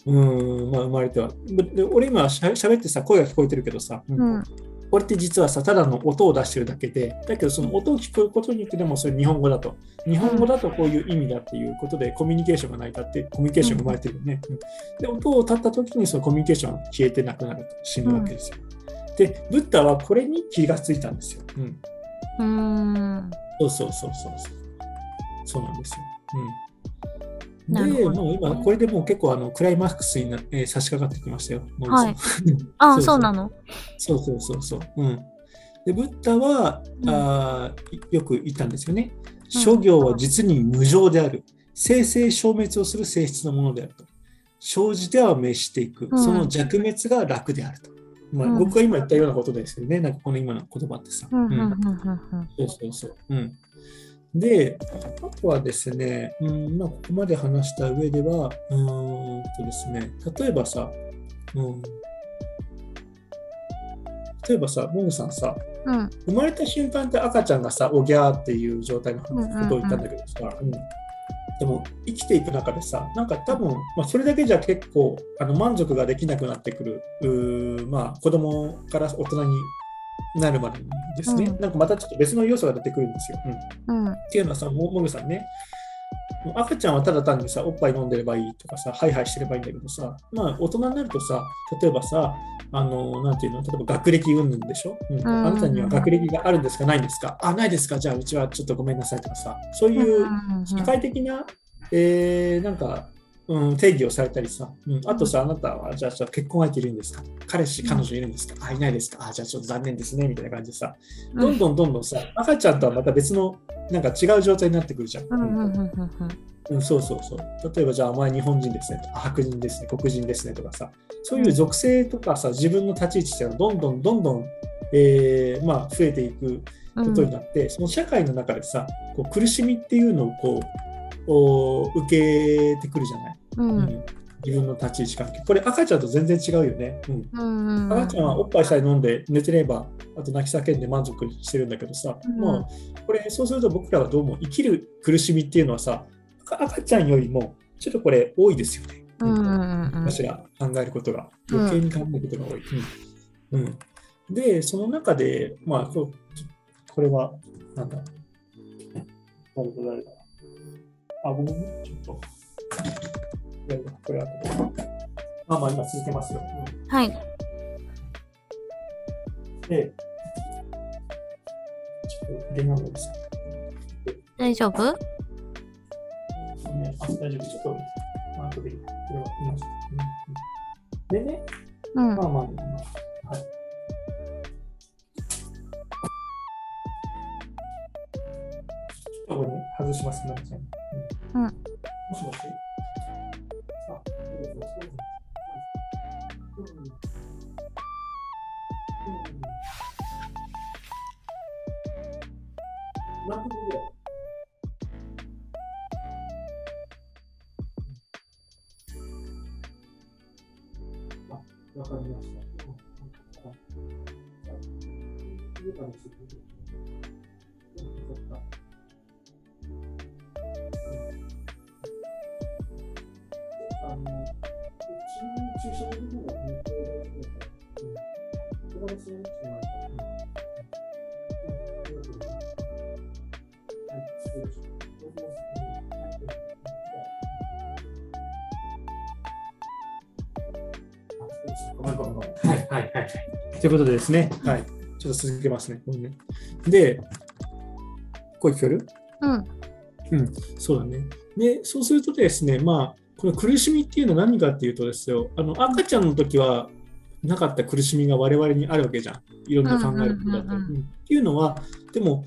[0.05, 1.29] うーん、まあ生まれては。
[1.45, 4.43] で俺今しゃ喋ってさ、声が聞こえてるけどさ、うん
[4.97, 9.75] って実はさ、ただの音を出してるだけで、だけどその音を聞くことによってでもそれ日本語だと。
[10.05, 14.39] 日本語だとこういう意味だっていうことでコミュニケーションがないかって、コミュニケーションが生まれてるよね。
[14.49, 14.59] うん
[14.99, 18.57] で、音を立った時にそのコミュニケーションが消えてなくなると死ぬわけですよ。
[19.17, 21.41] で、ブッダはこれに気がついたんですよ。
[21.57, 21.79] うん。
[22.39, 23.31] うーん。
[23.59, 24.53] そうそうそうそうそう。
[25.45, 25.97] そうなんですよ。
[26.35, 26.64] うん。
[27.67, 31.61] で、もう今、これでもう結構あのクライマックスにな、えー差し掛かってきましたよ。
[31.79, 32.15] はい
[32.77, 33.51] あ、そうなの？
[33.97, 34.79] そうそうそうそう。
[34.97, 35.19] うん。
[35.85, 39.11] で、ブッダは、うんあーよく言ったんですよね。
[39.49, 41.43] 諸行は実に無常である。
[41.73, 44.05] 生成消滅をする性質のものであると。
[44.59, 46.07] 生じては滅していく。
[46.11, 47.89] うんその弱滅が楽であると。
[48.31, 49.99] まあ、うん僕が今言ったようなことですよね。
[49.99, 51.27] なんかこの今の言葉ってさ。
[51.31, 51.77] うんうんうんうんうん
[52.57, 53.15] そうそうそう。
[53.29, 53.57] うん。
[54.35, 54.77] で、
[55.23, 60.91] あとはですね、うんまあ、ここまで話した上では、うーんとですね、例えばさ、
[61.55, 61.81] うん、
[64.47, 65.55] 例えばさ、モグさんさ、
[65.85, 66.09] うん。
[66.25, 70.71] 生まれた瞬間って赤ちゃんがさ、おぎゃーっていう状態のことを言ったんだけどさ、うん。
[70.71, 79.55] でも生きていく中でさ、なんか多分、まあ、それだけじゃ結構あの満足ができなくなってくる、うーまあ、子供から大人に
[80.35, 81.61] なるまでにですね、うん。
[81.61, 83.39] なんかまたちょっと別の要素が出てくるんですよ。
[83.87, 84.07] うん。
[84.07, 84.11] うん。
[84.11, 85.45] っていうのはさ、ももぐさんね、
[86.55, 91.43] 赤ちゃんはただ単にさ、おっぱい飲んでればいいとかさ、ハイハイしてればいいんだけどさ、まあ大人になるとさ、
[91.81, 92.33] 例えばさ、
[92.71, 95.27] あの、なんていうの、例えば学歴云々でしょ、うん。
[95.27, 100.27] あなたには学歴があるんですか、ないんですか、あ、ないですか、じゃあうちはちょっとごめんなさいとかさ、そういう
[100.65, 101.45] 社会的な、
[101.91, 103.07] えーなんか、
[103.47, 107.23] うん、定義をされたりさ、うん、あとさ、あなたは、じゃあ、じゃあ結婚相手いるんですか？
[107.47, 109.27] 彼氏、彼女いるんですか、あ、いないですか？
[109.27, 110.95] あ、じゃあちょっと残念ですね、みたいな感じでさ、
[111.33, 113.55] どんどんどんどんさ、赤ちゃんとはまた別の、
[113.91, 115.25] なんか違う状態になってくるじゃん。
[115.29, 117.39] うんうんそうそうそう。
[117.75, 120.89] 例えば、じゃあ、お前日本人ですねとか、白人ですね、黒人ですねとかさ、
[121.21, 124.45] そういう属性とかさ、自分の立ち位置っていうのはどんどんどんどん、
[124.91, 126.63] えーまあ、増えていく
[126.95, 130.61] ことになって、その社会の中でさ、こう苦しみっていうのをこう
[131.27, 134.03] お受けてくるじゃない、うん。
[134.45, 135.43] 自分の立ち位置関係。
[135.45, 137.01] これ赤ちゃんと全然違うよね。
[137.07, 137.29] うん。
[137.33, 137.93] うんうん。
[137.93, 139.87] 赤ちゃんはおっぱいさえ飲んで寝てれば、
[140.17, 142.39] あと泣き叫んで満足してるんだけどさ、うん。
[142.39, 142.67] まあ、
[143.05, 146.05] これそうすると僕らはどうも生きる苦しみっていうのはさ、
[146.43, 149.03] 赤赤ちゃんよりもちょっとこれ多いですよね。
[149.19, 149.47] うんうんうん。
[149.47, 150.05] うん。
[150.05, 152.61] 私ら考えることが、余計に考えることが多い。
[153.51, 153.61] うん。
[153.61, 153.77] うん。
[154.35, 156.11] で、その中で、まあ、こ
[156.93, 157.33] これは、
[157.75, 157.97] なんだ、
[159.55, 160.11] 誰だ誰だ。
[161.25, 162.21] あ、ごめんね、ちょっと。
[163.67, 164.55] 誰だこれあとで。
[165.47, 166.39] まあまあ、今続けますよ。
[166.39, 166.43] う
[166.85, 167.11] んはい
[169.67, 169.91] で、
[172.07, 173.09] ちょっと電話がです
[174.37, 174.93] 大丈夫？
[174.93, 174.99] ね。
[176.99, 177.43] あ、大丈夫。
[177.43, 177.75] ちょっと、
[178.37, 178.77] まあ、後で、こ
[179.09, 179.63] れは言います。
[179.91, 180.05] うんうん
[181.07, 181.39] でね、
[181.95, 182.49] うんまあまあ、まあ、は
[183.35, 183.39] い。
[183.39, 190.59] ちょっとこれね、外します、なっちゃん。
[191.35, 191.49] うんも
[192.13, 192.39] しもし
[193.89, 194.13] あ、ど
[196.63, 196.95] うぞどうぞ
[198.97, 199.25] うんうん
[203.27, 203.83] 何分ぐらい、
[211.75, 212.35] わかりました。
[225.65, 227.97] ちの駐車場の方が向こうだったうん。
[228.71, 230.21] これがそうなってしまうからうんうん
[231.45, 232.37] ありがとうござい。
[233.89, 234.61] はい、失礼します。
[235.01, 235.31] どうぞう
[240.41, 240.55] ん
[241.45, 242.29] はいごめんごめんごめん。
[242.31, 243.09] はいはいはいはい。
[243.59, 244.63] ということでですね、はい。
[244.99, 245.81] ちょっと続けますね。
[246.67, 246.99] で、
[248.39, 248.87] 声聞こえる？
[249.21, 251.05] うんそうだね。
[251.35, 256.69] で、そうするとですね、まあ、この苦しみっていうのは何かっていうとですよ、あの赤ちゃんの時は
[257.23, 259.21] なかった苦しみが我々にあるわけじゃん。
[259.47, 260.55] いろんな考えることだと。
[260.57, 260.59] っ
[261.07, 261.61] ていうのは、
[261.93, 262.25] でも、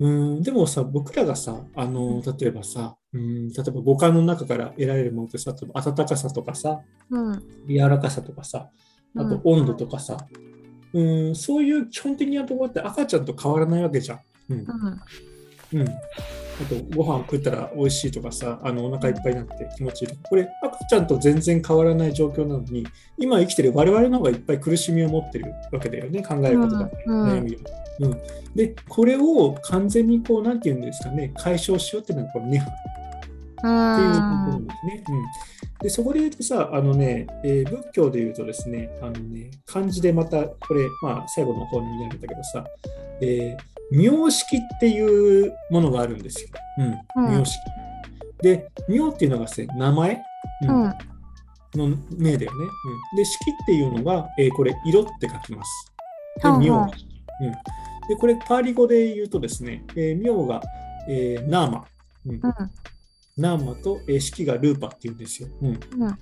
[0.00, 6.80] うん、でもさ、僕らがさ、あの、例えばさ、うん、例えば五感の中から得られるものってさ、例えば温かさとかさ、
[7.10, 7.42] うん。
[7.68, 8.70] 柔らかさとかさ、
[9.16, 10.16] あと温度とかさ、
[10.92, 14.20] うん、そういう基本的なところって赤ちゃんと変わらないわけじゃん。
[14.50, 14.58] うん。
[14.58, 15.80] うん。
[15.80, 15.88] うん、
[16.62, 22.86] あとご飯を食ったら美味しいとかさ、あのお腹いっぱいになって気持ちいいとか、これ赤ちゃんと全然変わらない状況なのに、
[23.18, 27.58] 今生きてる我々の方がいっぱい苦しみを持ってるわけだよね、考えることだ、うん悩みを。
[28.00, 28.20] うん、
[28.54, 35.04] で、これを完全にこう、なんていうんですかね、解消しようっていうのがこのネハっていうところなんですね。
[35.08, 35.24] うん、
[35.82, 42.64] でそこで言うとさ、あのね、えー仏教で言うとですね、あのね漢字でまたこれ、まあ、最後の方に見られたけどさ、
[43.20, 46.48] えー名式っていうものがあるんですよ。
[47.16, 47.58] うん、うん名式。
[48.42, 50.20] で、名っていうのがですね、名前、う
[50.68, 50.94] うんん。
[51.74, 52.66] の名だよね。
[53.12, 55.92] うん、で、式っていうのが、えーこれ、色って書きます。
[56.42, 57.06] で、名式。
[57.40, 57.52] うん、
[58.08, 60.62] で、これ、パーリ語で言うとですね、えー名が、
[61.08, 61.84] えーナーマ。
[62.26, 62.40] うんうん。
[63.36, 65.48] ナーマと、えー式がルーパっていうんですよ。
[65.62, 65.72] うん、う
[66.10, 66.18] ん。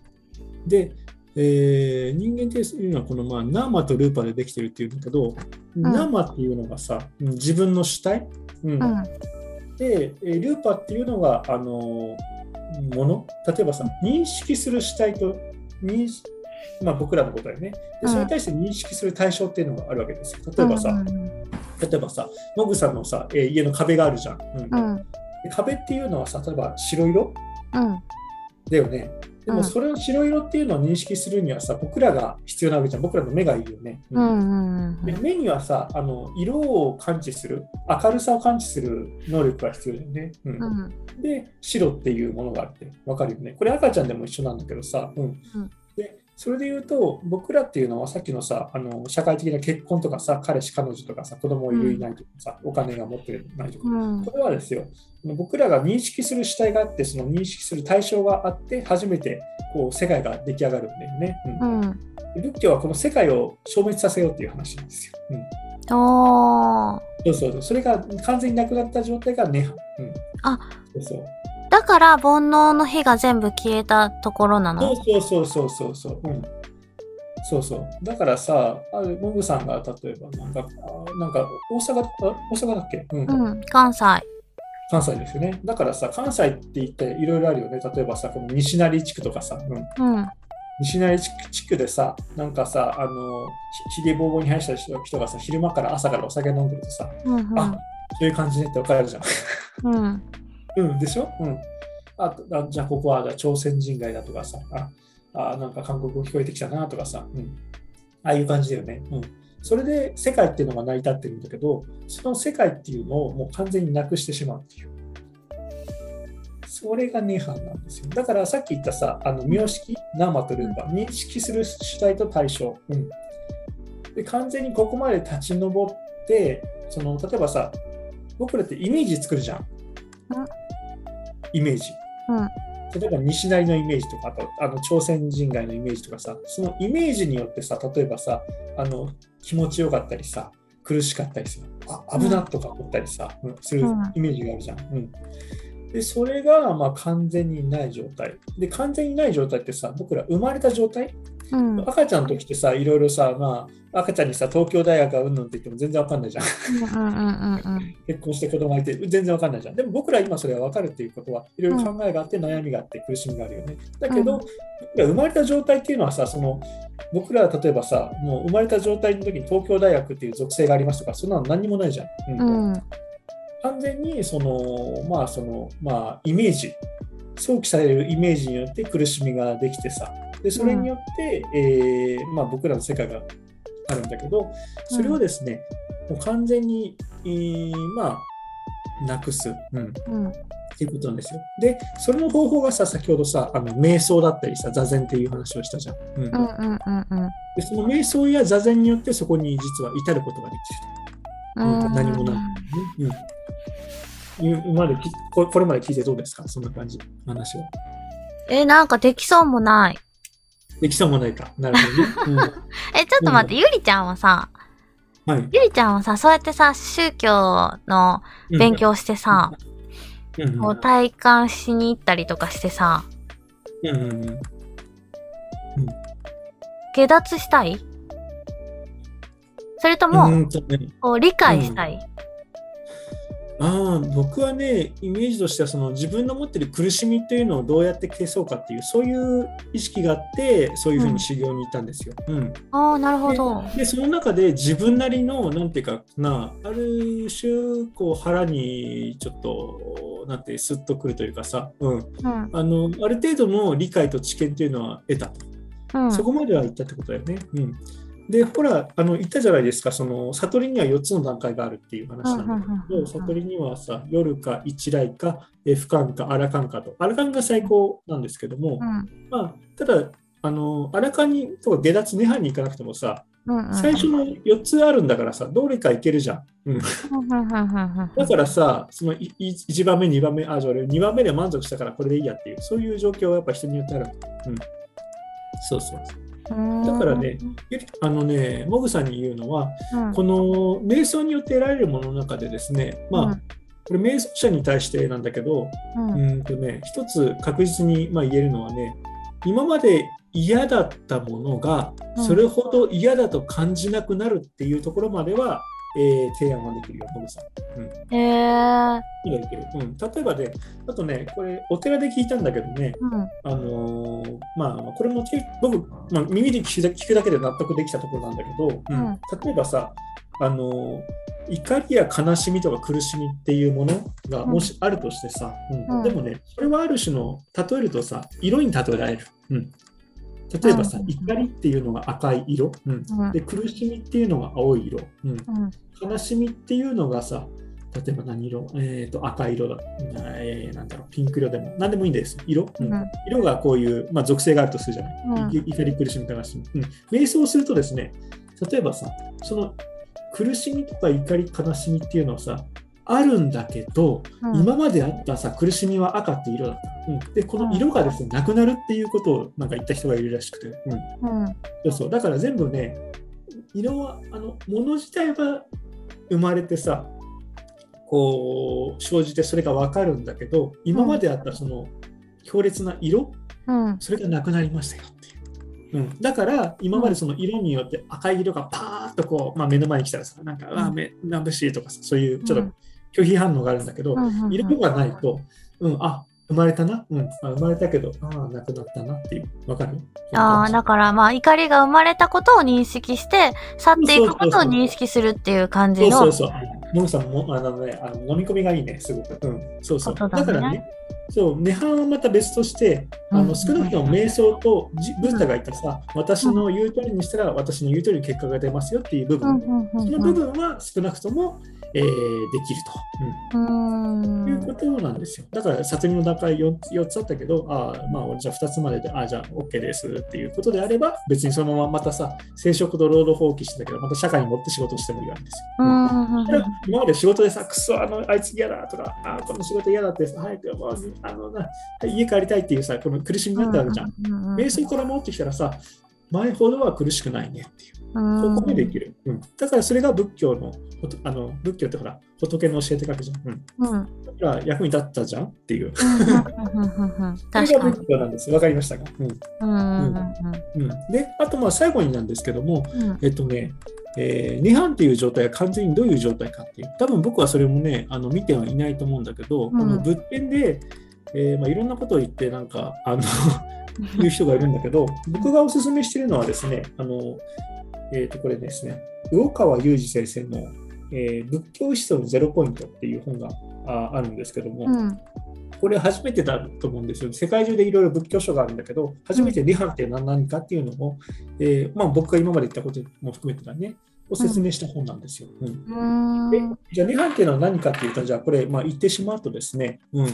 [0.67, 0.93] で、
[1.35, 5.35] えー人間っていうのはこの、まあ、ナーマとルーパでできてるっていうんだけど、
[5.75, 8.27] ナーマっていうのがさ、うん自分の主体、
[8.65, 9.03] うんうん。
[9.77, 12.17] で、えールーパっていうのが、あのー
[12.95, 15.37] もの、例えばさ、認識する主体と
[15.83, 16.31] 認識、
[16.83, 18.09] まあ、僕らのことだよねで。
[18.09, 20.41] それに対して認識する対象っていうのがあるわけですよ。
[20.57, 21.05] 例えばさ、うん。
[21.27, 21.45] 例
[21.93, 24.39] えばさ、モグさんのさ、えー家の壁があるじゃん。
[24.71, 25.07] うん
[25.51, 27.35] 壁っていうのはさ、例えば白色？
[27.75, 27.99] うん。
[28.71, 29.11] だよね。
[29.45, 33.03] でうんもそれの白色っていうのを認識するにはさ、僕らが必要なわけじゃん。
[33.03, 34.01] 僕らの目がいいよね。
[34.11, 34.89] うん。
[34.89, 35.05] うん。
[35.07, 40.33] で目にはさあの、色を感知する、明るさを感知する能力が必要だよね。
[40.45, 41.23] うんうん。
[41.23, 43.55] で、白っていうものがあって、わかるよね。
[43.59, 45.41] これ赤ちゃんでも一緒なんだけどさ、うん
[45.97, 54.25] でそれで言うと、僕らっていうのはさっきのさ、あの社会的な結婚とかさ、彼氏、彼女とかさ、子供いるいないとかさ、お金が持ってるないとか、うん。
[54.25, 54.87] これはですよ、
[55.25, 59.41] 僕らが認識する主体があって、その認識する対象があって、初めて
[59.73, 61.37] こう世界が出来上がるんだよね。
[61.61, 62.01] うんうん。
[62.35, 65.13] 仏教はこの世界を消滅させようっていう話なんですよ。
[65.31, 67.01] うんおー。
[67.25, 67.63] そうそうそう。
[67.63, 69.75] それが完全になくなった状態がネハ。
[69.99, 70.59] うん、あ
[70.95, 71.25] そうそう。
[71.73, 74.95] だから、煩悩の火が全部消えたところなの？
[74.95, 76.21] そうそうそうそうそう。
[76.23, 76.43] うん、
[77.49, 77.89] そうそう。
[78.03, 78.77] だからさ、
[79.23, 82.11] モグさんが例えばなんか、あなんか大阪あ
[82.53, 83.61] 大阪だっけ、うんうん。
[83.63, 84.05] 関西。
[84.91, 85.61] 関西ですよね。
[85.65, 87.81] だからさ、関西って言っていろいろあるよね。
[87.83, 89.59] 例えばさ、この西成地区とかさ、
[89.99, 90.29] うん、うん。
[90.81, 93.47] 西成地区地区でさ、なんかさ、あの、
[93.95, 97.59] ひひげぼうぼうに生やした人人がさ、昼間から朝からお酒飲んでるとさ、うん。
[97.59, 97.75] あ
[98.21, 99.23] そういう感じねって分かるじゃん。
[99.85, 100.23] うん。
[100.77, 101.29] うん、でしょ？
[101.41, 101.59] うん。
[102.19, 104.59] あとあじゃあ、ここはじゃあ朝鮮人街だとかさ、
[105.35, 107.59] ああなんか韓国語聞こえてきたなとかさ、うん。
[108.23, 109.03] ああいう感じだよね。
[109.11, 109.21] うん。
[109.63, 114.91] それで世界っていうのが成り立ってるんだけど、その世界っていうのをもう完全になくしてしまうっていう。
[116.67, 118.07] それが涅槃なんですよ。
[118.09, 122.77] だからさっき言ったさ、あの名式、ナーマとルーパ、認識する主体と対象。
[122.89, 123.09] うん。
[124.15, 127.71] で、完全にここまで立ち上って、その例えばさ、
[128.39, 129.67] 僕らってイメージ作るじゃん。
[131.53, 131.85] イメージ。
[132.29, 132.49] うん。
[133.01, 138.43] 例えば西成のイメージとか、あとあの朝鮮人街のイメージとかさ、そのイメージによってさ、例えばさ、
[138.77, 139.09] あの
[139.43, 140.53] 気持ちよかったりさ、
[140.85, 144.79] 苦しかったりする、あ危なとか思ったりさ、うんするうんイメージがあるじゃん。
[144.79, 145.13] うん
[145.93, 148.39] でそれがまあ完全にない状態。
[148.59, 151.15] で、完全にない状態ってさ、僕ら生まれた状態
[151.53, 151.81] うん。
[151.81, 156.45] 赤ちゃんの時ってさ、いろいろさ、まあ、赤ちゃんにさ、東京大学がうんぬんって言っても全然わかんないじゃん。
[158.07, 159.77] 結婚して子供がいて全然わかんないじゃん。
[159.77, 163.77] でも僕ら今それはわかるっていうことはいろいろ考えがあって悩みがあって苦しみがあるよね。
[164.01, 164.41] だけど、うん
[164.97, 166.61] 生まれた状態っていうのはさ、その
[167.13, 172.83] 僕らは例えばさ、もう生まれた状態の時に東京大学っていう属性がありますとか、そんなの何にもないじゃんうん。
[173.63, 176.75] 完全にその、まあその、まあイメージ、
[177.37, 180.13] 想起されるイメージによって苦しみができてさ、
[180.43, 183.23] でそれによって、えーまあ、僕らの世界が
[183.89, 184.51] あるんだけど、
[184.89, 185.61] それをですね、
[186.11, 190.29] もう完全に、えーまあ、なくす、うん、うん。
[190.29, 190.33] っ
[190.79, 191.41] ていうことなんですよ。
[191.61, 195.97] で、それの方法がさ、先ほどさ、あの瞑想だったりさ、座禅っていう話をしたじゃん。
[196.17, 197.31] うんうんうんうんうん。
[197.57, 200.81] でその瞑想や座禅によってそこに実は至ることができる
[201.65, 201.65] と。
[201.65, 202.35] うん何もない
[202.99, 203.13] うんうん
[204.41, 206.49] 今まできここれまで聞いてどうですか？
[206.49, 207.65] そんな感じ、話は。
[208.49, 209.99] え、なんかできそうもない。
[210.83, 211.53] できそうもないか。
[211.59, 212.53] なるほどね。
[212.95, 214.49] え、ちょっと待って、ゆりちゃんはさ、
[215.27, 215.49] うん、はい。
[215.53, 219.53] ゆりちゃんはさ、そうやってさ、宗教の勉強してさ、
[220.37, 220.49] うん。
[220.49, 220.59] うん。
[220.59, 223.05] こう体感しに行ったりとかしてさ、
[223.85, 224.39] うんうんうん。
[226.95, 227.79] 下脱したい？
[229.79, 230.79] それとうも、んとね。
[231.01, 232.05] こう理解したい、
[233.65, 242.15] あ僕はねイメージとしてはその自分の持ってる苦しみっていうのをどうやって消そうかっていうそういう意識があってそういうふうに修行に行ったんですよ。
[242.27, 243.63] うん、うん、あなるほど。
[243.77, 252.05] でその中で自分なりのなんていうかなある種こう腹にちょっとなんてスッとくるというかさ、うん、うん、
[252.53, 255.47] あのある程度の理解と知見っていうのは得たと、
[255.95, 257.39] うん、そこまでは言ったってことだよね。
[257.55, 257.75] うん
[258.29, 266.95] で、ほら、あの言ったじゃないですか、その悟りには4つの段階があるっていう話なんだけど、悟りにはさ、夜か一来か、不感か、アラカンかと。
[266.99, 270.11] アラカンが最高なんですけども、うん、まあ、ただ、
[270.45, 273.25] あのアラカンにとか下脱、涅槃に行かなくてもさ、
[273.73, 276.43] 最初の4つあるんだからさ、どれかいけるじゃん。
[276.67, 284.07] うん、だからさ、その1番目、2番目、あ、じゃあ俺2番目で満足したからこれでいいやっていう、そういう状況はやっぱ人によってある。
[284.47, 284.55] うん、
[285.69, 286.22] そうそうそう。
[286.87, 287.39] だからね、
[288.01, 290.37] あのね、モグさんに言うのは、うん、この
[290.81, 293.43] 瞑想によって得られるものの中でですね、まあ、うん、
[293.85, 298.95] これ瞑想者に対してなんだけど、うん、うんとね、一つ確実にまあ言えるのはね、
[299.45, 301.93] 今まで嫌だったものが
[302.27, 305.63] それほど嫌だと感じなくなるっていうところまでは
[305.97, 307.81] えー、提案はできるよ、モグさん。
[307.81, 309.97] うん、へえいける、うん。
[309.97, 310.53] 例えばで、
[310.87, 315.25] あとね、これ、お寺で聞いたんだけどね、うん、あのー、まあ、これも
[315.61, 319.93] 僕、まあ、耳で聞くだけで納得できたところなんだけど、うん、例えばさ、
[320.41, 325.55] あのー、怒りや悲しみとか苦しみっていうものがもしあるとしてさ、
[325.89, 326.03] うん。
[326.03, 329.27] でもね、それはある種の、例えるとさ、色に例えられる。
[329.51, 329.73] うん
[330.53, 335.37] 例えばさ、怒りっていうのが赤い色、うん、で苦しみっていうのが青い色、うん、
[336.01, 337.47] 悲しみっていうのがさ
[337.95, 342.39] 例えば何色、えーと、赤色だ、えー、なんだろう、ピンク色でも、何でもいいんです。
[342.47, 345.59] 色、うん、色がこういう、まあ、属性があるとするじゃない？
[345.59, 346.89] うん、怒り、苦しみ、悲しみ、うん。
[347.11, 348.15] 瞑想するとですね、
[348.71, 349.11] 例えばさ、
[349.43, 349.75] その
[350.33, 352.65] 苦しみとか怒り、悲しみっていうのはさ、
[353.05, 356.77] あるんだけど、うん、今まであったさ苦しみは赤って色だっ
[357.07, 361.47] た、うん、でこの色がですね、なくなるっていうことをなんか言った人がいるらしくて、うん。
[361.47, 361.55] そ
[361.89, 362.11] うそう。
[362.11, 362.97] だから全部ね
[363.75, 365.65] 色はあの物自体は
[366.31, 367.07] 生まれてさ
[368.09, 371.89] こう生じてそれが分かるんだけど今まであったその
[372.45, 373.33] 強烈な色、
[374.01, 375.31] それがなくなりましたよってい
[375.93, 375.99] う。
[375.99, 382.73] うん、だから今までその色によって赤い色がパーッとこう、まあ、目の前に来たらさなんか、うん、あ目眩しいとかさそういうちょっと
[383.13, 384.17] 拒否反応があるんだけど、
[384.51, 385.41] 色がないと、
[385.81, 389.99] うん、あ生まれたな、うん、あ生まれたけど、ああ、亡くなったなっていう、わかる？
[390.35, 396.11] ああ、だからまあ、怒りが生まれたことを認識して、去っていくことを認識するっていう感じの。
[396.11, 396.95] そうそうそう。
[396.95, 399.39] モンさんも、あのね、あの飲み込みがいいね、すごく。
[399.47, 400.15] うん、そうそう。
[400.15, 400.85] だだからね、
[401.31, 404.91] そう、涅槃はまた別として、あの少なくとも瞑想と
[405.23, 411.63] ブッダが言ったさ、私の言う通りにしたら私の言う通り結果が出ますよっていう部分、その部分は少なくとも、
[411.95, 412.93] えー、できると、
[413.55, 415.47] うん、いうことなんですよ。
[415.51, 425.85] だから殺人の段階 4, 4つあったけど、あまあ、じゃあ2つまでで、あじゃあ OK ですっていうことであれば、別にそのまままたさ、生殖と労働放棄してたけど、また社会に持って仕事してもいいわけですよ。
[425.85, 426.23] うん
[426.87, 431.69] 今まで仕事でさ、くそ、あのあいつ嫌だとか、あこの仕事嫌だってさ、早くもうあのな
[432.05, 434.57] 家帰りたいっていうさ、この苦しみになったわけじゃん。
[434.57, 435.73] 瞑想から戻ってきたらさ、
[436.33, 437.93] 前ほどは苦しくないねっていう。
[438.15, 439.41] ここでできる、うん。
[439.57, 440.73] だからそれが仏教の、
[441.25, 443.63] あの仏教ってほら、仏の教えて書くじゃん。
[443.79, 444.25] うん。
[444.39, 445.93] だから役に立ったじゃんっていう。
[445.95, 446.43] それが
[447.91, 448.31] 仏教なん。
[448.31, 448.51] です。
[448.51, 449.29] わかりましたか、うん。
[450.77, 450.89] うん。
[451.11, 452.27] で、あとまあ最後になん。
[452.27, 452.85] ですけども、
[453.23, 453.73] えっとね、
[454.17, 456.95] えー、涅槃っていう状態は完全にどういう状態かっていう。
[456.99, 459.25] 多分僕はそれもね、あの見てはいないと思うん。
[459.25, 460.81] だけど、この仏典で、
[461.35, 461.89] えーまあ、いろん。
[461.89, 462.69] なことを言って、なん。
[462.69, 463.23] か、あの
[464.21, 467.39] いう人がいるんだけど、僕がおすすめしているのはですね、あの
[468.13, 470.59] えー、とこれですね、魚川雄二先生の、
[471.11, 473.49] えー、仏教思想のゼロポイントっていう本が
[473.87, 475.19] ああるんですけども、うん、
[475.81, 477.33] これ初めてだと思うんですよ。
[477.33, 481.19] 世界中でいろいろ仏教書があるんだけど、初めてリハって何なのかっていうのを、
[481.59, 483.95] えーまあ、僕が今まで言ったことも含めてだね、
[484.29, 485.49] を説明した本なんですよ。
[485.61, 485.67] う
[486.47, 486.61] ん、で
[486.93, 490.27] じゃあ、涅槃っていうのは何かっていうと、じゃあこれ、まあ、言ってしまうとですね、うん、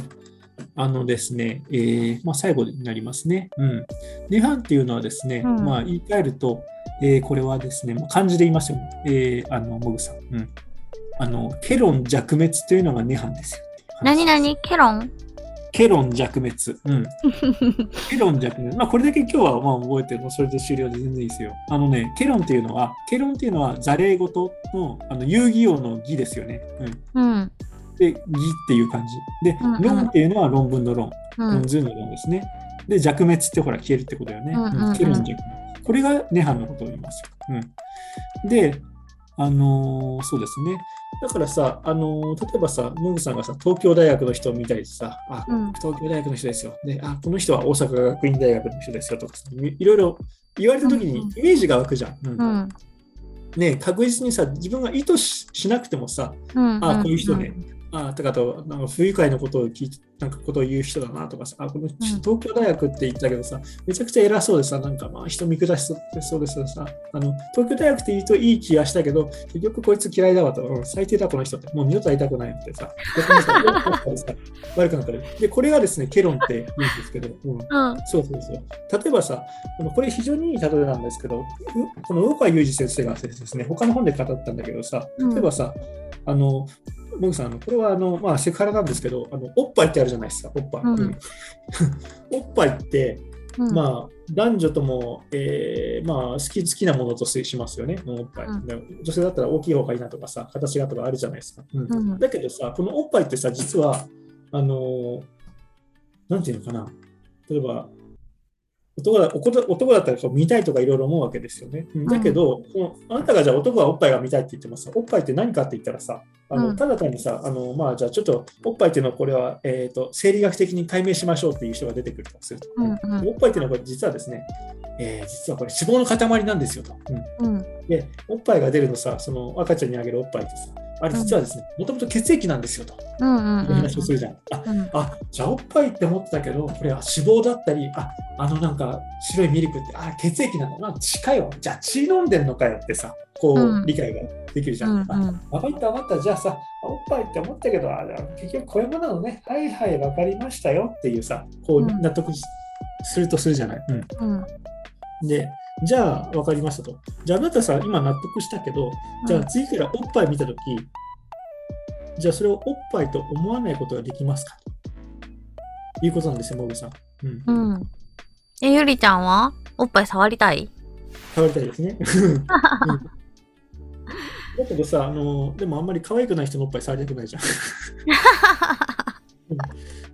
[0.76, 3.50] あのですね、えーまあ、最後になりますね。
[3.56, 3.86] うん。
[4.30, 6.62] 涅槃っていうのはですね、うん、まあ、言い換えると、
[7.02, 10.16] えー、これはですね、漢字で言いますよ、えー、あの、モグさん。
[10.34, 10.48] うん。
[11.18, 13.64] あの、ケロン弱滅というのが涅槃ですよ。
[14.02, 15.10] 何何ケロン？
[15.72, 16.54] ケロン弱滅。
[16.84, 17.06] うん。
[18.10, 18.76] ケロン弱滅。
[18.76, 21.54] まあ、これだけ今日はまあ覚えてもそれで終了で全然いいですよ。
[21.68, 26.60] あのね、ケロンっていうのは、ケロンっていうのは、座礼事のあの遊戯王の儀ですよね。
[27.14, 27.22] うん。
[27.22, 27.52] うん
[27.98, 28.20] で、義っ
[28.68, 29.04] ていう感
[29.42, 29.50] じ。
[29.50, 31.10] で、うんうん、論っていうのは論文の論。
[31.36, 32.44] 論図の論ですね。
[32.88, 34.52] で、弱滅ってほら消えるってことだよね。
[34.52, 35.36] うんうん弱滅。
[35.84, 37.58] これが涅槃のことを言いますよ。
[38.44, 38.80] うん、で、
[39.36, 40.76] あのー、そうですね。
[41.22, 46.76] だからさ、あのー例えばさ、ムグさんがさ、東京大学の人を見たりさ、あ、うん東京大学の人ですよ。
[46.84, 50.18] で、あ、この人は大阪学院大学の人ですよとかさ、いいろいろ
[50.56, 52.16] 言われたときにうんイメージが湧くじゃん。
[52.24, 52.68] うんうん。
[53.56, 56.84] ね確実にさ、自分が意図ししなくてもさ、うん。
[56.84, 57.52] あ、こういう人ね、
[57.90, 65.94] あ、とかあと、なんか不愉快なことを聞いなんかことを言う人だなとかさ、あ、この東京大学って言ったけどさ、めちゃくちゃ偉そうでさ、なんかまあ人見下しそ
[66.36, 72.92] うですさ、あの、東京大学って言うといい気がしたけど、結局こいつ嫌いだわと、うん最低だこの人って、もう二度と会いたくないってさ、
[74.76, 75.20] 悪くなったり。
[75.40, 77.96] で、これがですね、ケロンって言うんですけど、うん、うん。
[78.06, 79.02] そうそうそう。
[79.04, 79.44] 例えばさ、
[79.78, 81.44] このこれ非常にいい例えなんですけど、う
[82.06, 85.72] この大川裕二先生がですね、他の本で語ったんだけどさ、うん例えばさ、
[86.26, 86.66] あの、
[87.16, 90.82] モグさん、あのこれはあの、まあ、セクハラなんですけど、あのおっぱいってあるじゃないですか、おっぱい。
[90.82, 91.18] うんうん
[92.32, 93.20] おっぱいって、
[93.58, 93.74] うん。
[93.74, 101.64] まあ、男女とも、えーまあ、好き好きなものとしますよね、おっぱい、うんで女性だったら大きい方がいいなとかさ、形がとかあるじゃないですか。
[102.18, 104.06] だけどさ、このおっぱいってさ、実は、
[104.52, 105.22] あのー
[106.28, 106.86] なんていうのかな、
[107.48, 107.88] 例えば、
[108.98, 109.28] 男だ
[109.68, 111.86] 男だったらこう見たいとかいろいろ思うわけですよね。
[111.94, 124.42] うんだけど、このあなたがじゃあ男はおっぱいが見たいって言ってもさ、おっぱいって何かって言ったらさ、あのうんただ単にさ、あのまあ、じゃあちょっとおっぱいっていうのはこれは、えー、と生理学的に解明しましょうっていう人が出てくるとすると、うんうんおっぱいっていうのはこれ実はですね、
[124.98, 126.94] えー実はこれ脂肪の塊なんですよと。
[127.40, 127.62] うんうん。
[127.88, 130.68] で、おっぱいが出るのさ、その赤ちゃんにあげるおっぱいってさ、
[131.00, 132.94] あれ実はですね、もともと血液なんですよと。
[133.20, 134.36] うんうんいう話をするじゃん。
[134.52, 134.90] あうん。
[134.92, 139.00] あじゃあおっぱいって思ってたけど、これは脂肪だったり、ああのなんか
[139.32, 141.50] 白いミルクって、あ血液なんだな、近いわ。
[141.60, 144.20] じゃあ血飲んでんのかよってさ、こう、うん理解が
[144.54, 144.90] できるじゃん。
[144.90, 148.04] うんうんあ分かった分かった、じゃあさ、おっぱいって思ったけど、あ
[148.36, 152.40] 結局こういうものなのね、はいはい、分かりましたよっていうさ、こううん納得し
[153.04, 153.84] するとするじゃない。
[153.88, 154.36] うん
[155.20, 155.28] うん。
[155.28, 155.48] で、
[155.84, 156.98] じゃあ分かりましたと。
[157.24, 158.90] じゃああなたさ、今納得したけど、
[159.26, 160.56] じゃあ次からおっぱい見たとき、
[162.18, 164.56] じゃあそれをおっぱいと思わないことができますか？
[166.00, 166.90] ということなんですよ、モグさん。
[167.22, 167.42] うん。
[167.46, 167.90] うん。
[168.62, 170.68] え、ゆりちゃんはおっぱい触りたい？
[171.34, 171.96] 触りたいですね。
[171.98, 172.46] うん
[174.58, 177.42] だけどさ、あの、でもあんまり可愛くない人のおっぱい触りたくないじゃん。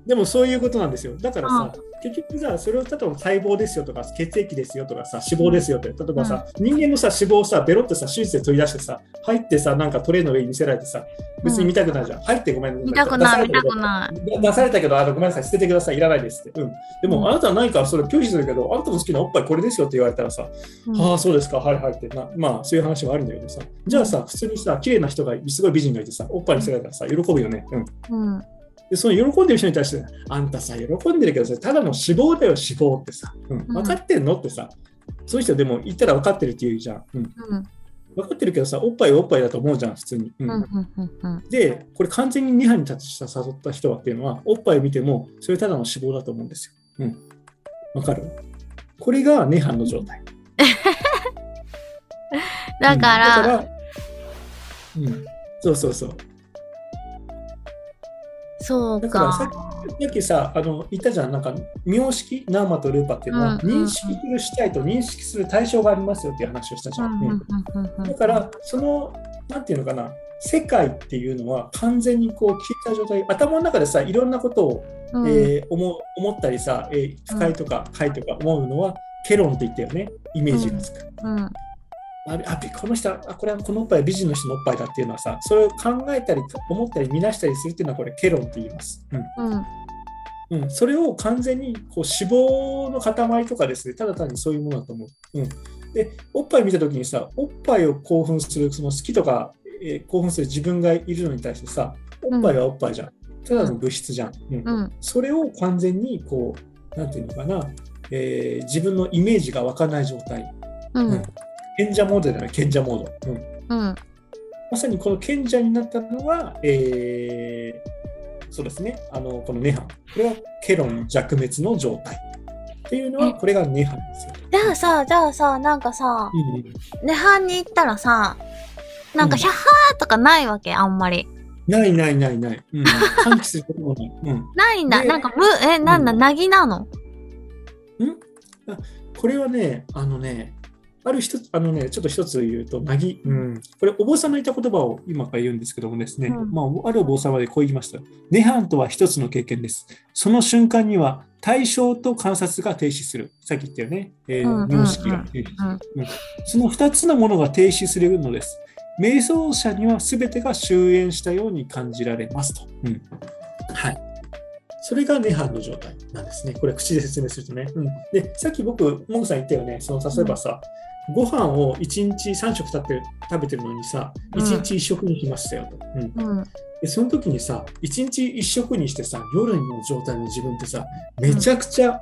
[0.06, 1.16] でもそういうことなんですよ。
[1.16, 1.72] だからさ、
[2.02, 11.04] 結局さ、それを例えば細胞ですよとか、血液ですよとかさ、脂肪ですよって、例えばさ、人間のさ、脂肪をさ、ベロってさ、手術で取り出してさ、入ってさ、なんかトレーの上に見せられてさ、
[11.42, 12.22] 別に見たくないじゃん。
[12.22, 13.80] 入ってごめん見たくない、見たくい。
[13.80, 14.40] ない。
[14.40, 16.60] 出されたけど、あのごめんなさい、捨ててください、いらないですって。
[16.60, 20.46] うん、でも、うんあなたは何かそれを拒否するけど、あなたの好きなおっぱいこれですよって言われたらさ、
[20.86, 27.64] うんああ、そうですか、はいはいってな、まあそういう話はあるんだけどさ、じゃあさ、普通にさ、綺麗な人が、すごい美人がいてさ、おっぱいにせられたらさ、喜ぶよね。
[28.10, 28.42] うん、うん。
[28.90, 34.68] で、その喜んでる人に対して、あんたさ、喜んでるけどさ、ただの脂肪だよ、脂肪ってさ、うん、分かってんのってさ、
[35.26, 37.04] そういう人でも言ったら分かってるって言うじゃん。
[37.14, 37.62] うん、うん。
[38.14, 40.32] 分かってるけどさ、おっぱいはおっぱいだと思うじゃん、普通に。
[40.38, 40.62] うんうん。
[40.96, 41.10] うん。
[41.22, 41.48] うん。
[41.48, 47.04] で、これ完全に2班に立ちした誘った人はっていうのは、おっぱい見ても、それただの脂肪だと思うんですよ。
[47.06, 47.16] うん。
[47.94, 48.22] わかる？
[49.00, 50.22] これが涅槃の状態。
[52.80, 53.68] だから、うんだから
[54.96, 55.24] うん、
[55.60, 56.10] そうそうそう。
[58.66, 61.54] そうだからさっきさ、あの言ったじゃん、なんか、
[61.84, 67.12] 名式、ナーマとルーパっていうのは、うんうんうん認識する主体と認識する対象がありますよっていう話をしたじゃん。
[67.12, 67.20] うん。
[67.22, 67.42] うん。
[67.74, 68.04] うんうん。
[68.04, 69.12] だから、その、
[69.48, 70.10] なんていうのかな、
[70.40, 75.28] 世界っていうのは完全にこう聞いた状態、頭の中でさ、いろんなことを、うん。
[75.28, 78.94] えー思う思ったりさ、えー不快とか快とか思うのは、
[79.26, 81.06] ケロンって言ったよね、イメージがつく。
[81.22, 81.50] うん。
[82.26, 82.38] あ
[82.80, 89.50] この人はあこれはこのおっぱいは美人の人のおっぱいだっていうのはさそれを考えたり思ったり見出したりするっていうのはこれケロンって言います、うん。
[89.52, 89.64] うん。
[90.62, 95.48] うん、それを完全にこう脂肪の塊とかですねただ単にそういうものだと思う、うん、
[95.92, 99.52] でおっぱい見た時にさおっぱいを興奮するその好きとか、
[99.82, 103.10] えー興奮する自分がいるのに対してさおっぱいはおっぱいじゃん、
[103.46, 104.62] ただの物質じゃん、うん。
[104.64, 104.92] うん。
[105.00, 106.54] それを完全にこ
[106.96, 107.70] うなんていうのかな、
[108.10, 110.50] えー自分のイメージが湧かない状態。
[110.94, 111.22] うん。
[111.76, 113.32] 賢者モードだよね賢者モード、
[113.68, 113.94] うんうん。
[114.70, 117.94] まさにこの賢者になったのが、えー
[118.54, 119.80] そうですね、あのこの涅槃。
[119.80, 120.32] これは
[120.62, 122.14] ケロン弱滅の状態。
[122.86, 124.34] っていうのは、えこれが涅槃ですよ。
[124.52, 126.64] じゃあさ、じゃあさ、なんかさ、うんうん
[127.04, 128.36] 涅槃に行ったらさ、
[129.12, 131.26] なんか、うんヒャッハーとかないわけ、あんまり。
[131.66, 132.64] ないないないない。
[132.72, 132.84] うん、
[133.26, 134.12] 喚起することもない。
[134.22, 135.02] うんないんだ。
[135.02, 136.86] でなんか、む、え、なんだ、うんなぎなの？
[139.18, 140.53] これはね、あのね、
[141.06, 147.98] ある一つ、あのね、ちょっと一つ言うと、なぎ、うん、これ、お坊さんの言った言葉を今から言うんですけどもですね、うんまあ、あるお坊さんまでこう言いました。
[148.30, 149.86] 涅槃とは一つの経験です。
[150.14, 153.32] その瞬間には、対象と観察が停止する。
[153.42, 155.78] さっき言ったよね、えー認識が停止する。
[155.96, 156.06] うん
[156.46, 158.58] その二つのものが停止するのです。
[158.98, 162.66] 瞑想者には全てが終焉したように感じられますと。
[162.84, 163.02] うん、
[163.74, 164.14] はい。
[164.86, 166.54] それが涅槃の状態なんですね。
[166.54, 167.66] これ口で説明するとね。
[167.74, 169.80] うん、で、さっき僕、モグさん言ったよね。
[169.80, 170.60] その例えばさ、
[171.12, 175.78] ご飯を1日3食食べて食べてるのにさ、1日1食にしましたよと。
[175.96, 176.38] うん。
[176.38, 176.44] うん。
[176.80, 180.86] でその時にさ、1日1食にしてさ、夜の状態の自分ってさ、
[181.20, 182.00] めちゃくちゃ、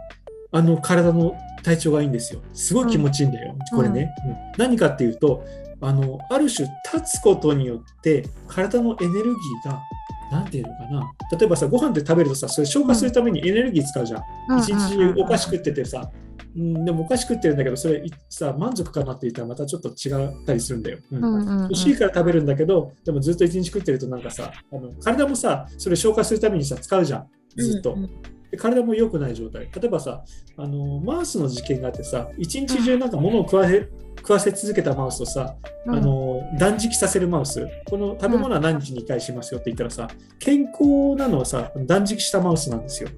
[0.54, 2.40] あの体の体調がいいんですよ。
[2.52, 3.78] すごい気持ちいいんだよ、うん。
[3.78, 4.36] これね、うん。
[4.58, 5.44] 何かっていうと
[5.82, 9.82] あの、ある種立つことによって体のエネルギーが、
[10.30, 14.60] なんていうのかな、例えばさ、ご飯って食べるとさ、それ消化するためにエネルギー使うじゃん。
[14.60, 16.08] 一日中お菓子食っててさ、
[16.56, 20.98] うん、でもお菓子食ってるんだけど、それいさ、満足かなって言ったらまたちょっと違ったりするんだよ。
[21.10, 27.26] うんうんうんうん欲しいから食べるんだけど、でもずっと一日食ってるとなんかさ、あの体もさ、それ消化するためにさ、使うじゃん、
[27.56, 27.94] ずっと。
[27.94, 28.10] うん
[28.52, 29.62] で体も良くない状態。
[29.62, 30.22] 例えばさ、
[30.58, 33.88] あのマウスの実験があってさ、一日中なんか物を食わせ
[34.22, 40.08] 食わせ続けたマウスとさ、うんあの断食させるマウス、この食べ物は何日に1回しますよって言ったらさ、
[40.38, 43.08] 健康なのはさ、断食したマウスなんですよ。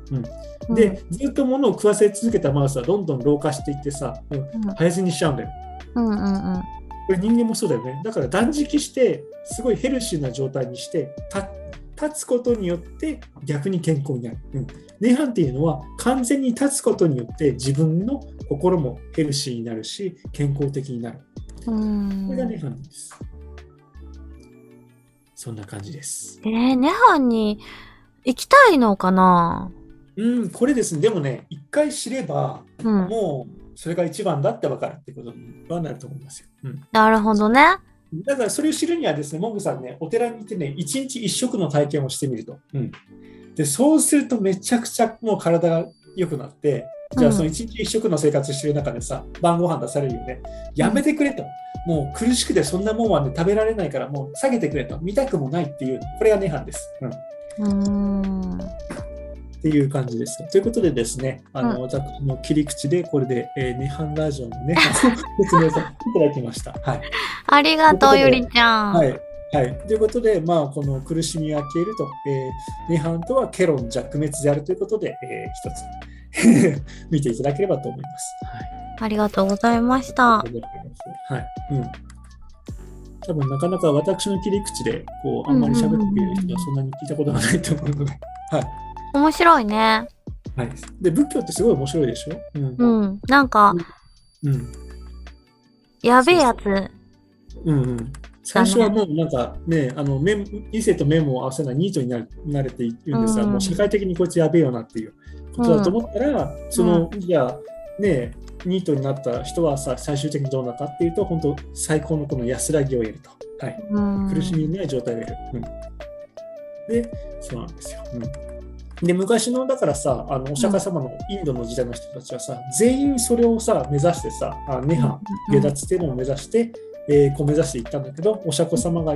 [0.68, 5.50] うん、で、ずっと物を食わせ続けたマウスはどんどん老化していってさ、うんうん早死にしちゃうんだよ。
[5.94, 6.62] うんうんうん
[7.06, 8.00] これ人間もそうだよね。
[8.02, 11.50] だから断食して、すごいヘルシーな状態にして、た
[12.00, 14.38] 立つことによって逆に健康になる。
[14.54, 14.66] うん。
[15.04, 21.18] 涅槃っていうのは完全に立つことによって自分の心もヘルシーになるし、健康的になる。
[21.66, 23.14] うんこれが涅槃です。
[25.34, 26.40] そんな感じです。
[26.42, 27.58] えー、涅槃に
[28.24, 29.70] 行きたいのかな？
[30.16, 31.02] うん、これですね。
[31.02, 33.08] でもね、一回知れば、うん。
[33.08, 36.48] もうそれが一番だって分かるってことにはなると思いますよ。
[36.62, 36.82] うん。
[36.92, 37.60] なるほどね。
[38.26, 42.58] だからそれを知るにはですね、モングさんね、お寺に行ってね、一日一食の体験をしてみると。
[42.72, 42.92] うん、
[43.56, 45.86] で、そうするとめちゃくちゃもう体が
[46.16, 46.86] 良くなって、
[47.16, 50.42] じゃあうんその一日一食の生活してる中でさ、晩ご飯出されるよね。
[50.74, 51.44] やめてくれと。
[51.86, 54.98] もう苦しくてそんなもんはね、食べられないからもう下げてくれと。
[55.00, 56.88] 見たくもないっていう、これが涅槃です。
[57.00, 57.10] うん
[57.56, 58.60] うーん。
[58.60, 60.46] っていう感じです。
[60.50, 64.76] ということでですね、あの、私の切り口でこれで、えー、涅槃ラジオのね、
[65.40, 66.72] 説明させていただきました。
[66.82, 67.00] はい。
[67.46, 68.92] ありがとう、ゆりちゃん。
[68.92, 69.20] はい。
[69.54, 69.78] はい。
[69.86, 78.34] ということで、まあ、この苦しみは消えると、えー、涅槃とはケロン弱滅であるということで、えー、一つ 見ていただければと思います。
[79.00, 80.38] ありがとうございました。
[80.38, 81.32] はい。
[81.32, 81.46] はい。
[81.72, 81.84] うん。
[83.26, 88.12] 多分なかなか私の切り口で、こう、あんまり喋ってくれる人はそんなに聞いたことがないと思うので、
[88.50, 88.64] はい。
[89.14, 90.08] 面白いね。
[90.56, 90.70] はい。
[91.00, 92.36] で、仏教ってすごい面白いでしょ？
[92.54, 92.76] うん。
[92.76, 93.20] うん。
[93.28, 93.74] なんか、
[94.42, 94.72] うん。
[96.02, 96.66] やべえやつ。
[97.64, 98.12] うんうん、
[98.44, 103.50] 最初はもうなんかね、あのメ異性とメモを合わせないニートになるなれているんですが、うん。
[103.52, 105.14] もう社会的にこいつやべえよなっていう
[105.56, 107.58] ことだと思ったら、その、じゃあ
[107.98, 108.32] ね、
[108.66, 113.30] ニートになった人はさ最終的にどうなるかっていうと、本当最高のこの安らぎを得ると。
[113.64, 114.30] はい、うん。
[114.34, 115.36] 苦しみのない状態を得る。
[115.54, 115.62] うん、
[117.02, 117.10] で、
[117.40, 118.04] そうなんですよ。
[118.14, 118.54] うん。
[119.02, 125.18] で昔のだからさあのお釈迦様のインドの時代の人たちはさ、全員それをさ目指してさあ涅槃
[125.50, 126.72] 下脱っていうのを目指して、
[127.08, 129.14] えーこう目指していったんだけど、お釈迦様が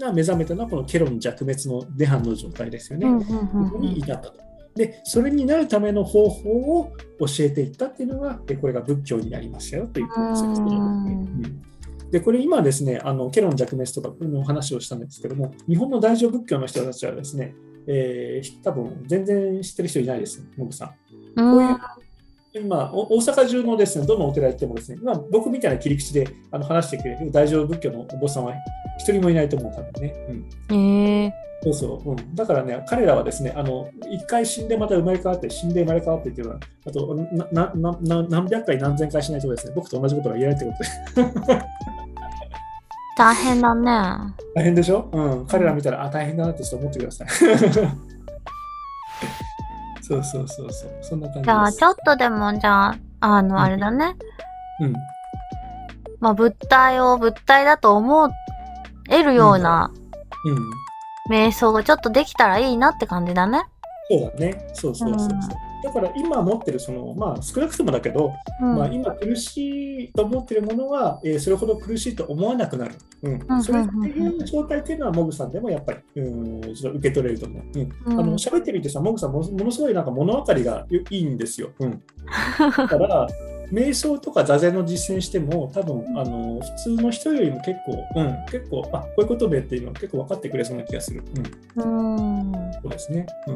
[0.00, 3.06] が目覚めたのはこのケロン弱滅の涅槃の状態ですよね。
[3.06, 3.34] うんうんこ
[3.72, 4.48] こうんに至ったと。
[4.74, 10.50] で、それになるための方法を教えていったっていうのが、えこれが仏教になりますよということですよ。
[10.50, 11.62] うんうん
[12.10, 17.54] で、これ今ですね、あのケロン弱滅とかの話をしたんですけども、日本の大乗仏教の人たちはですね、
[17.86, 20.88] えー多分全然知ってる人いないです、モグさん。
[21.36, 21.76] こういう
[22.54, 28.54] 今、お大阪中のですね、どのお寺行ってもですね、今僕みたいな切り口であの話してくれる大乗仏教のお坊さんは
[28.98, 30.14] 一人もいないと思う、多分ね。
[30.70, 32.34] うん、ええそうそう、うん。
[32.34, 40.72] だからね、彼らはですね、あの一回死んでまた生まれ変わって、死んで生まれ変わってっていうのは、あとなななな何百回何千回しないとですね、僕と同じことが言えないってこ
[41.16, 41.58] とで、
[43.18, 43.90] 大変だね。
[44.54, 45.08] 大変でしょ？
[45.12, 45.46] うん。
[45.46, 47.28] 彼ら見たら、あ、大変だなってちょっと思ってください。
[50.08, 50.98] そうそうそうそう。
[51.02, 51.44] そんな感じ。
[51.44, 54.16] じゃあ、ちょっとでも、じゃあ、あの、あれだね。
[54.80, 54.94] うん。
[56.20, 58.30] まあ、物体を物体だと思
[59.10, 59.90] えるような
[60.44, 60.70] うん。
[61.30, 63.64] 瞑想がちょっとできたらいいなって感じだね。
[64.10, 64.70] そうだね。
[64.72, 65.28] そうそうそうそう。
[65.62, 68.76] うんだから今持ってるその、まあ少なくともだけど、うん。
[68.76, 72.94] まあ今苦しいと思ってるものは、えーそれほど苦しいと思わなくなる。
[73.22, 77.62] うんうんそれっていう状態っていうのは、モグさんでもやっぱり、うん、ちょっと受け取れると思う。
[77.74, 81.70] うんうんあの喋ってみてさ、モグさんもものすごいなんか物分かりがいいんですよ。
[81.78, 82.02] うん、
[82.58, 83.28] だから、
[83.72, 91.22] 瞑想とか座禅の実践しても、多分あの普通の人よりも結構、うん、結構、あこういうことでっていうのは結構分かってくれそうな気がする。
[91.76, 92.72] うん、うん。
[92.74, 93.26] そうですね。
[93.46, 93.54] うん、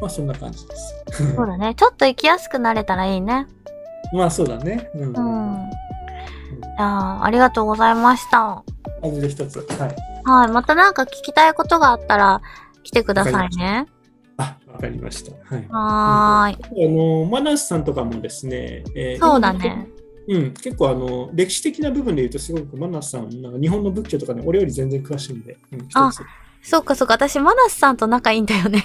[0.00, 0.94] まあそんな感じです。
[1.36, 1.74] そうだね。
[1.74, 3.46] ちょっと生きやすくなれたらいいね。
[4.12, 4.90] まあそうだね。
[4.94, 5.02] うん。
[5.02, 5.12] うん。
[5.12, 8.40] じゃあ、ありがとうございました。
[8.42, 10.22] はい。
[10.24, 10.48] はい。
[10.48, 12.40] またなんか聞きたいことがあったら
[12.82, 13.86] 来てくださいね。
[14.72, 15.32] あ、わかりました。
[15.54, 15.66] はい。
[15.68, 16.86] はーい。
[16.86, 19.88] あの、マナスさんとかもですね、えーそうだね。
[20.28, 25.96] うん、結構あの歴史的な部分で言うと、すごくマナスさん、なんか日本の仏教とかね、俺より全然詳しいんで、うん、一。
[26.62, 27.14] そっかそっか。
[27.14, 28.84] 私、マナスさんと仲いいんだよね。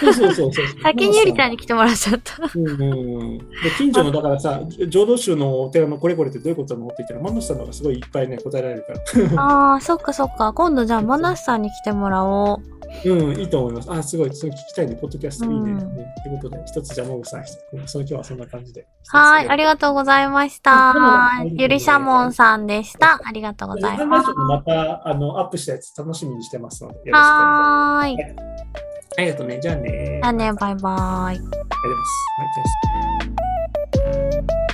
[0.00, 0.66] そうそうそうそう。
[0.82, 2.34] 先にゆりちゃんに来てもらっちゃった。
[2.54, 3.44] うんうんうん、で
[3.76, 9.42] 近所のだからさ、浄土宗のお寺のこれこれってどういうことなのって言ったら、マナスさんの方がすごいいっぱいね、答えられるから。
[9.42, 10.52] ああ、そっかそっか。
[10.52, 12.76] 今度じゃあ、マナスさんに来てもらおう。
[13.04, 13.92] うん、いいと思います。
[13.92, 15.56] あ、すごい、それ聞きたいね、ポッドキャストいいね。
[15.56, 18.86] うんねということで、一つじゃあ、モグさん、うんその今日はそんな感じで。
[19.08, 19.48] はーい。
[19.48, 20.92] ありがとうございました
[21.42, 21.56] うん。
[21.56, 23.20] ゆりしゃもんさんでした。
[23.22, 24.30] ありがとうございます。
[24.32, 28.16] またあのアップしたやつ楽しみにしてますので、はい。
[29.18, 29.58] ありがとうね。
[29.60, 30.20] じゃあね。
[30.22, 30.92] じゃあね、バイバイ。
[30.92, 32.04] ありがとうございま
[34.60, 34.65] す。